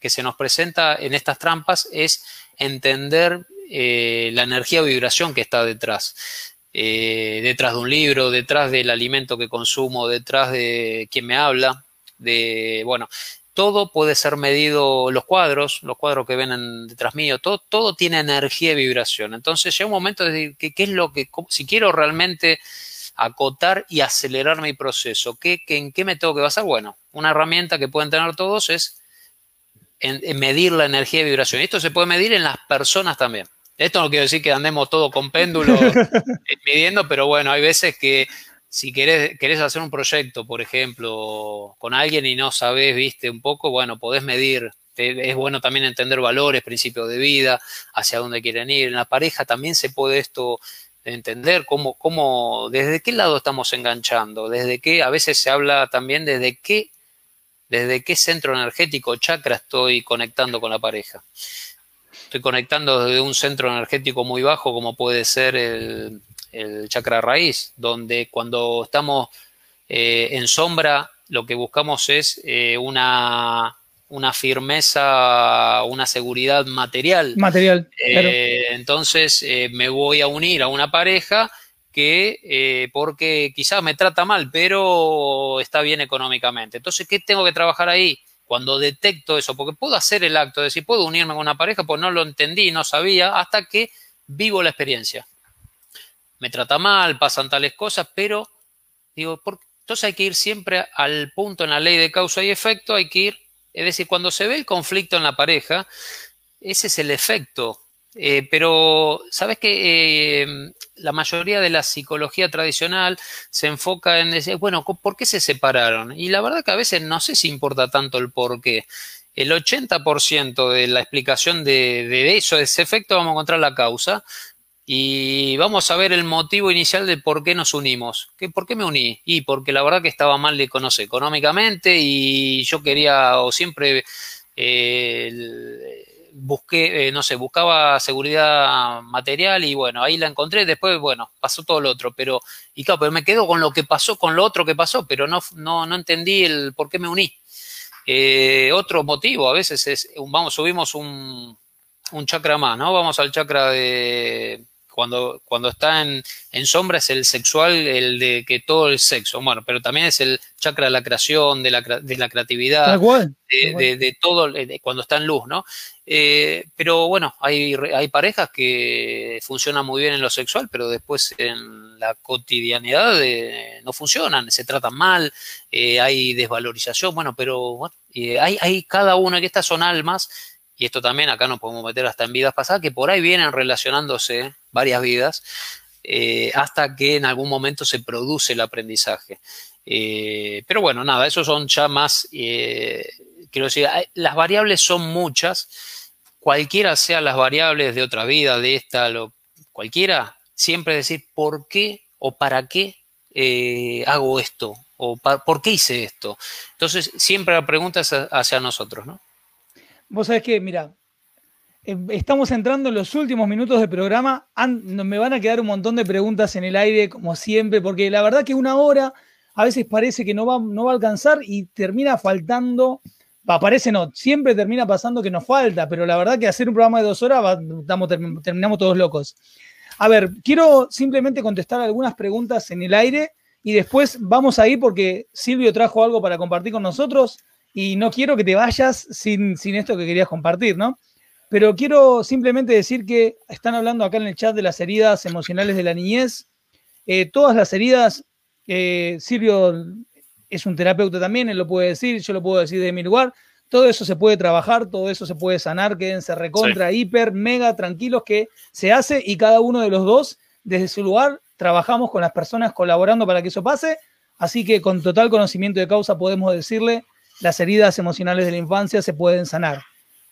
que 0.00 0.08
se 0.10 0.22
nos 0.22 0.36
presenta 0.36 0.94
en 0.94 1.14
estas 1.14 1.38
trampas 1.38 1.88
es 1.92 2.24
entender 2.58 3.46
eh, 3.70 4.30
la 4.32 4.44
energía 4.44 4.82
o 4.82 4.84
vibración 4.84 5.34
que 5.34 5.40
está 5.40 5.64
detrás. 5.64 6.14
Eh, 6.72 7.40
detrás 7.42 7.72
de 7.72 7.78
un 7.78 7.90
libro, 7.90 8.30
detrás 8.30 8.70
del 8.70 8.90
alimento 8.90 9.38
que 9.38 9.48
consumo, 9.48 10.08
detrás 10.08 10.52
de 10.52 11.08
quien 11.10 11.26
me 11.26 11.36
habla, 11.36 11.84
de, 12.18 12.82
bueno, 12.84 13.08
todo 13.54 13.90
puede 13.90 14.14
ser 14.14 14.36
medido, 14.36 15.10
los 15.10 15.24
cuadros, 15.24 15.82
los 15.82 15.96
cuadros 15.96 16.26
que 16.26 16.36
ven 16.36 16.86
detrás 16.86 17.14
mío, 17.14 17.38
todo, 17.38 17.58
todo 17.58 17.94
tiene 17.94 18.20
energía 18.20 18.72
y 18.72 18.76
vibración. 18.76 19.34
Entonces 19.34 19.76
llega 19.76 19.86
un 19.86 19.92
momento 19.92 20.24
de 20.24 20.30
decir, 20.32 20.56
¿qué, 20.58 20.72
qué 20.72 20.82
es 20.84 20.90
lo 20.90 21.12
que, 21.12 21.28
si 21.48 21.66
quiero 21.66 21.90
realmente 21.92 22.60
acotar 23.16 23.86
y 23.88 24.00
acelerar 24.00 24.60
mi 24.60 24.74
proceso. 24.74 25.36
¿Qué, 25.36 25.60
en 25.68 25.92
qué 25.92 26.04
me 26.04 26.16
tengo 26.16 26.34
que 26.34 26.42
basar? 26.42 26.64
Bueno, 26.64 26.96
una 27.12 27.30
herramienta 27.30 27.78
que 27.78 27.88
pueden 27.88 28.10
tener 28.10 28.36
todos 28.36 28.70
es 28.70 29.00
en, 30.00 30.38
medir 30.38 30.72
la 30.72 30.84
energía 30.84 31.20
de 31.20 31.30
vibración. 31.30 31.62
Esto 31.62 31.80
se 31.80 31.90
puede 31.90 32.06
medir 32.06 32.32
en 32.32 32.44
las 32.44 32.56
personas 32.68 33.16
también. 33.16 33.48
Esto 33.78 34.00
no 34.00 34.08
quiero 34.08 34.22
decir 34.22 34.42
que 34.42 34.52
andemos 34.52 34.88
todos 34.88 35.10
con 35.10 35.30
péndulos 35.30 35.78
midiendo, 36.66 37.06
pero 37.08 37.26
bueno, 37.26 37.50
hay 37.50 37.60
veces 37.60 37.96
que 37.98 38.26
si 38.68 38.92
querés, 38.92 39.38
querés 39.38 39.60
hacer 39.60 39.82
un 39.82 39.90
proyecto, 39.90 40.46
por 40.46 40.60
ejemplo, 40.60 41.74
con 41.78 41.94
alguien 41.94 42.26
y 42.26 42.36
no 42.36 42.52
sabés, 42.52 42.96
viste, 42.96 43.30
un 43.30 43.40
poco, 43.40 43.70
bueno, 43.70 43.98
podés 43.98 44.22
medir. 44.22 44.70
Es 44.96 45.34
bueno 45.34 45.60
también 45.60 45.84
entender 45.84 46.20
valores, 46.20 46.62
principios 46.62 47.08
de 47.10 47.18
vida, 47.18 47.60
hacia 47.92 48.18
dónde 48.18 48.40
quieren 48.40 48.70
ir. 48.70 48.88
En 48.88 48.94
la 48.94 49.04
pareja 49.04 49.44
también 49.44 49.74
se 49.74 49.90
puede 49.90 50.18
esto 50.18 50.58
entender 51.06 51.64
cómo, 51.66 51.94
cómo, 51.94 52.68
desde 52.70 53.00
qué 53.00 53.12
lado 53.12 53.36
estamos 53.36 53.72
enganchando, 53.72 54.48
desde 54.48 54.80
qué, 54.80 55.02
a 55.02 55.10
veces 55.10 55.38
se 55.38 55.50
habla 55.50 55.88
también 55.88 56.24
desde 56.24 56.56
qué, 56.56 56.90
desde 57.68 58.02
qué 58.02 58.16
centro 58.16 58.54
energético, 58.54 59.16
chakra 59.16 59.56
estoy 59.56 60.02
conectando 60.02 60.60
con 60.60 60.70
la 60.70 60.78
pareja. 60.78 61.22
Estoy 62.24 62.40
conectando 62.40 63.04
desde 63.04 63.20
un 63.20 63.34
centro 63.34 63.70
energético 63.70 64.24
muy 64.24 64.42
bajo, 64.42 64.72
como 64.72 64.96
puede 64.96 65.24
ser 65.24 65.54
el, 65.54 66.20
chakra 66.88 67.20
raíz, 67.20 67.72
donde 67.76 68.28
cuando 68.30 68.82
estamos 68.84 69.28
eh, 69.88 70.28
en 70.32 70.48
sombra, 70.48 71.10
lo 71.28 71.44
que 71.46 71.54
buscamos 71.54 72.08
es 72.08 72.40
eh, 72.44 72.78
una, 72.78 73.76
una 74.08 74.32
firmeza, 74.32 75.82
una 75.84 76.06
seguridad 76.06 76.66
material. 76.66 77.34
Material. 77.36 77.88
Eh, 78.06 78.66
entonces 78.70 79.44
me 79.72 79.88
voy 79.88 80.20
a 80.20 80.26
unir 80.26 80.62
a 80.62 80.68
una 80.68 80.90
pareja 80.90 81.50
que 81.92 82.88
porque 82.92 83.52
quizás 83.54 83.82
me 83.82 83.94
trata 83.94 84.24
mal, 84.24 84.50
pero 84.50 85.60
está 85.60 85.80
bien 85.80 86.00
económicamente. 86.00 86.76
Entonces, 86.76 87.08
¿qué 87.08 87.18
tengo 87.20 87.44
que 87.44 87.52
trabajar 87.52 87.88
ahí? 87.88 88.18
cuando 88.46 88.78
detecto 88.78 89.36
eso, 89.36 89.56
porque 89.56 89.76
puedo 89.76 89.96
hacer 89.96 90.22
el 90.22 90.36
acto, 90.36 90.60
de 90.60 90.66
decir, 90.66 90.86
puedo 90.86 91.04
unirme 91.04 91.34
con 91.34 91.40
una 91.40 91.56
pareja, 91.56 91.84
pues 91.84 92.00
no 92.00 92.12
lo 92.12 92.22
entendí, 92.22 92.70
no 92.70 92.84
sabía, 92.84 93.38
hasta 93.38 93.64
que 93.66 93.90
vivo 94.28 94.62
la 94.62 94.70
experiencia. 94.70 95.26
Me 96.38 96.48
trata 96.48 96.78
mal, 96.78 97.18
pasan 97.18 97.48
tales 97.48 97.74
cosas, 97.74 98.08
pero 98.14 98.48
digo, 99.16 99.42
entonces 99.80 100.04
hay 100.04 100.12
que 100.12 100.22
ir 100.22 100.34
siempre 100.36 100.86
al 100.94 101.32
punto 101.32 101.64
en 101.64 101.70
la 101.70 101.80
ley 101.80 101.96
de 101.96 102.12
causa 102.12 102.42
y 102.42 102.50
efecto, 102.50 102.94
hay 102.94 103.08
que 103.08 103.18
ir, 103.18 103.38
es 103.76 103.84
decir, 103.84 104.06
cuando 104.06 104.30
se 104.30 104.48
ve 104.48 104.56
el 104.56 104.64
conflicto 104.64 105.18
en 105.18 105.22
la 105.22 105.36
pareja, 105.36 105.86
ese 106.60 106.86
es 106.86 106.98
el 106.98 107.10
efecto. 107.10 107.78
Eh, 108.14 108.48
pero, 108.50 109.20
¿sabes 109.30 109.58
que 109.58 110.42
eh, 110.42 110.72
la 110.94 111.12
mayoría 111.12 111.60
de 111.60 111.68
la 111.68 111.82
psicología 111.82 112.50
tradicional 112.50 113.18
se 113.50 113.66
enfoca 113.66 114.20
en 114.20 114.30
decir, 114.30 114.56
bueno, 114.56 114.82
¿por 114.82 115.14
qué 115.14 115.26
se 115.26 115.40
separaron? 115.40 116.18
Y 116.18 116.30
la 116.30 116.40
verdad 116.40 116.64
que 116.64 116.70
a 116.70 116.76
veces 116.76 117.02
no 117.02 117.20
sé 117.20 117.36
si 117.36 117.48
importa 117.48 117.90
tanto 117.90 118.16
el 118.16 118.32
por 118.32 118.62
qué. 118.62 118.86
El 119.34 119.52
80% 119.52 120.70
de 120.70 120.86
la 120.86 121.00
explicación 121.00 121.62
de, 121.62 122.34
eso, 122.38 122.56
de 122.56 122.62
ese 122.62 122.80
efecto, 122.80 123.16
vamos 123.16 123.32
a 123.32 123.34
encontrar 123.34 123.60
la 123.60 123.74
causa 123.74 124.24
y 124.86 125.56
vamos 125.56 125.90
a 125.90 125.96
ver 125.96 126.12
el 126.12 126.22
motivo 126.22 126.70
inicial 126.70 127.06
de 127.06 127.18
por 127.18 127.42
qué 127.42 127.54
nos 127.56 127.74
unimos. 127.74 128.30
¿Qué, 128.38 128.48
¿Por 128.48 128.66
qué 128.66 128.76
me 128.76 128.84
uní? 128.84 129.20
Y 129.24 129.40
porque 129.40 129.72
la 129.72 129.82
verdad 129.82 130.00
que 130.00 130.08
estaba 130.08 130.38
mal, 130.38 130.56
de 130.56 130.68
conocer 130.68 131.06
económicamente 131.06 131.98
y 131.98 132.64
yo 132.64 132.82
quería 132.82 133.40
o 133.40 133.52
siempre... 133.52 134.04
Eh, 134.56 136.04
busqué, 136.38 137.08
eh, 137.08 137.12
no 137.12 137.22
sé, 137.22 137.34
buscaba 137.36 137.98
seguridad 137.98 139.00
material 139.02 139.64
y 139.64 139.74
bueno, 139.74 140.02
ahí 140.02 140.18
la 140.18 140.26
encontré, 140.26 140.66
después, 140.66 140.98
bueno, 140.98 141.30
pasó 141.40 141.64
todo 141.64 141.80
lo 141.80 141.90
otro, 141.90 142.12
pero, 142.12 142.42
y 142.74 142.84
claro, 142.84 143.00
pero 143.00 143.12
me 143.12 143.24
quedo 143.24 143.46
con 143.46 143.58
lo 143.58 143.70
que 143.70 143.84
pasó, 143.84 144.16
con 144.16 144.36
lo 144.36 144.44
otro 144.44 144.64
que 144.64 144.74
pasó, 144.74 145.06
pero 145.06 145.26
no, 145.26 145.40
no, 145.54 145.86
no 145.86 145.94
entendí 145.94 146.44
el 146.44 146.74
por 146.74 146.90
qué 146.90 146.98
me 146.98 147.08
uní. 147.08 147.34
Eh, 148.06 148.70
otro 148.72 149.02
motivo 149.02 149.48
a 149.48 149.54
veces 149.54 149.86
es, 149.86 150.10
vamos, 150.28 150.54
subimos 150.54 150.94
un, 150.94 151.56
un 152.12 152.26
chakra 152.26 152.58
más, 152.58 152.78
¿no? 152.78 152.92
Vamos 152.92 153.18
al 153.18 153.32
chakra 153.32 153.70
de 153.70 154.64
cuando, 154.96 155.42
cuando 155.44 155.68
está 155.68 156.00
en, 156.00 156.24
sombra 156.64 156.96
es 156.96 157.10
el 157.10 157.26
sexual, 157.26 157.74
el 157.74 158.18
de 158.18 158.46
que 158.48 158.60
todo 158.60 158.88
el 158.88 158.98
sexo, 158.98 159.42
bueno, 159.42 159.62
pero 159.62 159.82
también 159.82 160.06
es 160.06 160.22
el 160.22 160.40
chakra 160.58 160.86
de 160.86 160.90
la 160.90 161.02
creación, 161.02 161.62
de 161.62 161.70
la, 161.70 161.82
de 161.82 162.16
la 162.16 162.30
creatividad, 162.30 162.98
de, 162.98 164.16
todo, 164.18 164.50
cuando 164.80 165.02
está 165.02 165.18
en 165.18 165.26
luz, 165.26 165.42
¿no? 165.46 165.66
Eh, 166.06 166.64
pero 166.76 167.08
bueno, 167.08 167.34
hay, 167.40 167.74
hay 167.94 168.08
parejas 168.08 168.48
que 168.50 169.38
funcionan 169.42 169.84
muy 169.84 170.00
bien 170.00 170.14
en 170.14 170.22
lo 170.22 170.30
sexual, 170.30 170.70
pero 170.72 170.88
después 170.88 171.34
en 171.36 171.98
la 171.98 172.14
cotidianidad 172.14 173.22
eh, 173.22 173.82
no 173.84 173.92
funcionan, 173.92 174.50
se 174.50 174.64
tratan 174.64 174.94
mal, 174.94 175.30
eh, 175.70 176.00
hay 176.00 176.32
desvalorización, 176.32 177.14
bueno, 177.14 177.34
pero 177.36 177.76
bueno, 177.76 177.94
hay, 178.40 178.56
hay 178.62 178.82
cada 178.84 179.16
uno, 179.16 179.38
que 179.40 179.46
estas 179.46 179.66
son 179.66 179.82
almas 179.82 180.30
y 180.76 180.84
esto 180.84 181.00
también 181.00 181.30
acá 181.30 181.48
nos 181.48 181.58
podemos 181.58 181.84
meter 181.84 182.06
hasta 182.06 182.24
en 182.24 182.32
vidas 182.32 182.54
pasadas, 182.54 182.82
que 182.82 182.92
por 182.92 183.10
ahí 183.10 183.20
vienen 183.20 183.52
relacionándose 183.52 184.54
varias 184.72 185.00
vidas, 185.00 185.42
eh, 186.04 186.52
hasta 186.54 186.94
que 186.94 187.16
en 187.16 187.24
algún 187.24 187.48
momento 187.48 187.84
se 187.84 188.00
produce 188.00 188.52
el 188.52 188.60
aprendizaje. 188.60 189.40
Eh, 189.86 190.62
pero 190.66 190.80
bueno, 190.80 191.02
nada, 191.02 191.26
esos 191.26 191.46
son 191.46 191.66
ya 191.66 191.88
más, 191.88 192.28
eh, 192.30 193.08
quiero 193.50 193.66
decir, 193.66 193.88
las 194.14 194.34
variables 194.34 194.80
son 194.80 195.00
muchas, 195.02 195.68
cualquiera 196.40 196.94
sean 196.94 197.24
las 197.24 197.36
variables 197.36 197.94
de 197.94 198.02
otra 198.02 198.24
vida, 198.24 198.60
de 198.60 198.76
esta, 198.76 199.08
lo, 199.08 199.32
cualquiera, 199.72 200.36
siempre 200.54 200.94
decir 200.94 201.24
por 201.34 201.66
qué 201.68 202.02
o 202.18 202.36
para 202.36 202.66
qué 202.66 202.96
hago 204.06 204.40
esto, 204.40 204.74
o 204.96 205.16
por 205.16 205.62
qué 205.62 205.70
hice 205.70 206.04
esto. 206.04 206.38
Entonces, 206.72 207.10
siempre 207.16 207.54
la 207.54 207.66
pregunta 207.66 208.00
es 208.00 208.12
hacia 208.12 208.60
nosotros, 208.60 209.06
¿no? 209.06 209.20
Vos 210.08 210.28
sabés 210.28 210.42
que, 210.42 210.60
mira, 210.60 210.94
eh, 211.82 211.96
estamos 212.10 212.50
entrando 212.50 212.88
en 212.88 212.94
los 212.94 213.14
últimos 213.14 213.48
minutos 213.48 213.80
del 213.80 213.88
programa. 213.88 214.48
Me 214.56 215.18
van 215.18 215.32
a 215.32 215.40
quedar 215.40 215.60
un 215.60 215.66
montón 215.66 215.96
de 215.96 216.04
preguntas 216.04 216.54
en 216.56 216.64
el 216.64 216.76
aire, 216.76 217.08
como 217.08 217.34
siempre, 217.34 217.80
porque 217.80 218.10
la 218.10 218.22
verdad 218.22 218.44
que 218.44 218.54
una 218.54 218.76
hora 218.76 219.12
a 219.54 219.64
veces 219.64 219.86
parece 219.86 220.24
que 220.24 220.34
no 220.34 220.46
va, 220.46 220.58
no 220.58 220.84
va 220.84 220.92
a 220.92 220.94
alcanzar 220.94 221.38
y 221.42 221.64
termina 221.66 222.18
faltando. 222.18 223.00
parece 223.44 223.90
no, 223.90 224.10
siempre 224.14 224.54
termina 224.54 224.86
pasando 224.86 225.22
que 225.22 225.30
nos 225.30 225.46
falta, 225.46 225.88
pero 225.88 226.06
la 226.06 226.16
verdad 226.16 226.38
que 226.38 226.46
hacer 226.46 226.68
un 226.68 226.74
programa 226.74 226.98
de 226.98 227.08
dos 227.08 227.22
horas 227.22 227.58
terminamos 228.42 228.78
todos 228.78 228.96
locos. 228.96 229.36
A 229.98 230.08
ver, 230.08 230.30
quiero 230.44 230.88
simplemente 230.90 231.42
contestar 231.42 231.80
algunas 231.80 232.14
preguntas 232.14 232.70
en 232.70 232.82
el 232.82 232.92
aire 232.94 233.30
y 233.62 233.72
después 233.72 234.18
vamos 234.20 234.58
a 234.58 234.64
porque 234.78 235.26
Silvio 235.32 235.72
trajo 235.72 236.04
algo 236.04 236.20
para 236.20 236.36
compartir 236.36 236.72
con 236.72 236.82
nosotros 236.82 237.38
y 237.78 237.94
no 237.96 238.10
quiero 238.10 238.38
que 238.38 238.42
te 238.42 238.54
vayas 238.54 239.06
sin, 239.10 239.54
esto 239.62 239.98
que 239.98 240.06
querías 240.06 240.28
compartir, 240.28 240.78
¿no? 240.78 240.98
Pero 241.50 241.76
quiero 241.76 242.24
simplemente 242.24 242.72
decir 242.72 243.04
que 243.04 243.36
están 243.48 243.74
hablando 243.74 244.02
acá 244.02 244.16
en 244.16 244.26
el 244.26 244.34
chat 244.34 244.56
de 244.56 244.62
las 244.62 244.80
heridas 244.80 245.26
emocionales 245.26 245.76
de 245.76 245.82
la 245.82 245.92
niñez. 245.92 246.48
Eh, 247.04 247.30
todas 247.30 247.54
las 247.54 247.74
heridas, 247.74 248.24
eh, 248.66 249.18
Silvio 249.20 249.74
es 250.48 250.64
un 250.64 250.74
terapeuta 250.74 251.20
también, 251.20 251.50
él 251.50 251.58
lo 251.58 251.66
puede 251.66 251.88
decir, 251.88 252.18
yo 252.22 252.32
lo 252.32 252.42
puedo 252.42 252.62
decir 252.62 252.80
de 252.80 252.92
mi 252.92 253.02
lugar. 253.02 253.34
Todo 253.68 253.84
eso 253.84 254.06
se 254.06 254.16
puede 254.16 254.38
trabajar, 254.38 254.86
todo 254.86 255.10
eso 255.10 255.26
se 255.26 255.34
puede 255.34 255.58
sanar, 255.58 255.98
quédense 255.98 256.34
recontra, 256.34 256.92
hiper, 256.92 257.32
mega 257.32 257.76
tranquilos 257.76 258.22
que 258.24 258.48
se 258.72 258.90
hace 258.90 259.22
y 259.22 259.36
cada 259.36 259.60
uno 259.60 259.82
de 259.82 259.90
los 259.90 260.02
dos, 260.06 260.38
desde 260.64 260.88
su 260.88 261.02
lugar, 261.02 261.42
trabajamos 261.58 262.10
con 262.10 262.22
las 262.22 262.32
personas 262.32 262.72
colaborando 262.72 263.26
para 263.26 263.42
que 263.42 263.48
eso 263.48 263.62
pase. 263.62 263.98
Así 264.38 264.64
que 264.64 264.80
con 264.80 265.02
total 265.02 265.28
conocimiento 265.28 265.78
de 265.78 265.86
causa 265.86 266.16
podemos 266.16 266.54
decirle 266.54 267.04
las 267.40 267.60
heridas 267.60 267.98
emocionales 267.98 268.44
de 268.46 268.52
la 268.52 268.56
infancia 268.58 269.02
se 269.02 269.14
pueden 269.14 269.46
sanar. 269.46 269.82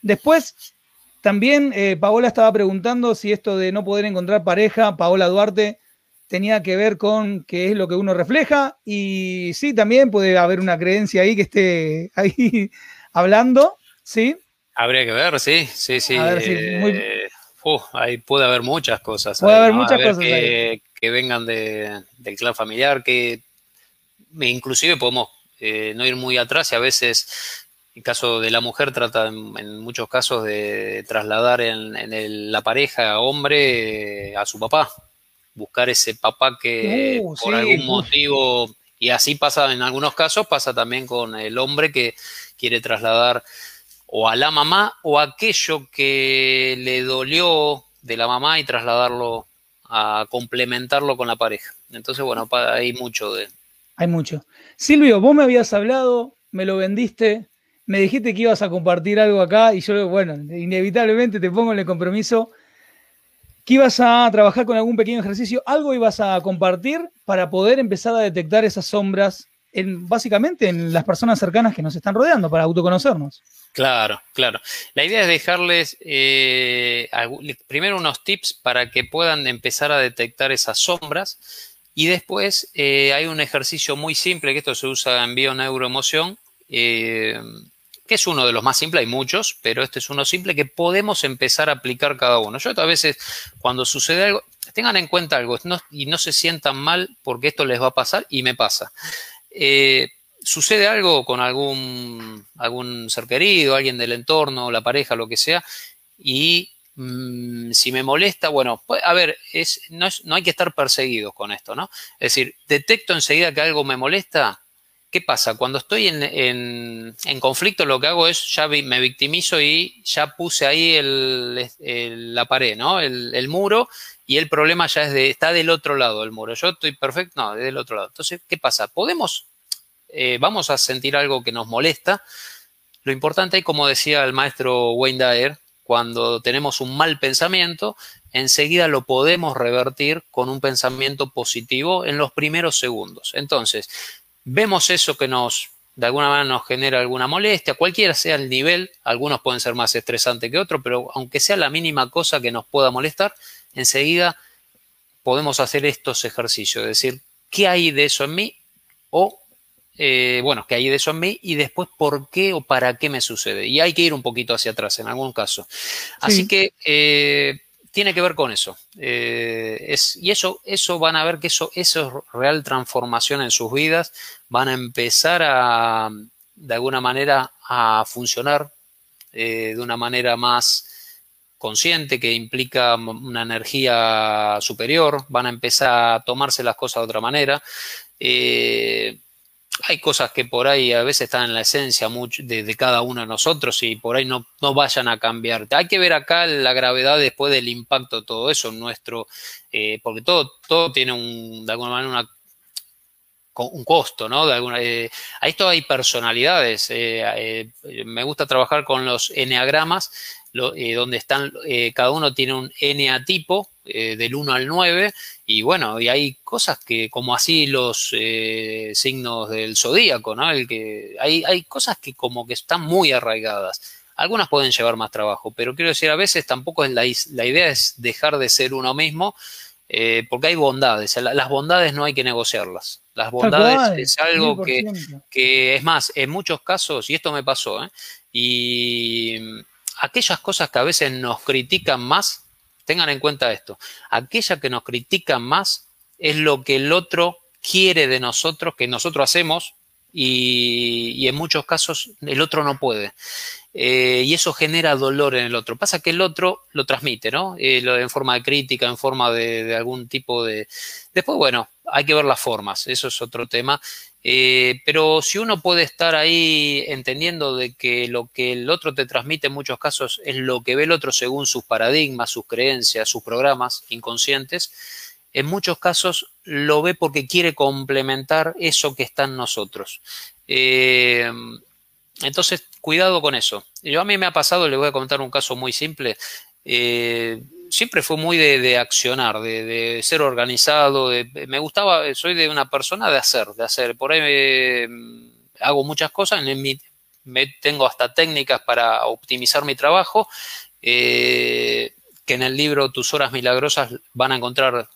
Después, 0.02 0.74
también 1.20 1.72
eh, 1.74 1.96
Paola 1.98 2.28
estaba 2.28 2.52
preguntando 2.52 3.14
si 3.14 3.32
esto 3.32 3.56
de 3.56 3.72
no 3.72 3.84
poder 3.84 4.04
encontrar 4.04 4.44
pareja, 4.44 4.96
Paola 4.96 5.26
Duarte, 5.28 5.78
tenía 6.28 6.62
que 6.62 6.76
ver 6.76 6.98
con 6.98 7.44
qué 7.44 7.70
es 7.70 7.76
lo 7.76 7.88
que 7.88 7.94
uno 7.94 8.14
refleja 8.14 8.78
y 8.84 9.52
sí, 9.54 9.74
también 9.74 10.10
puede 10.10 10.36
haber 10.36 10.60
una 10.60 10.78
creencia 10.78 11.22
ahí 11.22 11.36
que 11.36 11.42
esté 11.42 12.10
ahí 12.16 12.70
hablando, 13.12 13.76
¿sí? 14.02 14.36
Habría 14.74 15.04
que 15.04 15.12
ver, 15.12 15.38
sí, 15.38 15.68
sí, 15.72 16.00
sí. 16.00 16.16
Eh, 16.18 17.28
ahí 17.92 18.18
puede 18.18 18.44
haber 18.44 18.62
muchas 18.62 19.00
cosas. 19.00 19.38
Puede 19.40 19.56
haber 19.56 19.72
muchas 19.72 19.98
cosas. 20.00 20.18
Que, 20.18 20.82
que 21.00 21.10
vengan 21.10 21.46
del 21.46 22.36
clan 22.36 22.54
familiar, 22.54 23.04
que 23.04 23.40
inclusive 24.40 24.96
podemos 24.96 25.28
eh, 25.60 25.92
no 25.94 26.06
ir 26.06 26.16
muy 26.16 26.36
atrás 26.36 26.72
y 26.72 26.74
a 26.74 26.78
veces, 26.78 27.66
en 27.94 28.02
caso 28.02 28.40
de 28.40 28.50
la 28.50 28.60
mujer, 28.60 28.92
trata 28.92 29.28
en, 29.28 29.78
muchos 29.78 30.08
casos 30.08 30.44
de 30.44 31.04
trasladar 31.06 31.60
en, 31.60 32.50
la 32.50 32.62
pareja 32.62 33.20
hombre 33.20 34.32
eh, 34.32 34.36
a 34.36 34.44
su 34.46 34.58
papá, 34.58 34.90
buscar 35.54 35.88
ese 35.88 36.14
papá 36.14 36.58
que 36.60 37.20
uh, 37.22 37.34
por 37.36 37.54
algún 37.54 37.86
motivo, 37.86 38.74
y 38.98 39.10
así 39.10 39.34
pasa 39.36 39.72
en 39.72 39.82
algunos 39.82 40.14
casos, 40.14 40.46
pasa 40.46 40.74
también 40.74 41.06
con 41.06 41.38
el 41.38 41.58
hombre 41.58 41.92
que 41.92 42.14
quiere 42.56 42.80
trasladar 42.80 43.44
o 44.06 44.28
a 44.28 44.36
la 44.36 44.50
mamá 44.50 44.94
o 45.02 45.18
aquello 45.18 45.88
que 45.90 46.76
le 46.78 47.02
dolió 47.02 47.84
de 48.02 48.16
la 48.16 48.26
mamá 48.26 48.58
y 48.58 48.64
trasladarlo 48.64 49.46
a 49.88 50.26
complementarlo 50.28 51.16
con 51.16 51.26
la 51.26 51.36
pareja. 51.36 51.74
Entonces, 51.90 52.24
bueno, 52.24 52.48
hay 52.50 52.92
mucho 52.92 53.32
de, 53.34 53.48
hay 53.96 54.06
mucho. 54.06 54.44
Silvio, 54.76 55.20
vos 55.20 55.34
me 55.34 55.42
habías 55.42 55.72
hablado, 55.72 56.34
me 56.50 56.64
lo 56.64 56.76
vendiste, 56.76 57.48
me 57.86 58.00
dijiste 58.00 58.34
que 58.34 58.42
ibas 58.42 58.62
a 58.62 58.70
compartir 58.70 59.20
algo 59.20 59.40
acá 59.40 59.74
y 59.74 59.80
yo, 59.80 60.08
bueno, 60.08 60.34
inevitablemente 60.34 61.40
te 61.40 61.50
pongo 61.50 61.72
en 61.72 61.80
el 61.80 61.86
compromiso. 61.86 62.50
que 63.64 63.74
ibas 63.74 63.98
a 64.00 64.28
trabajar 64.30 64.66
con 64.66 64.76
algún 64.76 64.96
pequeño 64.96 65.20
ejercicio, 65.20 65.62
algo 65.66 65.94
ibas 65.94 66.20
a 66.20 66.38
compartir 66.42 67.00
para 67.24 67.48
poder 67.48 67.78
empezar 67.78 68.14
a 68.14 68.18
detectar 68.18 68.64
esas 68.64 68.86
sombras 68.86 69.46
en, 69.72 70.06
básicamente 70.08 70.68
en 70.68 70.92
las 70.92 71.04
personas 71.04 71.38
cercanas 71.38 71.74
que 71.74 71.82
nos 71.82 71.96
están 71.96 72.14
rodeando, 72.14 72.48
para 72.50 72.64
autoconocernos. 72.64 73.42
Claro, 73.72 74.20
claro. 74.32 74.60
La 74.94 75.04
idea 75.04 75.22
es 75.22 75.26
dejarles 75.26 75.96
eh, 76.00 77.08
primero 77.66 77.96
unos 77.96 78.22
tips 78.22 78.54
para 78.54 78.90
que 78.90 79.04
puedan 79.04 79.46
empezar 79.46 79.90
a 79.90 79.98
detectar 79.98 80.52
esas 80.52 80.78
sombras 80.78 81.73
y 81.94 82.06
después 82.06 82.70
eh, 82.74 83.12
hay 83.12 83.26
un 83.26 83.40
ejercicio 83.40 83.96
muy 83.96 84.14
simple, 84.14 84.52
que 84.52 84.58
esto 84.58 84.74
se 84.74 84.86
usa 84.86 85.22
en 85.22 85.34
bioneuroemoción, 85.34 86.38
eh, 86.68 87.40
que 88.06 88.16
es 88.16 88.26
uno 88.26 88.46
de 88.46 88.52
los 88.52 88.62
más 88.62 88.76
simples, 88.76 89.00
hay 89.00 89.06
muchos, 89.06 89.56
pero 89.62 89.82
este 89.82 90.00
es 90.00 90.10
uno 90.10 90.24
simple 90.24 90.54
que 90.54 90.66
podemos 90.66 91.24
empezar 91.24 91.68
a 91.68 91.74
aplicar 91.74 92.16
cada 92.16 92.38
uno. 92.38 92.58
Yo 92.58 92.72
a 92.76 92.86
veces 92.86 93.16
cuando 93.60 93.84
sucede 93.84 94.24
algo, 94.24 94.42
tengan 94.72 94.96
en 94.96 95.06
cuenta 95.06 95.36
algo 95.36 95.58
y 95.90 96.06
no 96.06 96.18
se 96.18 96.32
sientan 96.32 96.76
mal 96.76 97.16
porque 97.22 97.48
esto 97.48 97.64
les 97.64 97.80
va 97.80 97.86
a 97.86 97.94
pasar 97.94 98.26
y 98.28 98.42
me 98.42 98.54
pasa. 98.54 98.92
Eh, 99.50 100.08
sucede 100.42 100.86
algo 100.88 101.24
con 101.24 101.40
algún, 101.40 102.46
algún 102.58 103.08
ser 103.08 103.26
querido, 103.26 103.76
alguien 103.76 103.96
del 103.96 104.12
entorno, 104.12 104.70
la 104.70 104.82
pareja, 104.82 105.16
lo 105.16 105.28
que 105.28 105.36
sea, 105.36 105.64
y 106.18 106.73
mm, 106.96 107.72
si 107.72 107.92
me 107.92 108.02
molesta, 108.02 108.48
bueno, 108.48 108.82
pues, 108.86 109.02
a 109.04 109.12
ver, 109.12 109.36
es, 109.52 109.80
no, 109.90 110.08
hay 110.34 110.42
que 110.42 110.50
estar 110.50 110.74
perseguidos 110.74 111.34
con 111.34 111.52
esto, 111.52 111.74
¿no? 111.74 111.90
Es 112.18 112.34
decir, 112.34 112.54
detecto 112.68 113.12
enseguida 113.12 113.52
que 113.52 113.60
algo 113.60 113.84
me 113.84 113.96
molesta, 113.96 114.60
¿Qué 115.14 115.20
pasa? 115.20 115.56
Cuando 115.56 115.78
estoy 115.78 116.08
en, 116.08 117.14
conflicto, 117.38 117.86
lo 117.86 118.00
que 118.00 118.08
hago 118.08 118.26
es 118.26 118.52
ya 118.52 118.66
me 118.66 118.98
victimizo 118.98 119.60
y 119.60 120.02
ya 120.02 120.34
puse 120.34 120.66
ahí 120.66 120.98
la 121.78 122.46
pared, 122.46 122.76
¿no? 122.76 122.98
El, 122.98 123.46
muro 123.46 123.88
y 124.26 124.38
el 124.38 124.48
problema 124.48 124.88
ya 124.88 125.04
es 125.04 125.12
de, 125.12 125.30
está 125.30 125.52
del 125.52 125.70
otro 125.70 125.94
lado 125.94 126.22
del 126.22 126.32
muro. 126.32 126.54
Yo 126.54 126.70
estoy 126.70 126.96
perfecto, 126.96 127.40
no, 127.40 127.54
del 127.54 127.76
otro 127.76 127.94
lado. 127.94 128.08
Entonces, 128.08 128.40
¿qué 128.48 128.58
pasa? 128.58 128.88
Podemos, 128.88 129.46
eh, 130.08 130.38
vamos 130.40 130.68
a 130.70 130.78
sentir 130.78 131.16
algo 131.16 131.44
que 131.44 131.52
nos 131.52 131.68
molesta. 131.68 132.20
Lo 133.04 133.12
importante, 133.12 133.62
como 133.62 133.86
decía 133.86 134.24
el 134.24 134.32
maestro 134.32 134.94
Wayne 134.94 135.24
Dyer, 135.24 135.58
cuando 135.84 136.40
tenemos 136.40 136.80
un 136.80 136.96
mal 136.96 137.18
pensamiento, 137.18 137.96
enseguida 138.32 138.88
lo 138.88 139.02
podemos 139.02 139.56
revertir 139.56 140.24
con 140.30 140.48
un 140.48 140.60
pensamiento 140.60 141.30
positivo 141.30 142.04
en 142.04 142.18
los 142.18 142.32
primeros 142.32 142.78
segundos. 142.78 143.32
Entonces, 143.34 143.88
vemos 144.44 144.90
eso 144.90 145.16
que 145.16 145.28
nos, 145.28 145.68
de 145.94 146.06
alguna 146.06 146.28
manera 146.28 146.48
nos 146.48 146.66
genera 146.66 147.00
alguna 147.00 147.26
molestia, 147.26 147.74
cualquiera 147.74 148.14
sea 148.14 148.36
el 148.36 148.48
nivel, 148.48 148.90
algunos 149.04 149.42
pueden 149.42 149.60
ser 149.60 149.74
más 149.74 149.94
estresantes 149.94 150.50
que 150.50 150.58
otros, 150.58 150.80
pero 150.82 151.10
aunque 151.14 151.38
sea 151.38 151.56
la 151.56 151.70
mínima 151.70 152.10
cosa 152.10 152.40
que 152.40 152.50
nos 152.50 152.66
pueda 152.66 152.90
molestar, 152.90 153.34
enseguida 153.74 154.38
podemos 155.22 155.60
hacer 155.60 155.84
estos 155.84 156.24
ejercicios, 156.24 156.82
es 156.82 156.88
decir, 156.88 157.20
¿qué 157.50 157.68
hay 157.68 157.90
de 157.90 158.06
eso 158.06 158.24
en 158.24 158.34
mí? 158.34 158.56
O, 159.10 159.38
eh, 159.96 160.40
bueno, 160.42 160.66
¿qué 160.68 160.76
hay 160.76 160.88
de 160.88 160.96
eso 160.96 161.10
en 161.10 161.20
mí? 161.20 161.38
Y 161.42 161.54
después, 161.54 161.88
¿por 161.96 162.28
qué 162.30 162.52
o 162.52 162.60
para 162.60 162.96
qué 162.96 163.08
me 163.08 163.20
sucede? 163.20 163.66
Y 163.66 163.80
hay 163.80 163.92
que 163.92 164.02
ir 164.02 164.14
un 164.14 164.22
poquito 164.22 164.54
hacia 164.54 164.72
atrás 164.72 164.98
en 164.98 165.08
algún 165.08 165.32
caso. 165.32 165.66
Así 166.20 166.48
que 166.48 166.74
eh, 166.84 167.60
tiene 167.90 168.14
que 168.14 168.20
ver 168.20 168.34
con 168.34 168.52
eso. 168.52 168.76
Eh, 168.98 169.78
es, 169.88 170.16
y 170.16 170.30
eso, 170.30 170.60
eso 170.64 170.98
van 170.98 171.16
a 171.16 171.24
ver 171.24 171.38
que 171.38 171.46
eso, 171.46 171.70
eso 171.74 172.08
es 172.08 172.32
real 172.32 172.62
transformación 172.64 173.42
en 173.42 173.50
sus 173.50 173.72
vidas. 173.72 174.12
Van 174.48 174.68
a 174.68 174.74
empezar 174.74 175.42
a, 175.44 176.10
de 176.54 176.74
alguna 176.74 177.00
manera, 177.00 177.52
a 177.68 178.04
funcionar 178.06 178.70
de 179.32 179.74
una 179.80 179.96
manera 179.96 180.36
más 180.36 180.86
consciente, 181.64 182.20
que 182.20 182.30
implica 182.34 182.94
una 182.94 183.40
energía 183.40 184.58
superior. 184.60 185.24
Van 185.30 185.46
a 185.46 185.48
empezar 185.48 186.14
a 186.14 186.22
tomarse 186.22 186.62
las 186.62 186.76
cosas 186.76 187.00
de 187.00 187.04
otra 187.04 187.22
manera. 187.22 187.62
Eh, 188.20 189.18
hay 189.82 189.98
cosas 189.98 190.30
que 190.32 190.44
por 190.44 190.68
ahí 190.68 190.92
a 190.92 191.02
veces 191.02 191.22
están 191.22 191.44
en 191.44 191.54
la 191.54 191.62
esencia 191.62 192.08
de, 192.08 192.76
cada 192.76 193.02
uno 193.02 193.22
de 193.22 193.26
nosotros 193.26 193.82
y 193.82 193.96
por 193.96 194.16
ahí 194.16 194.24
no, 194.24 194.46
no, 194.60 194.72
vayan 194.72 195.08
a 195.08 195.18
cambiar. 195.18 195.66
Hay 195.70 195.88
que 195.88 195.98
ver 195.98 196.12
acá 196.12 196.46
la 196.46 196.72
gravedad 196.72 197.18
después 197.18 197.52
del 197.52 197.68
impacto 197.68 198.20
de 198.20 198.26
todo 198.26 198.50
eso 198.50 198.70
nuestro, 198.70 199.26
eh, 199.72 199.98
porque 200.02 200.22
todo, 200.22 200.52
todo 200.68 200.92
tiene 200.92 201.12
un, 201.12 201.66
de 201.66 201.72
alguna 201.72 201.90
manera 201.90 202.28
un 203.56 203.84
costo, 203.84 204.28
¿no? 204.28 204.46
De 204.46 204.54
alguna, 204.54 204.80
eh, 204.80 205.10
a 205.40 205.46
esto 205.46 205.68
hay 205.68 205.82
personalidades. 205.82 206.86
Eh, 206.90 207.70
me 208.04 208.24
gusta 208.24 208.46
trabajar 208.46 208.84
con 208.84 209.04
los 209.04 209.30
eneagramas, 209.34 210.10
donde 210.54 211.16
están, 211.16 211.52
cada 211.94 212.12
uno 212.12 212.32
tiene 212.32 212.54
un 212.54 212.72
eneatipo 212.80 213.68
del 213.84 214.34
1 214.34 214.52
al 214.52 214.66
9 214.66 215.12
y 215.46 215.62
bueno, 215.62 216.00
y 216.00 216.08
hay 216.08 216.34
cosas 216.42 216.78
que, 216.78 217.10
como 217.10 217.34
así 217.34 217.66
los 217.66 218.10
eh, 218.12 218.92
signos 218.94 219.50
del 219.50 219.76
zodíaco, 219.76 220.34
¿no? 220.34 220.50
El 220.50 220.66
que, 220.66 221.16
hay, 221.20 221.44
hay 221.44 221.64
cosas 221.64 221.98
que 221.98 222.14
como 222.14 222.46
que 222.46 222.54
están 222.54 222.80
muy 222.80 223.12
arraigadas. 223.12 223.80
Algunas 224.16 224.48
pueden 224.48 224.70
llevar 224.70 224.96
más 224.96 225.10
trabajo, 225.10 225.50
pero 225.50 225.74
quiero 225.74 225.90
decir, 225.90 226.08
a 226.08 226.16
veces 226.16 226.46
tampoco 226.46 226.84
es 226.84 226.92
la, 226.92 227.02
la 227.32 227.44
idea 227.44 227.68
es 227.68 227.94
dejar 227.98 228.38
de 228.38 228.48
ser 228.48 228.72
uno 228.72 228.94
mismo, 228.94 229.34
eh, 229.88 230.26
porque 230.30 230.46
hay 230.46 230.54
bondades. 230.54 231.14
Las 231.16 231.48
bondades 231.50 231.92
no 231.92 232.04
hay 232.04 232.14
que 232.14 232.24
negociarlas. 232.24 233.02
Las 233.14 233.30
bondades 233.30 233.98
es 233.98 234.18
algo 234.18 234.64
que, 234.64 234.84
que, 235.30 235.74
es 235.74 235.82
más, 235.82 236.10
en 236.14 236.30
muchos 236.30 236.62
casos, 236.62 237.10
y 237.10 237.14
esto 237.16 237.32
me 237.32 237.44
pasó, 237.44 237.84
¿eh? 237.84 237.90
y 238.32 239.40
aquellas 239.98 240.40
cosas 240.40 240.70
que 240.70 240.78
a 240.78 240.82
veces 240.82 241.12
nos 241.12 241.40
critican 241.40 242.00
más, 242.00 242.44
Tengan 242.84 243.08
en 243.08 243.20
cuenta 243.20 243.52
esto. 243.52 243.78
Aquella 244.10 244.60
que 244.60 244.70
nos 244.70 244.84
critican 244.84 245.42
más 245.42 245.88
es 246.18 246.36
lo 246.36 246.62
que 246.62 246.76
el 246.76 246.92
otro 246.92 247.38
quiere 247.62 248.06
de 248.06 248.20
nosotros, 248.20 248.74
que 248.76 248.86
nosotros 248.86 249.30
hacemos, 249.30 249.74
y, 250.16 251.26
en 251.26 251.34
muchos 251.34 251.66
casos 251.66 252.10
el 252.22 252.40
otro 252.40 252.62
no 252.62 252.78
puede. 252.78 253.12
Eh, 253.76 254.22
y 254.24 254.32
eso 254.32 254.52
genera 254.52 254.94
dolor 254.94 255.34
en 255.34 255.46
el 255.46 255.54
otro. 255.56 255.76
Pasa 255.76 255.98
que 255.98 256.10
el 256.10 256.20
otro 256.20 256.60
lo 256.72 256.86
transmite, 256.86 257.32
¿no? 257.32 257.56
Eh, 257.58 257.82
en 257.84 258.08
forma 258.08 258.34
de 258.34 258.42
crítica, 258.44 258.86
en 258.86 258.96
forma 258.96 259.32
de, 259.32 259.74
algún 259.74 260.08
tipo 260.08 260.44
de... 260.44 260.68
Después, 261.12 261.36
bueno, 261.36 261.68
hay 261.86 262.04
que 262.04 262.14
ver 262.14 262.24
las 262.24 262.38
formas, 262.38 262.86
eso 262.86 263.08
es 263.08 263.20
otro 263.20 263.48
tema. 263.48 263.80
Eh, 264.22 264.80
pero 264.86 265.20
si 265.20 265.38
uno 265.38 265.60
puede 265.60 265.82
estar 265.82 266.14
ahí 266.14 266.84
entendiendo 266.86 267.56
de 267.56 267.74
que 267.74 268.08
lo 268.08 268.28
que 268.32 268.52
el 268.52 268.70
otro 268.70 268.94
te 268.94 269.06
transmite 269.06 269.48
en 269.48 269.52
muchos 269.52 269.78
casos 269.78 270.20
es 270.24 270.36
lo 270.36 270.62
que 270.62 270.76
ve 270.76 270.84
el 270.84 270.92
otro 270.92 271.12
según 271.12 271.46
sus 271.46 271.64
paradigmas, 271.64 272.30
sus 272.30 272.46
creencias, 272.46 273.08
sus 273.08 273.22
programas 273.22 273.84
inconscientes, 273.88 274.72
en 275.34 275.46
muchos 275.46 275.78
casos 275.78 276.30
lo 276.44 276.80
ve 276.80 276.94
porque 276.94 277.26
quiere 277.26 277.54
complementar 277.54 278.54
eso 278.58 278.94
que 278.94 279.02
está 279.02 279.24
en 279.24 279.36
nosotros. 279.36 280.00
Eh, 280.46 281.30
entonces, 282.22 282.64
cuidado 282.80 283.20
con 283.20 283.34
eso. 283.34 283.64
Yo 283.82 284.00
a 284.00 284.04
mí 284.04 284.16
me 284.16 284.26
ha 284.26 284.32
pasado, 284.32 284.68
le 284.68 284.76
voy 284.76 284.88
a 284.88 284.92
contar 284.92 285.20
un 285.20 285.30
caso 285.30 285.56
muy 285.56 285.72
simple. 285.72 286.16
Eh, 286.64 287.42
siempre 287.68 288.02
fue 288.02 288.16
muy 288.16 288.36
de, 288.36 288.78
accionar, 288.78 289.40
de, 289.40 290.00
ser 290.04 290.22
organizado. 290.22 291.10
me 291.48 291.58
gustaba, 291.58 292.14
soy 292.14 292.34
de 292.34 292.48
una 292.48 292.70
persona 292.70 293.10
de 293.10 293.18
hacer, 293.18 293.48
de 293.48 293.64
hacer. 293.64 293.96
Por 293.96 294.12
ahí 294.12 294.86
hago 295.60 295.82
muchas 295.82 296.12
cosas, 296.12 296.42
me, 297.24 297.46
tengo 297.60 297.86
hasta 297.86 298.14
técnicas 298.14 298.60
para 298.60 299.06
optimizar 299.06 299.64
mi 299.64 299.74
trabajo, 299.74 300.28
eh, 300.80 301.94
que 302.24 302.34
en 302.34 302.42
el 302.42 302.56
libro 302.56 302.92
Tus 302.92 303.12
horas 303.14 303.32
milagrosas 303.32 303.90
van 304.12 304.32
a 304.32 304.36
encontrar 304.36 304.88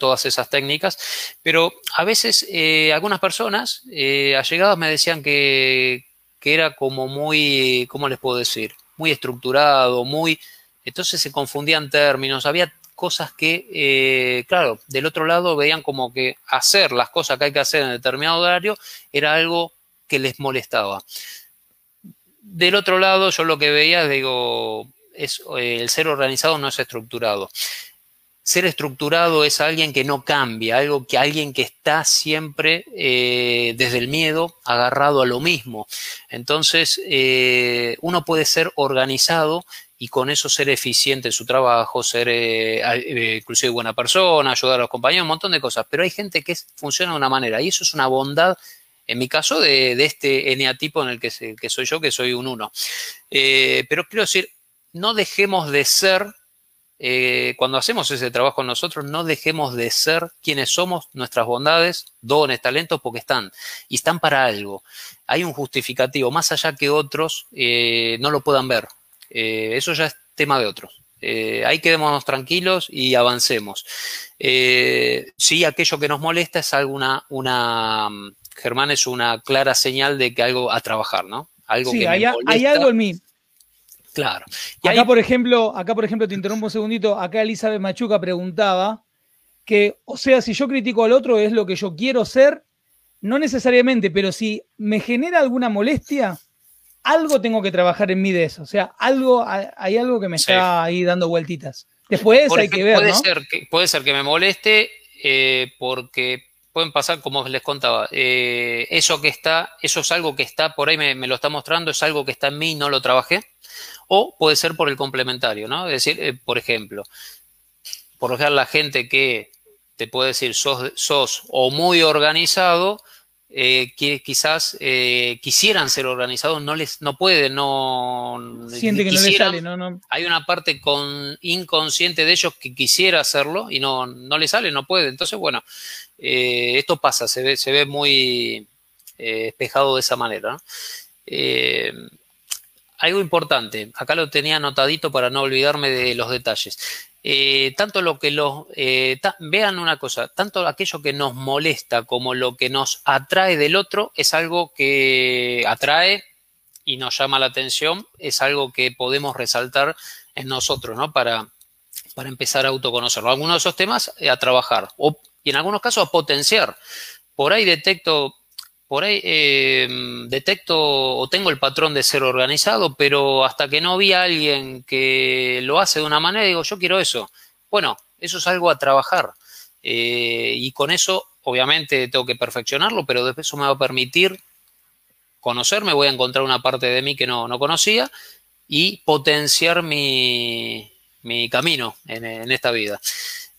todas 0.00 0.26
esas 0.26 0.50
técnicas, 0.50 0.98
pero 1.44 1.72
a 1.94 2.02
veces 2.02 2.44
eh, 2.50 2.92
algunas 2.92 3.20
personas 3.20 3.82
eh, 3.92 4.34
allegadas 4.36 4.76
me 4.76 4.90
decían 4.90 5.22
que, 5.22 6.06
que 6.40 6.54
era 6.54 6.74
como 6.74 7.06
muy, 7.06 7.86
¿cómo 7.88 8.08
les 8.08 8.18
puedo 8.18 8.38
decir? 8.38 8.74
Muy 8.96 9.12
estructurado, 9.12 10.04
muy 10.04 10.40
entonces 10.84 11.20
se 11.20 11.30
confundían 11.30 11.90
términos, 11.90 12.46
había 12.46 12.72
cosas 12.94 13.32
que, 13.32 13.66
eh, 13.72 14.44
claro, 14.46 14.78
del 14.88 15.06
otro 15.06 15.24
lado 15.24 15.56
veían 15.56 15.82
como 15.82 16.12
que 16.12 16.36
hacer 16.46 16.92
las 16.92 17.10
cosas 17.10 17.38
que 17.38 17.46
hay 17.46 17.52
que 17.52 17.60
hacer 17.60 17.82
en 17.82 17.90
determinado 17.90 18.40
horario 18.40 18.76
era 19.12 19.34
algo 19.34 19.72
que 20.06 20.18
les 20.18 20.38
molestaba. 20.38 21.02
Del 22.42 22.74
otro 22.74 22.98
lado, 22.98 23.30
yo 23.30 23.44
lo 23.44 23.58
que 23.58 23.70
veía, 23.70 24.08
digo, 24.08 24.88
es, 25.14 25.42
eh, 25.58 25.78
el 25.80 25.88
ser 25.88 26.08
organizado 26.08 26.58
no 26.58 26.68
es 26.68 26.78
estructurado. 26.78 27.50
Ser 28.50 28.64
estructurado 28.64 29.44
es 29.44 29.60
alguien 29.60 29.92
que 29.92 30.02
no 30.02 30.24
cambia, 30.24 30.78
algo 30.78 31.06
que 31.06 31.18
alguien 31.18 31.52
que 31.52 31.62
está 31.62 32.04
siempre 32.04 32.84
eh, 32.96 33.74
desde 33.76 33.98
el 33.98 34.08
miedo 34.08 34.56
agarrado 34.64 35.22
a 35.22 35.26
lo 35.26 35.38
mismo. 35.38 35.86
Entonces, 36.28 37.00
uno 38.00 38.24
puede 38.24 38.44
ser 38.44 38.72
organizado 38.74 39.64
y 40.02 40.08
con 40.08 40.30
eso 40.30 40.48
ser 40.48 40.70
eficiente 40.70 41.28
en 41.28 41.32
su 41.32 41.44
trabajo, 41.44 42.02
ser 42.02 42.26
eh, 42.30 42.80
eh, 42.80 43.36
inclusive 43.36 43.68
buena 43.68 43.92
persona, 43.92 44.52
ayudar 44.52 44.76
a 44.76 44.84
los 44.84 44.88
compañeros, 44.88 45.24
un 45.24 45.28
montón 45.28 45.52
de 45.52 45.60
cosas. 45.60 45.84
Pero 45.90 46.02
hay 46.02 46.08
gente 46.08 46.42
que 46.42 46.56
funciona 46.74 47.12
de 47.12 47.18
una 47.18 47.28
manera 47.28 47.60
y 47.60 47.68
eso 47.68 47.84
es 47.84 47.92
una 47.92 48.06
bondad, 48.06 48.56
en 49.06 49.18
mi 49.18 49.28
caso, 49.28 49.60
de, 49.60 49.92
este 50.02 50.52
eneatipo 50.52 51.02
en 51.02 51.10
el 51.10 51.20
que, 51.20 51.30
soy 51.30 51.84
yo, 51.84 52.00
que 52.00 52.10
soy 52.10 52.32
un 52.32 52.46
uno. 52.46 52.72
Eh, 53.30 53.84
pero 53.90 54.06
quiero 54.08 54.22
decir, 54.22 54.48
no 54.94 55.12
dejemos 55.12 55.70
de 55.70 55.84
ser 55.84 56.34
eh, 57.02 57.54
cuando 57.56 57.78
hacemos 57.78 58.10
ese 58.10 58.30
trabajo 58.30 58.62
nosotros, 58.62 59.06
no 59.06 59.24
dejemos 59.24 59.74
de 59.74 59.90
ser 59.90 60.32
quienes 60.42 60.70
somos, 60.70 61.08
nuestras 61.14 61.46
bondades, 61.46 62.12
dones, 62.20 62.60
talentos, 62.60 63.00
porque 63.00 63.20
están. 63.20 63.50
Y 63.88 63.94
están 63.94 64.20
para 64.20 64.44
algo. 64.44 64.84
Hay 65.26 65.42
un 65.42 65.54
justificativo, 65.54 66.30
más 66.30 66.52
allá 66.52 66.74
que 66.74 66.90
otros 66.90 67.46
eh, 67.52 68.18
no 68.20 68.30
lo 68.30 68.42
puedan 68.42 68.68
ver. 68.68 68.86
Eh, 69.30 69.72
eso 69.76 69.94
ya 69.94 70.06
es 70.06 70.16
tema 70.34 70.58
de 70.58 70.66
otros. 70.66 71.00
ahí 71.22 71.78
quedémonos 71.80 72.26
tranquilos 72.26 72.86
y 72.90 73.14
avancemos. 73.14 73.86
sí, 74.38 75.64
aquello 75.64 75.98
que 75.98 76.08
nos 76.08 76.20
molesta 76.20 76.58
es 76.58 76.74
alguna, 76.74 77.24
una, 77.30 78.10
Germán, 78.56 78.90
es 78.90 79.06
una 79.06 79.40
clara 79.40 79.74
señal 79.74 80.18
de 80.18 80.34
que 80.34 80.42
algo 80.42 80.70
a 80.70 80.80
trabajar, 80.82 81.24
¿no? 81.24 81.48
Algo 81.66 81.92
sí, 81.92 82.04
hay, 82.04 82.24
hay 82.46 82.66
algo 82.66 82.90
en 82.90 82.96
mí 82.96 83.14
Claro. 84.12 84.44
Y 84.82 84.88
acá, 84.88 85.04
por 85.04 85.18
ejemplo, 85.18 85.76
acá, 85.76 85.94
por 85.94 86.04
ejemplo, 86.04 86.26
te 86.26 86.34
interrumpo 86.34 86.66
un 86.66 86.70
segundito. 86.70 87.18
Acá 87.18 87.42
Elizabeth 87.42 87.80
Machuca 87.80 88.20
preguntaba 88.20 89.04
que, 89.64 89.98
o 90.04 90.16
sea, 90.16 90.42
si 90.42 90.52
yo 90.52 90.66
critico 90.66 91.04
al 91.04 91.12
otro 91.12 91.38
es 91.38 91.52
lo 91.52 91.66
que 91.66 91.76
yo 91.76 91.94
quiero 91.94 92.24
ser, 92.24 92.64
no 93.20 93.38
necesariamente, 93.38 94.10
pero 94.10 94.32
si 94.32 94.62
me 94.78 95.00
genera 95.00 95.38
alguna 95.40 95.68
molestia, 95.68 96.38
algo 97.02 97.40
tengo 97.40 97.62
que 97.62 97.70
trabajar 97.70 98.10
en 98.10 98.20
mí 98.20 98.32
de 98.32 98.44
eso. 98.44 98.62
O 98.62 98.66
sea, 98.66 98.94
algo, 98.98 99.44
hay 99.46 99.96
algo 99.96 100.20
que 100.20 100.28
me 100.28 100.36
está 100.36 100.82
ahí 100.82 101.04
dando 101.04 101.28
vueltitas. 101.28 101.86
Después 102.08 102.50
hay 102.56 102.68
que 102.68 102.82
ver. 102.82 102.96
Puede, 102.96 103.10
¿no? 103.10 103.14
ser 103.14 103.46
que, 103.48 103.68
puede 103.70 103.86
ser 103.86 104.02
que 104.02 104.12
me 104.12 104.24
moleste 104.24 104.90
eh, 105.22 105.72
porque 105.78 106.44
pueden 106.72 106.92
pasar, 106.92 107.20
como 107.20 107.46
les 107.46 107.62
contaba, 107.62 108.08
eh, 108.10 108.86
eso 108.90 109.20
que 109.20 109.28
está, 109.28 109.76
eso 109.82 110.00
es 110.00 110.10
algo 110.12 110.34
que 110.34 110.42
está 110.42 110.74
por 110.74 110.88
ahí, 110.88 110.96
me, 110.96 111.14
me, 111.14 111.26
lo 111.26 111.36
está 111.36 111.48
mostrando, 111.48 111.90
es 111.90 112.02
algo 112.02 112.24
que 112.24 112.32
está 112.32 112.48
en 112.48 112.58
mí 112.58 112.72
y 112.72 112.74
no 112.74 112.90
lo 112.90 113.00
trabajé 113.00 113.44
o 114.12 114.34
puede 114.36 114.56
ser 114.56 114.74
por 114.74 114.88
el 114.88 114.96
complementario, 114.96 115.68
¿no? 115.68 115.86
Es 115.86 116.04
decir, 116.04 116.20
eh, 116.20 116.34
por 116.34 116.58
ejemplo, 116.58 117.04
por 118.18 118.32
lo 118.32 118.36
general 118.36 118.56
la 118.56 118.66
gente 118.66 119.08
que 119.08 119.52
te 119.94 120.08
puede 120.08 120.28
decir 120.28 120.56
sos, 120.56 120.92
sos 120.96 121.42
o 121.48 121.70
muy 121.70 122.02
organizado, 122.02 123.00
eh, 123.50 123.92
que 123.96 124.20
quizás 124.20 124.76
eh, 124.80 125.38
quisieran 125.40 125.88
ser 125.90 126.06
organizados, 126.06 126.60
no 126.60 126.74
les, 126.74 127.00
no 127.00 127.16
pueden, 127.16 127.54
no 127.54 128.66
siente 128.68 129.04
que 129.04 129.12
no 129.12 129.20
les 129.20 129.36
sale, 129.36 129.62
no, 129.62 129.76
no. 129.76 130.00
Hay 130.08 130.24
una 130.24 130.44
parte 130.44 130.80
con, 130.80 131.38
inconsciente 131.40 132.24
de 132.24 132.32
ellos 132.32 132.54
que 132.56 132.74
quisiera 132.74 133.20
hacerlo 133.20 133.70
y 133.70 133.78
no, 133.78 134.08
no 134.08 134.38
le 134.38 134.48
sale, 134.48 134.72
no 134.72 134.88
puede. 134.88 135.08
Entonces, 135.08 135.38
bueno, 135.38 135.62
esto 136.18 136.96
pasa, 136.96 137.28
se 137.28 137.42
ve, 137.44 137.56
se 137.56 137.70
ve 137.70 137.86
muy 137.86 138.66
espejado 139.16 139.94
de 139.94 140.00
esa 140.00 140.16
manera. 140.16 140.54
¿no? 140.54 140.60
Algo 143.00 143.20
importante, 143.20 143.90
acá 143.94 144.14
lo 144.14 144.30
tenía 144.30 144.56
anotadito 144.56 145.10
para 145.10 145.30
no 145.30 145.42
olvidarme 145.42 145.90
de 145.90 146.14
los 146.14 146.30
detalles. 146.30 146.78
Eh, 147.22 147.74
tanto 147.76 148.00
lo 148.00 148.18
que 148.18 148.30
los 148.30 148.66
eh, 148.74 149.20
vean 149.40 149.78
una 149.78 149.98
cosa, 149.98 150.28
tanto 150.28 150.66
aquello 150.66 151.02
que 151.02 151.12
nos 151.12 151.34
molesta 151.34 152.04
como 152.04 152.34
lo 152.34 152.56
que 152.56 152.70
nos 152.70 153.02
atrae 153.04 153.58
del 153.58 153.76
otro 153.76 154.12
es 154.16 154.32
algo 154.32 154.72
que 154.74 155.64
atrae 155.66 156.24
y 156.84 156.96
nos 156.96 157.16
llama 157.18 157.38
la 157.38 157.46
atención, 157.46 158.06
es 158.18 158.40
algo 158.40 158.72
que 158.72 158.92
podemos 158.92 159.36
resaltar 159.36 159.96
en 160.34 160.48
nosotros, 160.48 160.96
¿no? 160.96 161.12
Para, 161.12 161.48
para 162.14 162.28
empezar 162.28 162.64
a 162.64 162.70
autoconocerlo. 162.70 163.30
Algunos 163.30 163.54
de 163.54 163.58
esos 163.58 163.76
temas 163.76 164.12
eh, 164.18 164.30
a 164.30 164.38
trabajar 164.38 164.88
o, 164.96 165.18
y 165.42 165.50
en 165.50 165.56
algunos 165.56 165.80
casos 165.80 166.06
a 166.06 166.10
potenciar. 166.10 166.76
Por 167.34 167.52
ahí 167.52 167.64
detecto 167.64 168.34
por 168.90 169.04
ahí 169.04 169.20
eh, 169.22 169.86
detecto 170.26 170.76
o 170.76 171.28
tengo 171.28 171.50
el 171.50 171.60
patrón 171.60 171.94
de 171.94 172.02
ser 172.02 172.24
organizado, 172.24 172.96
pero 172.96 173.44
hasta 173.44 173.68
que 173.68 173.80
no 173.80 173.96
vi 173.96 174.12
a 174.12 174.24
alguien 174.24 174.82
que 174.82 175.60
lo 175.62 175.78
hace 175.78 176.00
de 176.00 176.06
una 176.06 176.18
manera, 176.18 176.44
digo, 176.44 176.64
yo 176.64 176.76
quiero 176.76 176.98
eso. 176.98 177.30
Bueno, 177.70 177.96
eso 178.18 178.38
es 178.38 178.46
algo 178.48 178.68
a 178.68 178.80
trabajar. 178.80 179.30
Eh, 179.80 180.54
y 180.56 180.72
con 180.72 180.90
eso, 180.90 181.24
obviamente, 181.44 182.08
tengo 182.08 182.26
que 182.26 182.34
perfeccionarlo, 182.34 183.06
pero 183.06 183.24
después 183.24 183.46
eso 183.46 183.56
me 183.56 183.66
va 183.66 183.74
a 183.74 183.78
permitir 183.78 184.40
conocerme, 185.38 185.92
voy 185.92 186.08
a 186.08 186.10
encontrar 186.10 186.44
una 186.44 186.58
parte 186.58 186.86
de 186.86 187.00
mí 187.00 187.14
que 187.14 187.28
no, 187.28 187.48
conocía 187.60 188.10
y 188.66 188.96
potenciar 189.04 189.84
mi, 189.84 190.90
camino 191.48 191.94
en 192.08 192.50
esta 192.50 192.72
vida. 192.72 193.00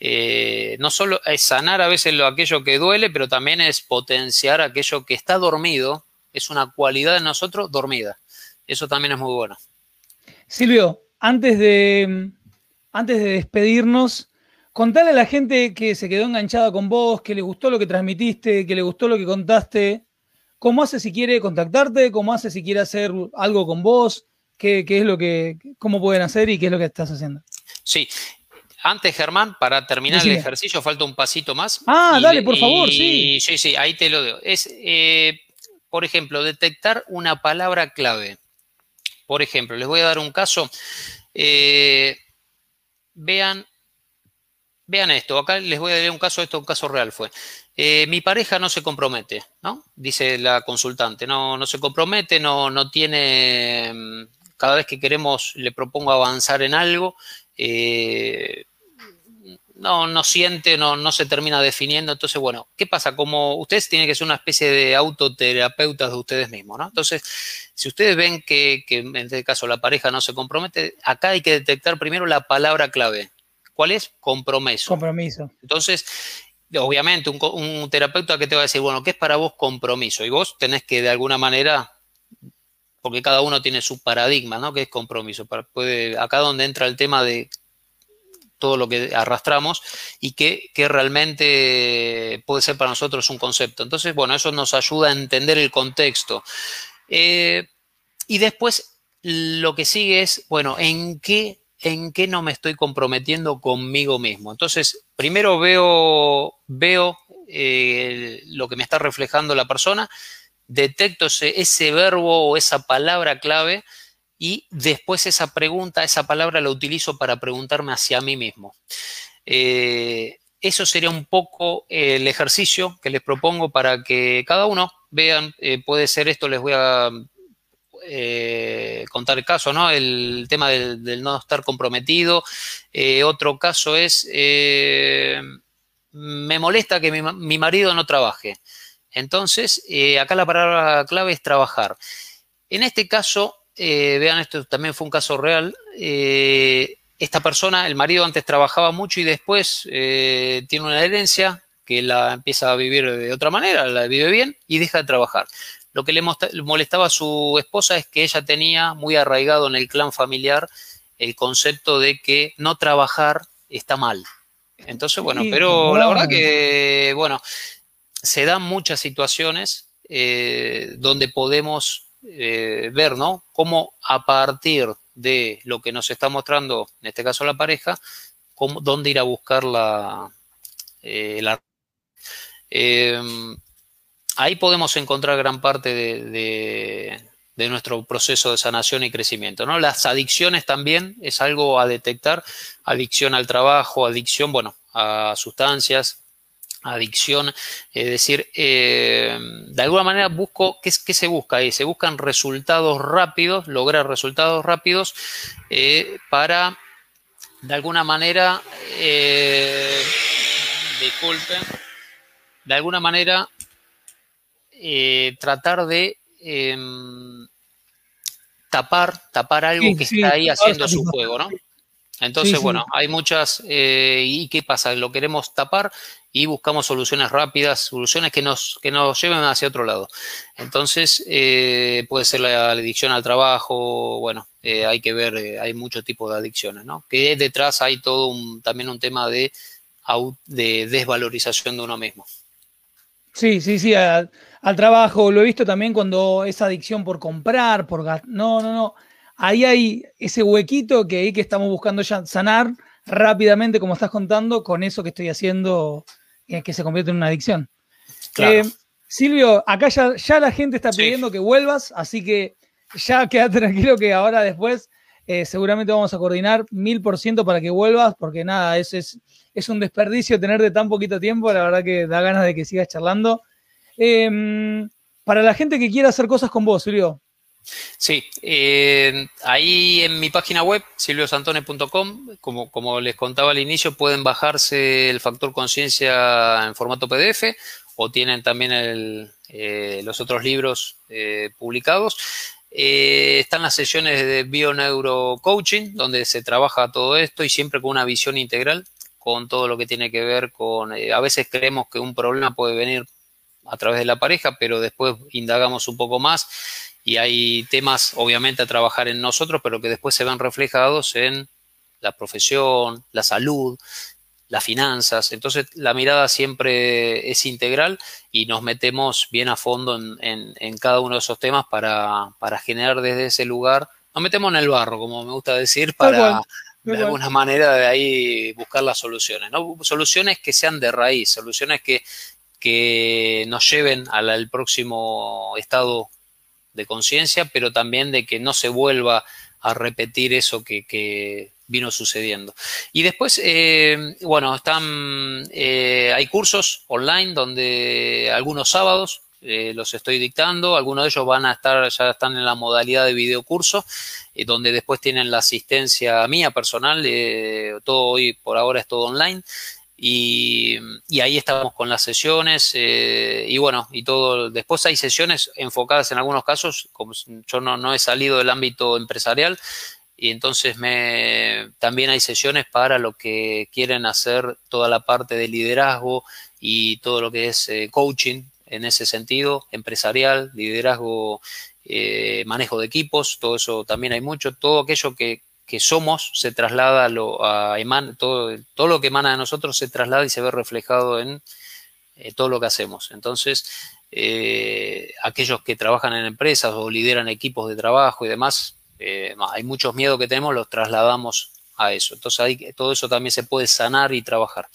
Eh, 0.03 0.77
no 0.79 0.89
solo 0.89 1.21
es 1.25 1.43
sanar 1.43 1.79
a 1.79 1.87
veces 1.87 2.15
lo, 2.15 2.25
aquello 2.25 2.63
que 2.63 2.79
duele, 2.79 3.11
pero 3.11 3.27
también 3.27 3.61
es 3.61 3.81
potenciar 3.81 4.59
aquello 4.59 5.05
que 5.05 5.13
está 5.13 5.37
dormido, 5.37 6.05
es 6.33 6.49
una 6.49 6.71
cualidad 6.75 7.13
de 7.13 7.19
nosotros 7.19 7.71
dormida. 7.71 8.17
Eso 8.65 8.87
también 8.87 9.11
es 9.11 9.19
muy 9.19 9.31
bueno. 9.31 9.57
Silvio, 10.47 11.03
antes 11.19 11.59
de, 11.59 12.31
antes 12.91 13.19
de 13.19 13.29
despedirnos, 13.33 14.31
contale 14.73 15.11
a 15.11 15.13
la 15.13 15.27
gente 15.27 15.75
que 15.75 15.93
se 15.93 16.09
quedó 16.09 16.25
enganchada 16.25 16.71
con 16.71 16.89
vos, 16.89 17.21
que 17.21 17.35
le 17.35 17.43
gustó 17.43 17.69
lo 17.69 17.77
que 17.77 17.85
transmitiste, 17.85 18.65
que 18.65 18.75
le 18.75 18.81
gustó 18.81 19.07
lo 19.07 19.19
que 19.19 19.25
contaste, 19.25 20.03
cómo 20.57 20.81
hace 20.81 20.99
si 20.99 21.13
quiere 21.13 21.39
contactarte, 21.39 22.11
cómo 22.11 22.33
hace 22.33 22.49
si 22.49 22.63
quiere 22.63 22.79
hacer 22.79 23.11
algo 23.35 23.67
con 23.67 23.83
vos, 23.83 24.25
qué, 24.57 24.83
qué 24.83 24.97
es 24.97 25.05
lo 25.05 25.15
que, 25.15 25.59
cómo 25.77 26.01
pueden 26.01 26.23
hacer 26.23 26.49
y 26.49 26.57
qué 26.57 26.65
es 26.65 26.71
lo 26.71 26.79
que 26.79 26.85
estás 26.85 27.11
haciendo. 27.11 27.43
Sí, 27.83 28.07
antes, 28.83 29.15
Germán, 29.15 29.55
para 29.59 29.85
terminar 29.85 30.25
el 30.25 30.31
ejercicio, 30.31 30.81
falta 30.81 31.03
un 31.03 31.15
pasito 31.15 31.53
más. 31.55 31.81
Ah, 31.87 32.19
dale, 32.21 32.41
por 32.41 32.57
favor, 32.57 32.89
sí. 32.89 33.39
Sí, 33.39 33.57
sí, 33.57 33.75
ahí 33.75 33.93
te 33.93 34.09
lo 34.09 34.23
digo. 34.23 34.39
Es, 34.41 34.69
eh, 34.71 35.41
por 35.89 36.05
ejemplo, 36.05 36.43
detectar 36.43 37.03
una 37.07 37.41
palabra 37.41 37.91
clave. 37.93 38.37
Por 39.27 39.41
ejemplo, 39.41 39.75
les 39.77 39.87
voy 39.87 39.99
a 39.99 40.05
dar 40.05 40.19
un 40.19 40.31
caso. 40.31 40.69
Eh, 41.33 42.17
vean, 43.13 43.65
vean 44.85 45.11
esto. 45.11 45.37
Acá 45.37 45.59
les 45.59 45.79
voy 45.79 45.91
a 45.91 46.01
dar 46.01 46.11
un 46.11 46.19
caso, 46.19 46.41
esto 46.41 46.59
un 46.59 46.65
caso 46.65 46.87
real 46.87 47.11
fue. 47.11 47.31
Eh, 47.75 48.05
mi 48.07 48.21
pareja 48.21 48.59
no 48.59 48.69
se 48.69 48.83
compromete, 48.83 49.43
¿no? 49.61 49.83
Dice 49.95 50.37
la 50.37 50.61
consultante, 50.61 51.25
no, 51.25 51.57
no 51.57 51.65
se 51.65 51.79
compromete, 51.79 52.39
no, 52.39 52.69
no 52.69 52.89
tiene, 52.89 53.91
mm, 53.93 54.27
cada 54.57 54.75
vez 54.75 54.85
que 54.85 54.99
queremos, 54.99 55.53
le 55.55 55.71
propongo 55.71 56.11
avanzar 56.11 56.61
en 56.61 56.73
algo, 56.73 57.15
eh, 57.57 58.65
no, 59.81 60.05
no 60.05 60.23
siente, 60.23 60.77
no, 60.77 60.95
no 60.95 61.11
se 61.11 61.25
termina 61.25 61.61
definiendo. 61.61 62.11
Entonces, 62.11 62.39
bueno, 62.39 62.69
¿qué 62.77 62.85
pasa? 62.85 63.15
Como 63.15 63.55
ustedes 63.55 63.89
tienen 63.89 64.07
que 64.07 64.13
ser 64.13 64.25
una 64.25 64.35
especie 64.35 64.69
de 64.69 64.95
autoterapeutas 64.95 66.11
de 66.11 66.17
ustedes 66.17 66.49
mismos, 66.49 66.77
¿no? 66.77 66.87
Entonces, 66.87 67.23
si 67.73 67.87
ustedes 67.87 68.15
ven 68.15 68.43
que, 68.45 68.85
en 68.89 69.15
este 69.15 69.43
caso 69.43 69.65
la 69.65 69.77
pareja 69.77 70.11
no 70.11 70.21
se 70.21 70.35
compromete, 70.35 70.95
acá 71.03 71.29
hay 71.29 71.41
que 71.41 71.51
detectar 71.53 71.97
primero 71.97 72.27
la 72.27 72.41
palabra 72.41 72.91
clave. 72.91 73.31
¿Cuál 73.73 73.91
es? 73.91 74.11
Compromiso. 74.19 74.89
Compromiso. 74.89 75.49
Entonces, 75.63 76.05
obviamente, 76.77 77.31
un, 77.31 77.39
un 77.41 77.89
terapeuta 77.89 78.37
que 78.37 78.45
te 78.45 78.55
va 78.55 78.61
a 78.61 78.69
decir, 78.69 78.81
bueno, 78.81 79.01
¿qué 79.01 79.09
es 79.09 79.17
para 79.17 79.37
vos 79.37 79.53
compromiso? 79.57 80.23
Y 80.23 80.29
vos 80.29 80.57
tenés 80.59 80.83
que 80.83 81.01
de 81.01 81.09
alguna 81.09 81.39
manera 81.39 81.91
porque 83.01 83.23
cada 83.23 83.41
uno 83.41 83.61
tiene 83.61 83.81
su 83.81 83.99
paradigma, 83.99 84.59
¿no? 84.59 84.73
Que 84.73 84.83
es 84.83 84.89
compromiso. 84.89 85.47
Puede, 85.73 86.19
acá 86.19 86.37
donde 86.37 86.65
entra 86.65 86.85
el 86.85 86.95
tema 86.95 87.23
de 87.23 87.49
todo 88.61 88.77
lo 88.77 88.87
que 88.87 89.13
arrastramos 89.13 89.81
y 90.21 90.31
que, 90.31 90.71
realmente 90.87 92.41
puede 92.45 92.61
ser 92.61 92.77
para 92.77 92.91
nosotros 92.91 93.29
un 93.29 93.37
concepto. 93.37 93.83
Entonces, 93.83 94.15
bueno, 94.15 94.33
eso 94.33 94.53
nos 94.53 94.73
ayuda 94.73 95.09
a 95.09 95.11
entender 95.11 95.57
el 95.57 95.69
contexto. 95.69 96.45
Eh, 97.09 97.67
y 98.27 98.37
después 98.37 99.01
lo 99.21 99.75
que 99.75 99.83
sigue 99.83 100.21
es, 100.21 100.45
bueno, 100.47 100.77
¿en 100.79 101.19
qué, 101.19 101.59
¿en 101.79 102.13
qué 102.13 102.27
no 102.27 102.41
me 102.41 102.53
estoy 102.53 102.75
comprometiendo 102.75 103.59
conmigo 103.59 104.17
mismo? 104.17 104.51
Entonces, 104.51 105.03
primero 105.17 105.59
veo, 105.59 106.53
veo 106.67 107.17
eh, 107.49 108.41
lo 108.45 108.69
que 108.69 108.77
me 108.77 108.83
está 108.83 108.97
reflejando 108.97 109.55
la 109.55 109.67
persona, 109.67 110.09
detecto 110.67 111.25
ese, 111.25 111.59
ese 111.59 111.91
verbo 111.91 112.49
o 112.49 112.55
esa 112.55 112.87
palabra 112.87 113.41
clave 113.41 113.83
y 114.43 114.65
después 114.71 115.27
esa 115.27 115.53
pregunta, 115.53 116.03
esa 116.03 116.25
palabra 116.25 116.61
la 116.61 116.71
utilizo 116.71 117.15
para 117.15 117.39
preguntarme 117.39 117.93
hacia 117.93 118.21
mí 118.21 118.37
mismo. 118.37 118.73
Eh, 119.45 120.39
eso 120.59 120.83
sería 120.87 121.11
un 121.11 121.25
poco 121.25 121.85
el 121.89 122.27
ejercicio 122.27 122.97
que 123.03 123.11
les 123.11 123.21
propongo 123.21 123.69
para 123.69 124.01
que 124.01 124.43
cada 124.47 124.65
uno 124.65 124.91
vean, 125.11 125.53
eh, 125.59 125.83
puede 125.85 126.07
ser 126.07 126.27
esto, 126.27 126.49
les 126.49 126.59
voy 126.59 126.73
a 126.75 127.11
eh, 128.07 129.05
contar 129.11 129.37
el 129.37 129.45
caso, 129.45 129.73
¿no? 129.73 129.91
El 129.91 130.47
tema 130.49 130.69
del, 130.69 131.21
no 131.21 131.37
estar 131.37 131.63
comprometido. 131.63 132.43
otro 133.23 133.59
caso 133.59 133.95
es, 133.95 134.25
me 136.13 136.57
molesta 136.57 136.99
que 136.99 137.11
mi, 137.11 137.21
mi, 137.21 137.59
marido 137.59 137.93
no 137.93 138.07
trabaje. 138.07 138.55
Entonces, 139.11 139.83
acá 140.19 140.33
la 140.33 140.47
palabra 140.47 141.05
clave 141.05 141.31
es 141.31 141.43
trabajar. 141.43 141.95
En 142.71 142.81
este 142.81 143.07
caso, 143.07 143.60
eh, 143.83 144.19
vean, 144.19 144.37
esto 144.37 144.63
también 144.65 144.93
fue 144.93 145.05
un 145.05 145.11
caso 145.11 145.37
real. 145.37 145.75
Eh, 145.97 146.99
esta 147.17 147.39
persona, 147.39 147.87
el 147.87 147.95
marido 147.95 148.23
antes 148.23 148.45
trabajaba 148.45 148.91
mucho 148.91 149.19
y 149.19 149.23
después 149.23 149.89
eh, 149.91 150.67
tiene 150.69 150.85
una 150.85 151.03
herencia 151.03 151.63
que 151.83 152.03
la 152.03 152.33
empieza 152.33 152.71
a 152.71 152.75
vivir 152.75 153.09
de 153.09 153.33
otra 153.33 153.49
manera, 153.49 153.87
la 153.87 154.05
vive 154.05 154.29
bien 154.29 154.55
y 154.67 154.77
deja 154.77 154.99
de 154.99 155.05
trabajar. 155.05 155.47
Lo 155.93 156.03
que 156.03 156.13
le 156.13 156.21
molestaba 156.21 157.07
a 157.07 157.09
su 157.09 157.55
esposa 157.57 157.97
es 157.97 158.05
que 158.05 158.21
ella 158.21 158.45
tenía 158.45 158.93
muy 158.93 159.15
arraigado 159.15 159.65
en 159.65 159.75
el 159.75 159.87
clan 159.87 160.11
familiar 160.11 160.69
el 161.17 161.35
concepto 161.35 161.99
de 161.99 162.19
que 162.19 162.53
no 162.57 162.75
trabajar 162.75 163.41
está 163.67 163.97
mal. 163.97 164.23
Entonces, 164.77 165.23
bueno, 165.23 165.41
pero 165.49 165.97
la 165.97 166.07
verdad 166.07 166.29
que, 166.29 167.13
bueno, 167.15 167.41
se 168.13 168.45
dan 168.45 168.61
muchas 168.61 168.99
situaciones 168.99 169.87
eh, 170.07 170.93
donde 170.97 171.29
podemos 171.29 172.10
eh, 172.23 172.89
ver, 172.93 173.17
¿no? 173.17 173.43
Cómo 173.51 173.93
a 174.03 174.25
partir 174.25 174.89
de 175.15 175.59
lo 175.63 175.81
que 175.81 175.91
nos 175.91 176.09
está 176.11 176.29
mostrando, 176.29 176.87
en 177.01 177.07
este 177.07 177.23
caso 177.23 177.45
la 177.45 177.55
pareja, 177.55 177.99
cómo, 178.53 178.81
dónde 178.81 179.09
ir 179.09 179.19
a 179.19 179.23
buscar 179.23 179.63
la... 179.63 180.29
Eh, 181.01 181.43
em, 182.69 183.57
ahí 184.37 184.55
podemos 184.55 184.95
encontrar 184.97 185.37
gran 185.37 185.61
parte 185.61 185.93
de, 185.93 187.21
de, 187.55 187.69
nuestro 187.69 188.03
proceso 188.05 188.51
de 188.51 188.57
sanación 188.57 189.03
y 189.03 189.11
crecimiento. 189.11 189.65
¿no? 189.65 189.79
Las 189.79 190.05
adicciones 190.05 190.65
también 190.65 191.15
es 191.21 191.41
algo 191.41 191.79
a 191.79 191.87
detectar, 191.87 192.43
adicción 192.83 193.35
al 193.35 193.47
trabajo, 193.47 194.05
adicción, 194.05 194.51
bueno, 194.51 194.75
a 194.93 195.33
sustancias, 195.35 196.20
adicción, 196.83 197.53
es 197.93 198.05
decir, 198.05 198.49
eh, 198.55 199.37
de 199.67 199.81
alguna 199.81 200.03
manera 200.03 200.27
busco, 200.29 200.79
¿qué, 200.81 200.91
¿qué, 201.05 201.13
se 201.13 201.27
busca 201.27 201.57
ahí? 201.57 201.71
Se 201.71 201.83
buscan 201.83 202.17
resultados 202.17 202.99
rápidos, 202.99 203.67
lograr 203.67 204.07
resultados 204.07 204.65
rápidos 204.65 205.13
eh, 205.69 206.17
para, 206.29 206.77
de 207.61 207.73
alguna 207.73 208.03
manera, 208.03 208.61
eh, 208.97 210.03
disculpen, 210.99 211.61
de 212.65 212.73
alguna 212.73 212.99
manera 212.99 213.47
tratar 215.39 215.85
de 215.85 216.17
em, 216.39 217.47
tapar, 218.71 219.21
tapar 219.31 219.65
algo 219.65 219.95
que 219.95 220.05
está 220.05 220.33
ahí 220.33 220.49
haciendo 220.49 220.87
su 220.87 221.03
juego, 221.05 221.37
¿no? 221.37 221.49
Entonces, 222.19 222.59
bueno, 222.59 222.85
hay 222.93 223.07
muchas, 223.07 223.61
¿y 223.63 224.47
qué 224.49 224.63
pasa? 224.63 224.93
Lo 224.95 225.11
queremos 225.11 225.53
tapar 225.53 225.91
y 226.33 226.45
buscamos 226.45 226.85
soluciones 226.85 227.29
rápidas, 227.29 227.81
soluciones 227.81 228.31
que 228.31 228.41
nos, 228.41 228.79
que 228.81 228.91
nos 228.91 229.21
lleven 229.21 229.39
hacia 229.39 229.67
otro 229.67 229.83
lado. 229.83 230.07
Entonces, 230.55 231.23
eh, 231.27 232.05
puede 232.07 232.25
ser 232.25 232.39
la, 232.39 232.71
adicción 232.71 233.11
al 233.11 233.23
trabajo, 233.23 234.19
bueno, 234.19 234.47
eh, 234.63 234.85
hay 234.85 235.01
que 235.01 235.13
ver, 235.13 235.35
eh, 235.35 235.59
hay 235.59 235.73
muchos 235.73 236.03
tipos 236.05 236.31
de 236.31 236.37
adicciones, 236.37 236.85
¿no? 236.85 237.03
Que 237.09 237.35
detrás 237.35 237.81
hay 237.81 237.99
todo 237.99 238.33
también 238.61 238.89
un 238.89 238.99
tema 238.99 239.27
de, 239.27 239.51
de 240.45 240.87
desvalorización 240.87 241.75
de 241.75 241.83
uno 241.83 241.97
mismo. 241.97 242.25
Sí, 243.33 243.61
sí, 243.61 243.79
sí, 243.79 243.93
al, 243.93 244.29
trabajo, 244.75 245.31
lo 245.31 245.41
he 245.41 245.45
visto 245.45 245.65
también 245.65 245.93
cuando 245.93 246.45
es 246.45 246.61
adicción 246.61 247.03
por 247.03 247.19
comprar, 247.19 247.87
por 247.87 248.03
no, 248.27 248.61
no, 248.61 248.73
no, 248.73 248.93
ahí 249.35 249.65
hay 249.65 250.03
ese 250.19 250.43
huequito 250.43 251.07
que 251.07 251.31
que 251.33 251.41
estamos 251.41 251.69
buscando 251.69 252.01
ya 252.01 252.25
sanar 252.25 252.73
rápidamente, 253.05 253.79
como 253.79 253.93
estás 253.93 254.09
contando, 254.11 254.63
con 254.63 254.83
eso 254.83 255.03
que 255.03 255.09
estoy 255.09 255.29
haciendo 255.29 256.05
que 256.63 256.73
se 256.73 256.83
convierte 256.83 257.11
en 257.11 257.17
una 257.17 257.27
adicción. 257.27 257.69
Eh, 258.37 258.63
Silvio, 259.07 259.63
acá 259.67 259.89
ya, 259.89 260.39
la 260.39 260.51
gente 260.51 260.77
está 260.77 260.91
pidiendo 260.91 261.31
que 261.31 261.39
vuelvas, 261.39 261.93
así 261.95 262.23
que 262.23 262.55
ya 262.95 263.27
queda 263.27 263.49
tranquilo 263.49 263.97
que 263.97 264.13
ahora 264.13 264.41
después 264.41 264.89
eh, 265.27 265.45
seguramente 265.45 265.91
vamos 265.91 266.13
a 266.13 266.17
coordinar 266.17 266.65
mil 266.71 267.01
por 267.01 267.17
ciento 267.17 267.45
para 267.45 267.61
que 267.61 267.69
vuelvas, 267.69 268.15
porque 268.17 268.43
nada, 268.43 268.77
es, 268.77 268.93
es, 268.93 269.19
es, 269.53 269.69
un 269.69 269.79
desperdicio 269.79 270.39
tenerte 270.39 270.71
tan 270.71 270.89
poquito 270.89 271.19
tiempo, 271.19 271.51
la 271.53 271.63
verdad 271.63 271.83
que 271.83 272.07
da 272.07 272.21
ganas 272.21 272.43
de 272.43 272.55
que 272.55 272.65
sigas 272.65 272.87
charlando. 272.87 273.41
Em, 273.97 274.89
para 275.23 275.43
la 275.43 275.53
gente 275.53 275.77
que 275.77 275.91
quiera 275.91 276.09
hacer 276.09 276.27
cosas 276.27 276.49
con 276.49 276.65
vos, 276.65 276.83
Silvio, 276.83 277.21
Sí, 277.97 278.23
eh, 278.41 279.27
ahí 279.43 280.01
en 280.01 280.19
mi 280.19 280.29
página 280.29 280.63
web, 280.63 280.83
silviosantone.com, 280.95 282.37
como, 282.41 282.71
como 282.71 282.99
les 282.99 283.15
contaba 283.15 283.51
al 283.51 283.59
inicio, 283.59 283.93
pueden 283.93 284.23
bajarse 284.23 285.09
el 285.09 285.19
factor 285.19 285.53
conciencia 285.53 286.65
en 286.65 286.75
formato 286.75 287.07
PDF 287.07 287.55
o 287.95 288.11
tienen 288.11 288.41
también 288.41 289.31
eh, 289.49 290.01
los 290.03 290.19
otros 290.19 290.43
libros 290.43 290.97
eh, 291.09 291.51
publicados. 291.57 292.17
están 292.71 293.61
las 293.61 293.75
sesiones 293.75 294.21
de 294.25 294.43
Bioneurocoaching, 294.43 295.95
donde 295.95 296.25
se 296.25 296.41
trabaja 296.41 296.91
todo 296.91 297.17
esto 297.17 297.43
y 297.43 297.49
siempre 297.49 297.81
con 297.81 297.91
una 297.91 298.05
visión 298.05 298.37
integral, 298.37 298.87
con 299.19 299.47
todo 299.47 299.67
lo 299.67 299.77
que 299.77 299.85
tiene 299.85 300.09
que 300.09 300.23
ver 300.23 300.51
con, 300.51 300.93
a 300.93 301.19
veces 301.19 301.47
creemos 301.49 301.87
que 301.91 301.99
un 301.99 302.15
problema 302.15 302.55
puede 302.55 302.75
venir 302.75 303.05
a 303.67 303.77
través 303.77 303.99
de 303.99 304.05
la 304.05 304.17
pareja, 304.17 304.57
pero 304.59 304.79
después 304.79 305.15
indagamos 305.31 305.87
un 305.87 305.97
poco 305.97 306.17
más 306.19 306.47
y 307.03 307.17
hay 307.17 307.63
temas, 307.63 308.13
obviamente, 308.15 308.61
a 308.61 308.67
trabajar 308.67 309.07
en 309.07 309.21
nosotros, 309.21 309.61
pero 309.63 309.81
que 309.81 309.89
después 309.89 310.13
se 310.13 310.23
ven 310.23 310.39
reflejados 310.39 311.15
en 311.15 311.47
la 311.99 312.11
profesión, 312.11 313.03
la 313.11 313.23
salud, 313.23 313.77
las 314.49 314.63
finanzas. 314.63 315.31
Entonces, 315.31 315.67
la 315.75 315.93
mirada 315.93 316.27
siempre 316.27 317.31
es 317.31 317.45
integral 317.45 317.97
y 318.31 318.45
nos 318.45 318.61
metemos 318.61 319.27
bien 319.31 319.47
a 319.49 319.55
fondo 319.55 319.97
en, 320.19 320.77
cada 320.77 320.99
uno 320.99 321.15
de 321.15 321.19
esos 321.19 321.39
temas 321.39 321.65
para, 321.69 322.33
generar 322.63 323.01
desde 323.01 323.27
ese 323.27 323.45
lugar, 323.45 323.87
nos 324.13 324.21
metemos 324.21 324.51
en 324.51 324.57
el 324.57 324.69
barro, 324.69 324.99
como 324.99 325.23
me 325.23 325.31
gusta 325.31 325.55
decir, 325.55 325.95
para 325.95 326.41
de 326.83 326.97
alguna 326.97 327.29
manera 327.29 327.75
de 327.75 327.85
ahí 327.85 328.53
buscar 328.53 328.83
las 328.83 328.97
soluciones. 328.97 329.51
¿no? 329.51 329.77
Soluciones 329.81 330.39
que 330.39 330.51
sean 330.51 330.79
de 330.79 330.91
raíz, 330.91 331.29
soluciones 331.29 331.81
que, 331.81 332.03
que 332.59 333.45
nos 333.47 333.69
lleven 333.69 334.05
al 334.11 334.49
próximo 334.49 335.53
estado 335.57 336.09
de 336.81 336.85
conciencia, 336.87 337.45
pero 337.45 337.71
también 337.71 338.11
de 338.11 338.25
que 338.25 338.39
no 338.39 338.53
se 338.53 338.69
vuelva 338.69 339.23
a 339.61 339.73
repetir 339.73 340.33
eso 340.33 340.63
que, 340.63 341.51
vino 341.67 341.89
sucediendo. 341.89 342.53
Y 342.91 343.03
después, 343.03 343.39
eh, 343.41 344.17
bueno, 344.21 344.53
están, 344.53 345.47
eh, 345.51 346.11
hay 346.13 346.27
cursos 346.27 346.83
online 346.87 347.33
donde 347.33 348.29
algunos 348.33 348.67
sábados 348.67 349.21
eh, 349.41 349.71
los 349.73 349.93
estoy 349.93 350.19
dictando, 350.19 350.75
algunos 350.75 351.05
de 351.05 351.09
ellos 351.09 351.25
van 351.25 351.45
a 351.45 351.53
estar, 351.53 351.87
ya 351.89 352.09
están 352.09 352.35
en 352.35 352.43
la 352.43 352.55
modalidad 352.55 353.05
de 353.05 353.13
videocurso, 353.13 353.85
donde 354.45 354.73
después 354.73 354.99
tienen 354.99 355.31
la 355.31 355.37
asistencia 355.37 356.27
mía 356.27 356.51
personal, 356.51 357.01
todo 357.85 358.07
hoy 358.07 358.33
por 358.33 358.57
ahora 358.57 358.81
es 358.81 358.87
todo 358.87 359.05
online. 359.05 359.41
Y, 360.03 360.79
ahí 361.21 361.37
estamos 361.37 361.75
con 361.75 361.87
las 361.87 362.01
sesiones 362.01 362.71
eh, 362.73 363.45
y 363.47 363.59
bueno, 363.59 363.87
y 363.91 364.03
todo. 364.03 364.49
Después 364.49 364.83
hay 364.87 364.95
sesiones 364.95 365.51
enfocadas 365.55 366.11
en 366.11 366.17
algunos 366.17 366.43
casos, 366.43 366.89
como 366.91 367.13
yo 367.45 367.61
no, 367.61 367.93
he 367.93 367.99
salido 367.99 368.39
del 368.39 368.49
ámbito 368.49 368.97
empresarial, 368.97 369.59
y 370.17 370.31
entonces 370.31 370.77
me, 370.77 371.69
también 371.77 372.09
hay 372.09 372.19
sesiones 372.19 372.65
para 372.71 372.97
lo 372.97 373.13
que 373.13 373.69
quieren 373.71 374.07
hacer 374.07 374.57
toda 374.69 374.89
la 374.89 375.01
parte 375.01 375.35
de 375.35 375.47
liderazgo 375.47 376.23
y 376.59 376.97
todo 376.97 377.21
lo 377.21 377.31
que 377.31 377.49
es 377.49 377.69
eh, 377.69 377.89
coaching 377.91 378.45
en 378.65 378.85
ese 378.85 379.05
sentido, 379.05 379.67
empresarial, 379.71 380.49
liderazgo, 380.55 381.41
eh, 381.85 382.43
manejo 382.47 382.79
de 382.79 382.87
equipos, 382.87 383.37
todo 383.39 383.57
eso 383.57 383.83
también 383.85 384.13
hay 384.13 384.21
mucho, 384.21 384.55
todo 384.55 384.79
aquello 384.79 385.13
que, 385.13 385.43
que 385.65 385.79
somos 385.79 386.31
se 386.33 386.51
traslada 386.51 387.05
a, 387.05 387.09
lo, 387.09 387.43
a 387.45 387.77
todo, 388.17 388.55
todo 388.73 388.87
lo 388.87 388.99
que 389.01 389.07
emana 389.07 389.31
de 389.31 389.37
nosotros 389.37 389.77
se 389.77 389.89
traslada 389.89 390.25
y 390.25 390.29
se 390.29 390.41
ve 390.41 390.51
reflejado 390.51 391.19
en 391.19 391.41
eh, 392.23 392.33
todo 392.33 392.49
lo 392.49 392.59
que 392.59 392.67
hacemos. 392.67 393.09
Entonces, 393.11 393.65
eh, 394.11 395.13
aquellos 395.23 395.63
que 395.63 395.75
trabajan 395.75 396.13
en 396.13 396.25
empresas 396.25 396.73
o 396.73 396.89
lideran 396.89 397.27
equipos 397.27 397.67
de 397.67 397.75
trabajo 397.75 398.25
y 398.25 398.29
demás, 398.29 398.75
eh, 398.99 399.33
hay 399.51 399.63
muchos 399.63 399.95
miedos 399.95 400.19
que 400.19 400.27
tenemos, 400.27 400.53
los 400.53 400.69
trasladamos 400.69 401.51
a 401.77 401.93
eso. 401.93 402.13
Entonces, 402.13 402.57
todo 402.75 402.91
eso 402.91 403.09
también 403.09 403.31
se 403.31 403.43
puede 403.43 403.65
sanar 403.65 404.13
y 404.13 404.21
trabajar. 404.21 404.67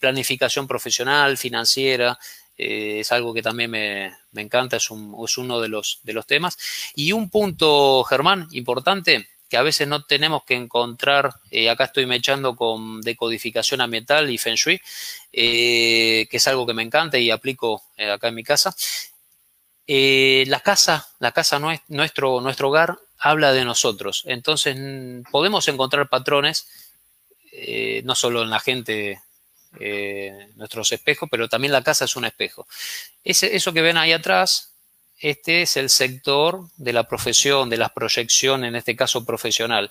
planificación 0.00 0.66
profesional, 0.66 1.36
financiera, 1.36 2.18
es 2.56 3.12
algo 3.12 3.34
que 3.34 3.42
también 3.42 3.70
me, 3.70 4.14
encanta, 4.36 4.78
es, 4.78 4.84
es, 4.84 5.38
uno 5.38 5.60
de 5.60 5.68
los, 5.68 6.00
de 6.02 6.14
los 6.14 6.26
temas. 6.26 6.56
Y 6.94 7.12
un 7.12 7.28
punto, 7.28 8.02
Germán, 8.04 8.48
importante, 8.52 9.28
que 9.48 9.56
a 9.56 9.62
veces 9.62 9.86
no 9.86 10.04
tenemos 10.04 10.44
que 10.44 10.54
encontrar, 10.54 11.34
eh, 11.50 11.70
acá 11.70 11.84
estoy 11.84 12.06
mechando 12.06 12.56
con 12.56 13.00
decodificación 13.00 13.80
ambiental 13.80 14.30
y 14.30 14.38
Feng 14.38 14.56
Shui, 14.56 14.80
eh, 15.32 16.26
que 16.30 16.36
es 16.36 16.48
algo 16.48 16.66
que 16.66 16.74
me 16.74 16.82
encanta 16.82 17.18
y 17.18 17.30
aplico 17.30 17.82
eh, 17.96 18.10
acá 18.10 18.28
en 18.28 18.34
mi 18.34 18.42
casa. 18.42 18.74
la 19.86 20.60
casa, 20.60 21.08
la 21.20 21.32
casa 21.32 21.60
nuestro, 21.88 22.40
nuestro 22.40 22.68
hogar, 22.68 22.98
habla 23.18 23.52
de 23.52 23.64
nosotros. 23.64 24.24
Entonces 24.26 24.76
podemos 25.30 25.68
encontrar 25.68 26.08
patrones, 26.08 26.66
no 28.04 28.14
solo 28.14 28.42
en 28.42 28.50
la 28.50 28.60
gente, 28.60 29.20
nuestros 30.56 30.90
espejos, 30.92 31.28
pero 31.30 31.48
también 31.48 31.72
la 31.72 31.82
casa 31.82 32.04
es 32.04 32.16
un 32.16 32.24
espejo. 32.24 32.66
Ese, 33.22 33.54
eso 33.54 33.72
que 33.72 33.82
ven 33.82 33.96
ahí 33.96 34.12
atrás, 34.12 34.75
este 35.18 35.62
es 35.62 35.76
el 35.76 35.88
sector 35.88 36.68
de 36.76 36.92
la 36.92 37.04
profesión, 37.04 37.70
de 37.70 37.78
la 37.78 37.88
proyección, 37.88 38.64
en 38.64 38.76
este 38.76 38.94
caso 38.94 39.24
profesional. 39.24 39.90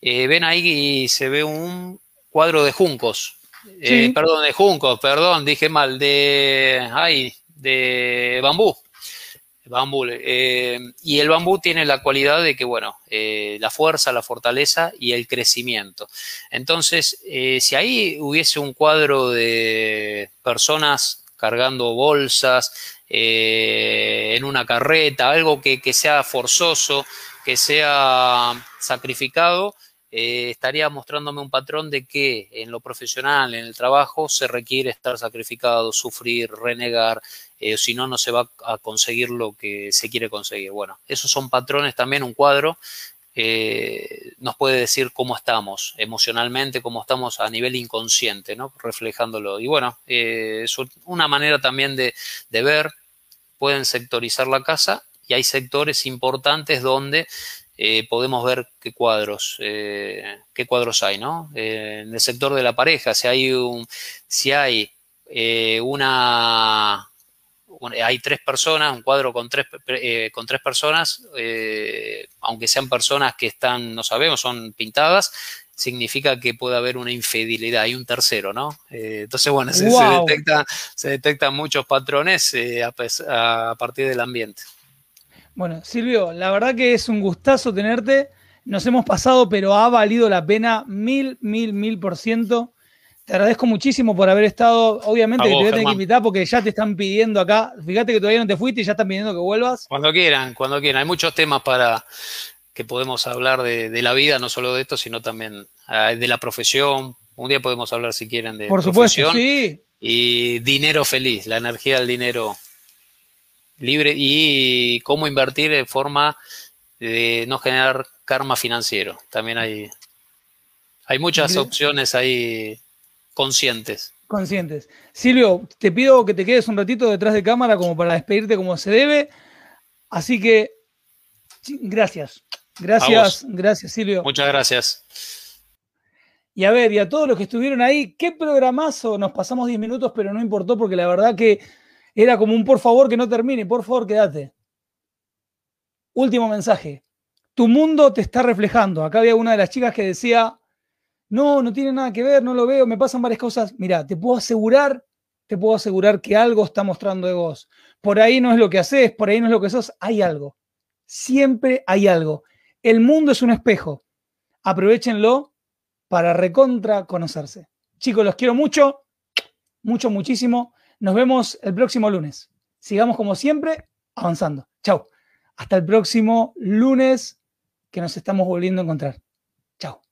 Eh, 0.00 0.26
ven 0.26 0.44
ahí 0.44 1.08
se 1.08 1.28
ve 1.28 1.44
un 1.44 2.00
cuadro 2.30 2.64
de 2.64 2.72
juncos. 2.72 3.36
Eh, 3.80 4.12
perdón, 4.14 4.44
de 4.44 4.52
juncos, 4.52 5.00
perdón, 5.00 5.44
dije 5.44 5.68
mal, 5.68 5.98
de, 5.98 6.88
ay, 6.92 7.34
de 7.48 8.40
bambú. 8.42 8.76
Bambú. 9.64 10.06
Eh, 10.08 10.78
y 11.02 11.18
el 11.18 11.28
bambú 11.28 11.58
tiene 11.58 11.84
la 11.84 12.00
cualidad 12.00 12.40
de 12.42 12.54
que, 12.54 12.64
bueno, 12.64 12.96
la 13.10 13.70
fuerza, 13.70 14.12
la 14.12 14.22
fortaleza 14.22 14.92
y 14.98 15.12
el 15.12 15.26
crecimiento. 15.26 16.08
Entonces, 16.50 17.18
si 17.60 17.74
ahí 17.74 18.18
hubiese 18.20 18.60
un 18.60 18.74
cuadro 18.74 19.30
de 19.30 20.30
personas 20.44 21.24
cargando 21.36 21.94
bolsas 21.94 22.95
en 23.08 24.44
una 24.44 24.64
carreta, 24.66 25.30
algo 25.30 25.60
que, 25.60 25.80
sea 25.92 26.22
forzoso, 26.22 27.06
que 27.44 27.56
sea 27.56 28.54
sacrificado, 28.80 29.74
estaría 30.10 30.88
mostrándome 30.88 31.40
un 31.40 31.50
patrón 31.50 31.90
de 31.90 32.06
que 32.06 32.48
en 32.52 32.70
lo 32.70 32.80
profesional, 32.80 33.54
en 33.54 33.66
el 33.66 33.76
trabajo, 33.76 34.28
se 34.28 34.46
requiere 34.46 34.90
estar 34.90 35.18
sacrificado, 35.18 35.92
sufrir, 35.92 36.50
renegar, 36.50 37.20
eh, 37.58 37.76
si 37.76 37.94
no, 37.94 38.06
no 38.06 38.18
se 38.18 38.30
va 38.30 38.48
a 38.64 38.78
conseguir 38.78 39.30
lo 39.30 39.52
que 39.52 39.92
se 39.92 40.10
quiere 40.10 40.30
conseguir. 40.30 40.70
Bueno, 40.72 40.98
esos 41.06 41.30
son 41.30 41.50
patrones 41.50 41.94
también, 41.94 42.22
un 42.22 42.34
cuadro 42.34 42.78
eh, 43.38 44.32
nos 44.38 44.56
puede 44.56 44.80
decir 44.80 45.12
cómo 45.12 45.36
estamos 45.36 45.94
emocionalmente, 45.98 46.80
cómo 46.80 47.02
estamos 47.02 47.38
a 47.38 47.50
nivel 47.50 47.76
inconsciente, 47.76 48.56
¿no? 48.56 48.72
Reflejándolo. 48.82 49.60
Y 49.60 49.66
bueno, 49.66 49.98
eh, 50.06 50.62
es 50.64 50.74
una 51.04 51.28
manera 51.28 51.60
también 51.60 51.96
de, 51.96 52.14
ver, 52.50 52.90
pueden 53.58 53.84
sectorizar 53.84 54.46
la 54.46 54.62
casa 54.62 55.04
y 55.28 55.34
hay 55.34 55.44
sectores 55.44 56.06
importantes 56.06 56.80
donde 56.82 57.28
podemos 58.08 58.42
ver 58.42 58.66
qué 58.80 58.94
cuadros, 58.94 59.56
qué 59.58 60.66
cuadros 60.66 61.02
hay, 61.02 61.18
¿no? 61.18 61.50
en 61.54 62.14
el 62.14 62.20
sector 62.20 62.54
de 62.54 62.62
la 62.62 62.74
pareja, 62.74 63.12
si 63.12 63.28
hay 63.28 63.52
un, 63.52 63.86
si 64.26 64.52
hay 64.52 64.90
una 65.82 67.10
hay 68.02 68.18
tres 68.18 68.40
personas, 68.44 68.94
un 68.94 69.02
cuadro 69.02 69.32
con 69.32 69.48
tres, 69.48 69.66
eh, 69.86 70.30
con 70.32 70.46
tres 70.46 70.60
personas, 70.60 71.26
eh, 71.36 72.26
aunque 72.40 72.68
sean 72.68 72.88
personas 72.88 73.34
que 73.36 73.46
están, 73.46 73.94
no 73.94 74.02
sabemos, 74.02 74.40
son 74.40 74.72
pintadas, 74.72 75.32
significa 75.74 76.40
que 76.40 76.54
puede 76.54 76.76
haber 76.76 76.96
una 76.96 77.12
infidelidad, 77.12 77.82
hay 77.82 77.94
un 77.94 78.06
tercero, 78.06 78.52
¿no? 78.52 78.78
Eh, 78.90 79.22
entonces, 79.24 79.52
bueno, 79.52 79.72
se, 79.72 79.90
se, 80.94 81.08
detectan 81.08 81.54
muchos 81.54 81.86
patrones 81.86 82.54
a, 83.28 83.70
a 83.70 83.74
partir 83.74 84.08
del 84.08 84.20
ambiente. 84.20 84.62
Bueno, 85.54 85.82
Silvio, 85.84 86.32
la 86.32 86.50
verdad 86.50 86.74
que 86.74 86.94
es 86.94 87.08
un 87.08 87.20
gustazo 87.20 87.72
tenerte. 87.72 88.30
Nos 88.66 88.84
hemos 88.84 89.04
pasado, 89.04 89.48
pero 89.48 89.74
ha 89.74 89.88
valido 89.88 90.28
la 90.28 90.44
pena 90.44 90.84
mil, 90.86 91.38
mil, 91.40 91.72
mil 91.72 91.98
por 91.98 92.16
ciento. 92.16 92.74
Te 93.26 93.34
agradezco 93.34 93.66
muchísimo 93.66 94.14
por 94.14 94.30
haber 94.30 94.44
estado. 94.44 95.00
Obviamente 95.04 95.42
que 95.44 95.50
te 95.50 95.56
voy 95.56 95.66
a 95.66 95.70
tener 95.70 95.84
que 95.84 95.92
invitar 95.92 96.22
porque 96.22 96.46
ya 96.46 96.62
te 96.62 96.68
están 96.68 96.94
pidiendo 96.94 97.40
acá. 97.40 97.72
Fíjate 97.84 98.12
que 98.12 98.20
todavía 98.20 98.38
no 98.38 98.46
te 98.46 98.56
fuiste 98.56 98.82
y 98.82 98.84
ya 98.84 98.92
están 98.92 99.08
pidiendo 99.08 99.32
que 99.32 99.40
vuelvas. 99.40 99.86
Cuando 99.88 100.12
quieran, 100.12 100.54
cuando 100.54 100.80
quieran. 100.80 101.00
Hay 101.00 101.08
muchos 101.08 101.34
temas 101.34 101.62
para 101.62 102.04
que 102.72 102.84
podemos 102.84 103.26
hablar 103.26 103.62
de, 103.62 104.00
la 104.00 104.12
vida, 104.12 104.38
no 104.38 104.48
solo 104.48 104.74
de 104.74 104.82
esto, 104.82 104.96
sino 104.96 105.22
también 105.22 105.66
ah, 105.88 106.14
de 106.14 106.28
la 106.28 106.38
profesión. 106.38 107.16
Un 107.34 107.48
día 107.48 107.58
podemos 107.58 107.92
hablar, 107.92 108.14
si 108.14 108.28
quieren, 108.28 108.58
de 108.58 108.68
por 108.68 108.84
supuesto, 108.84 109.32
sí. 109.32 109.82
y 109.98 110.60
dinero 110.60 111.04
feliz, 111.04 111.48
la 111.48 111.56
energía 111.56 111.98
del 111.98 112.06
dinero 112.06 112.56
libre 113.78 114.14
y 114.16 115.00
cómo 115.00 115.26
invertir 115.26 115.72
de 115.72 115.84
forma 115.84 116.36
de 117.00 117.44
no 117.48 117.58
generar 117.58 118.06
karma 118.24 118.54
financiero. 118.54 119.18
También 119.30 119.58
hay, 119.58 119.90
hay 121.06 121.18
muchas 121.18 121.56
opciones 121.56 122.14
ahí 122.14 122.78
conscientes. 123.36 124.14
Conscientes. 124.26 124.88
Silvio, 125.12 125.68
te 125.78 125.92
pido 125.92 126.24
que 126.24 126.32
te 126.32 126.44
quedes 126.44 126.66
un 126.68 126.76
ratito 126.76 127.10
detrás 127.10 127.34
de 127.34 127.42
cámara 127.42 127.76
como 127.76 127.94
para 127.94 128.14
despedirte 128.14 128.56
como 128.56 128.74
se 128.78 128.90
debe. 128.90 129.28
Así 130.08 130.40
que, 130.40 130.70
gracias. 131.82 132.42
Gracias, 132.80 133.44
gracias 133.46 133.92
Silvio. 133.92 134.22
Muchas 134.22 134.48
gracias. 134.48 135.04
Y 136.54 136.64
a 136.64 136.70
ver, 136.70 136.90
y 136.92 136.98
a 136.98 137.08
todos 137.08 137.28
los 137.28 137.36
que 137.36 137.42
estuvieron 137.42 137.82
ahí, 137.82 138.16
qué 138.16 138.32
programazo. 138.32 139.18
Nos 139.18 139.32
pasamos 139.32 139.68
10 139.68 139.78
minutos, 139.78 140.12
pero 140.14 140.32
no 140.32 140.40
importó 140.40 140.78
porque 140.78 140.96
la 140.96 141.06
verdad 141.06 141.36
que 141.36 141.60
era 142.14 142.38
como 142.38 142.54
un 142.54 142.64
por 142.64 142.78
favor 142.78 143.10
que 143.10 143.18
no 143.18 143.28
termine, 143.28 143.66
por 143.66 143.84
favor 143.84 144.06
quédate. 144.06 144.54
Último 146.14 146.48
mensaje. 146.48 147.04
Tu 147.54 147.68
mundo 147.68 148.14
te 148.14 148.22
está 148.22 148.42
reflejando. 148.42 149.04
Acá 149.04 149.18
había 149.18 149.36
una 149.36 149.50
de 149.50 149.58
las 149.58 149.68
chicas 149.68 149.92
que 149.92 150.04
decía, 150.04 150.58
no, 151.28 151.62
no 151.62 151.72
tiene 151.72 151.92
nada 151.92 152.12
que 152.12 152.22
ver, 152.22 152.42
no 152.42 152.54
lo 152.54 152.66
veo, 152.66 152.86
me 152.86 152.98
pasan 152.98 153.22
varias 153.22 153.40
cosas. 153.40 153.74
Mira, 153.78 154.06
te 154.06 154.16
puedo 154.16 154.36
asegurar, 154.38 155.04
te 155.46 155.58
puedo 155.58 155.74
asegurar 155.74 156.20
que 156.20 156.36
algo 156.36 156.64
está 156.64 156.82
mostrando 156.84 157.26
de 157.26 157.32
vos. 157.32 157.68
Por 158.00 158.20
ahí 158.20 158.40
no 158.40 158.52
es 158.52 158.58
lo 158.58 158.70
que 158.70 158.78
haces, 158.78 159.12
por 159.12 159.28
ahí 159.28 159.40
no 159.40 159.46
es 159.46 159.52
lo 159.52 159.60
que 159.60 159.70
sos, 159.70 159.92
hay 160.00 160.22
algo. 160.22 160.56
Siempre 161.04 161.82
hay 161.86 162.08
algo. 162.08 162.44
El 162.82 163.00
mundo 163.00 163.32
es 163.32 163.42
un 163.42 163.50
espejo. 163.50 164.04
Aprovechenlo 164.62 165.52
para 166.08 166.32
recontra 166.32 167.06
conocerse. 167.06 167.68
Chicos, 167.98 168.24
los 168.24 168.36
quiero 168.36 168.54
mucho, 168.54 169.04
mucho, 169.82 170.10
muchísimo. 170.10 170.74
Nos 171.00 171.14
vemos 171.14 171.58
el 171.62 171.74
próximo 171.74 172.10
lunes. 172.10 172.50
Sigamos 172.78 173.16
como 173.16 173.34
siempre 173.34 173.88
avanzando. 174.14 174.68
Chao. 174.82 175.08
Hasta 175.56 175.76
el 175.76 175.84
próximo 175.84 176.52
lunes 176.56 177.40
que 177.90 178.00
nos 178.00 178.16
estamos 178.16 178.46
volviendo 178.46 178.82
a 178.82 178.84
encontrar. 178.84 179.20
Chao. 179.78 180.02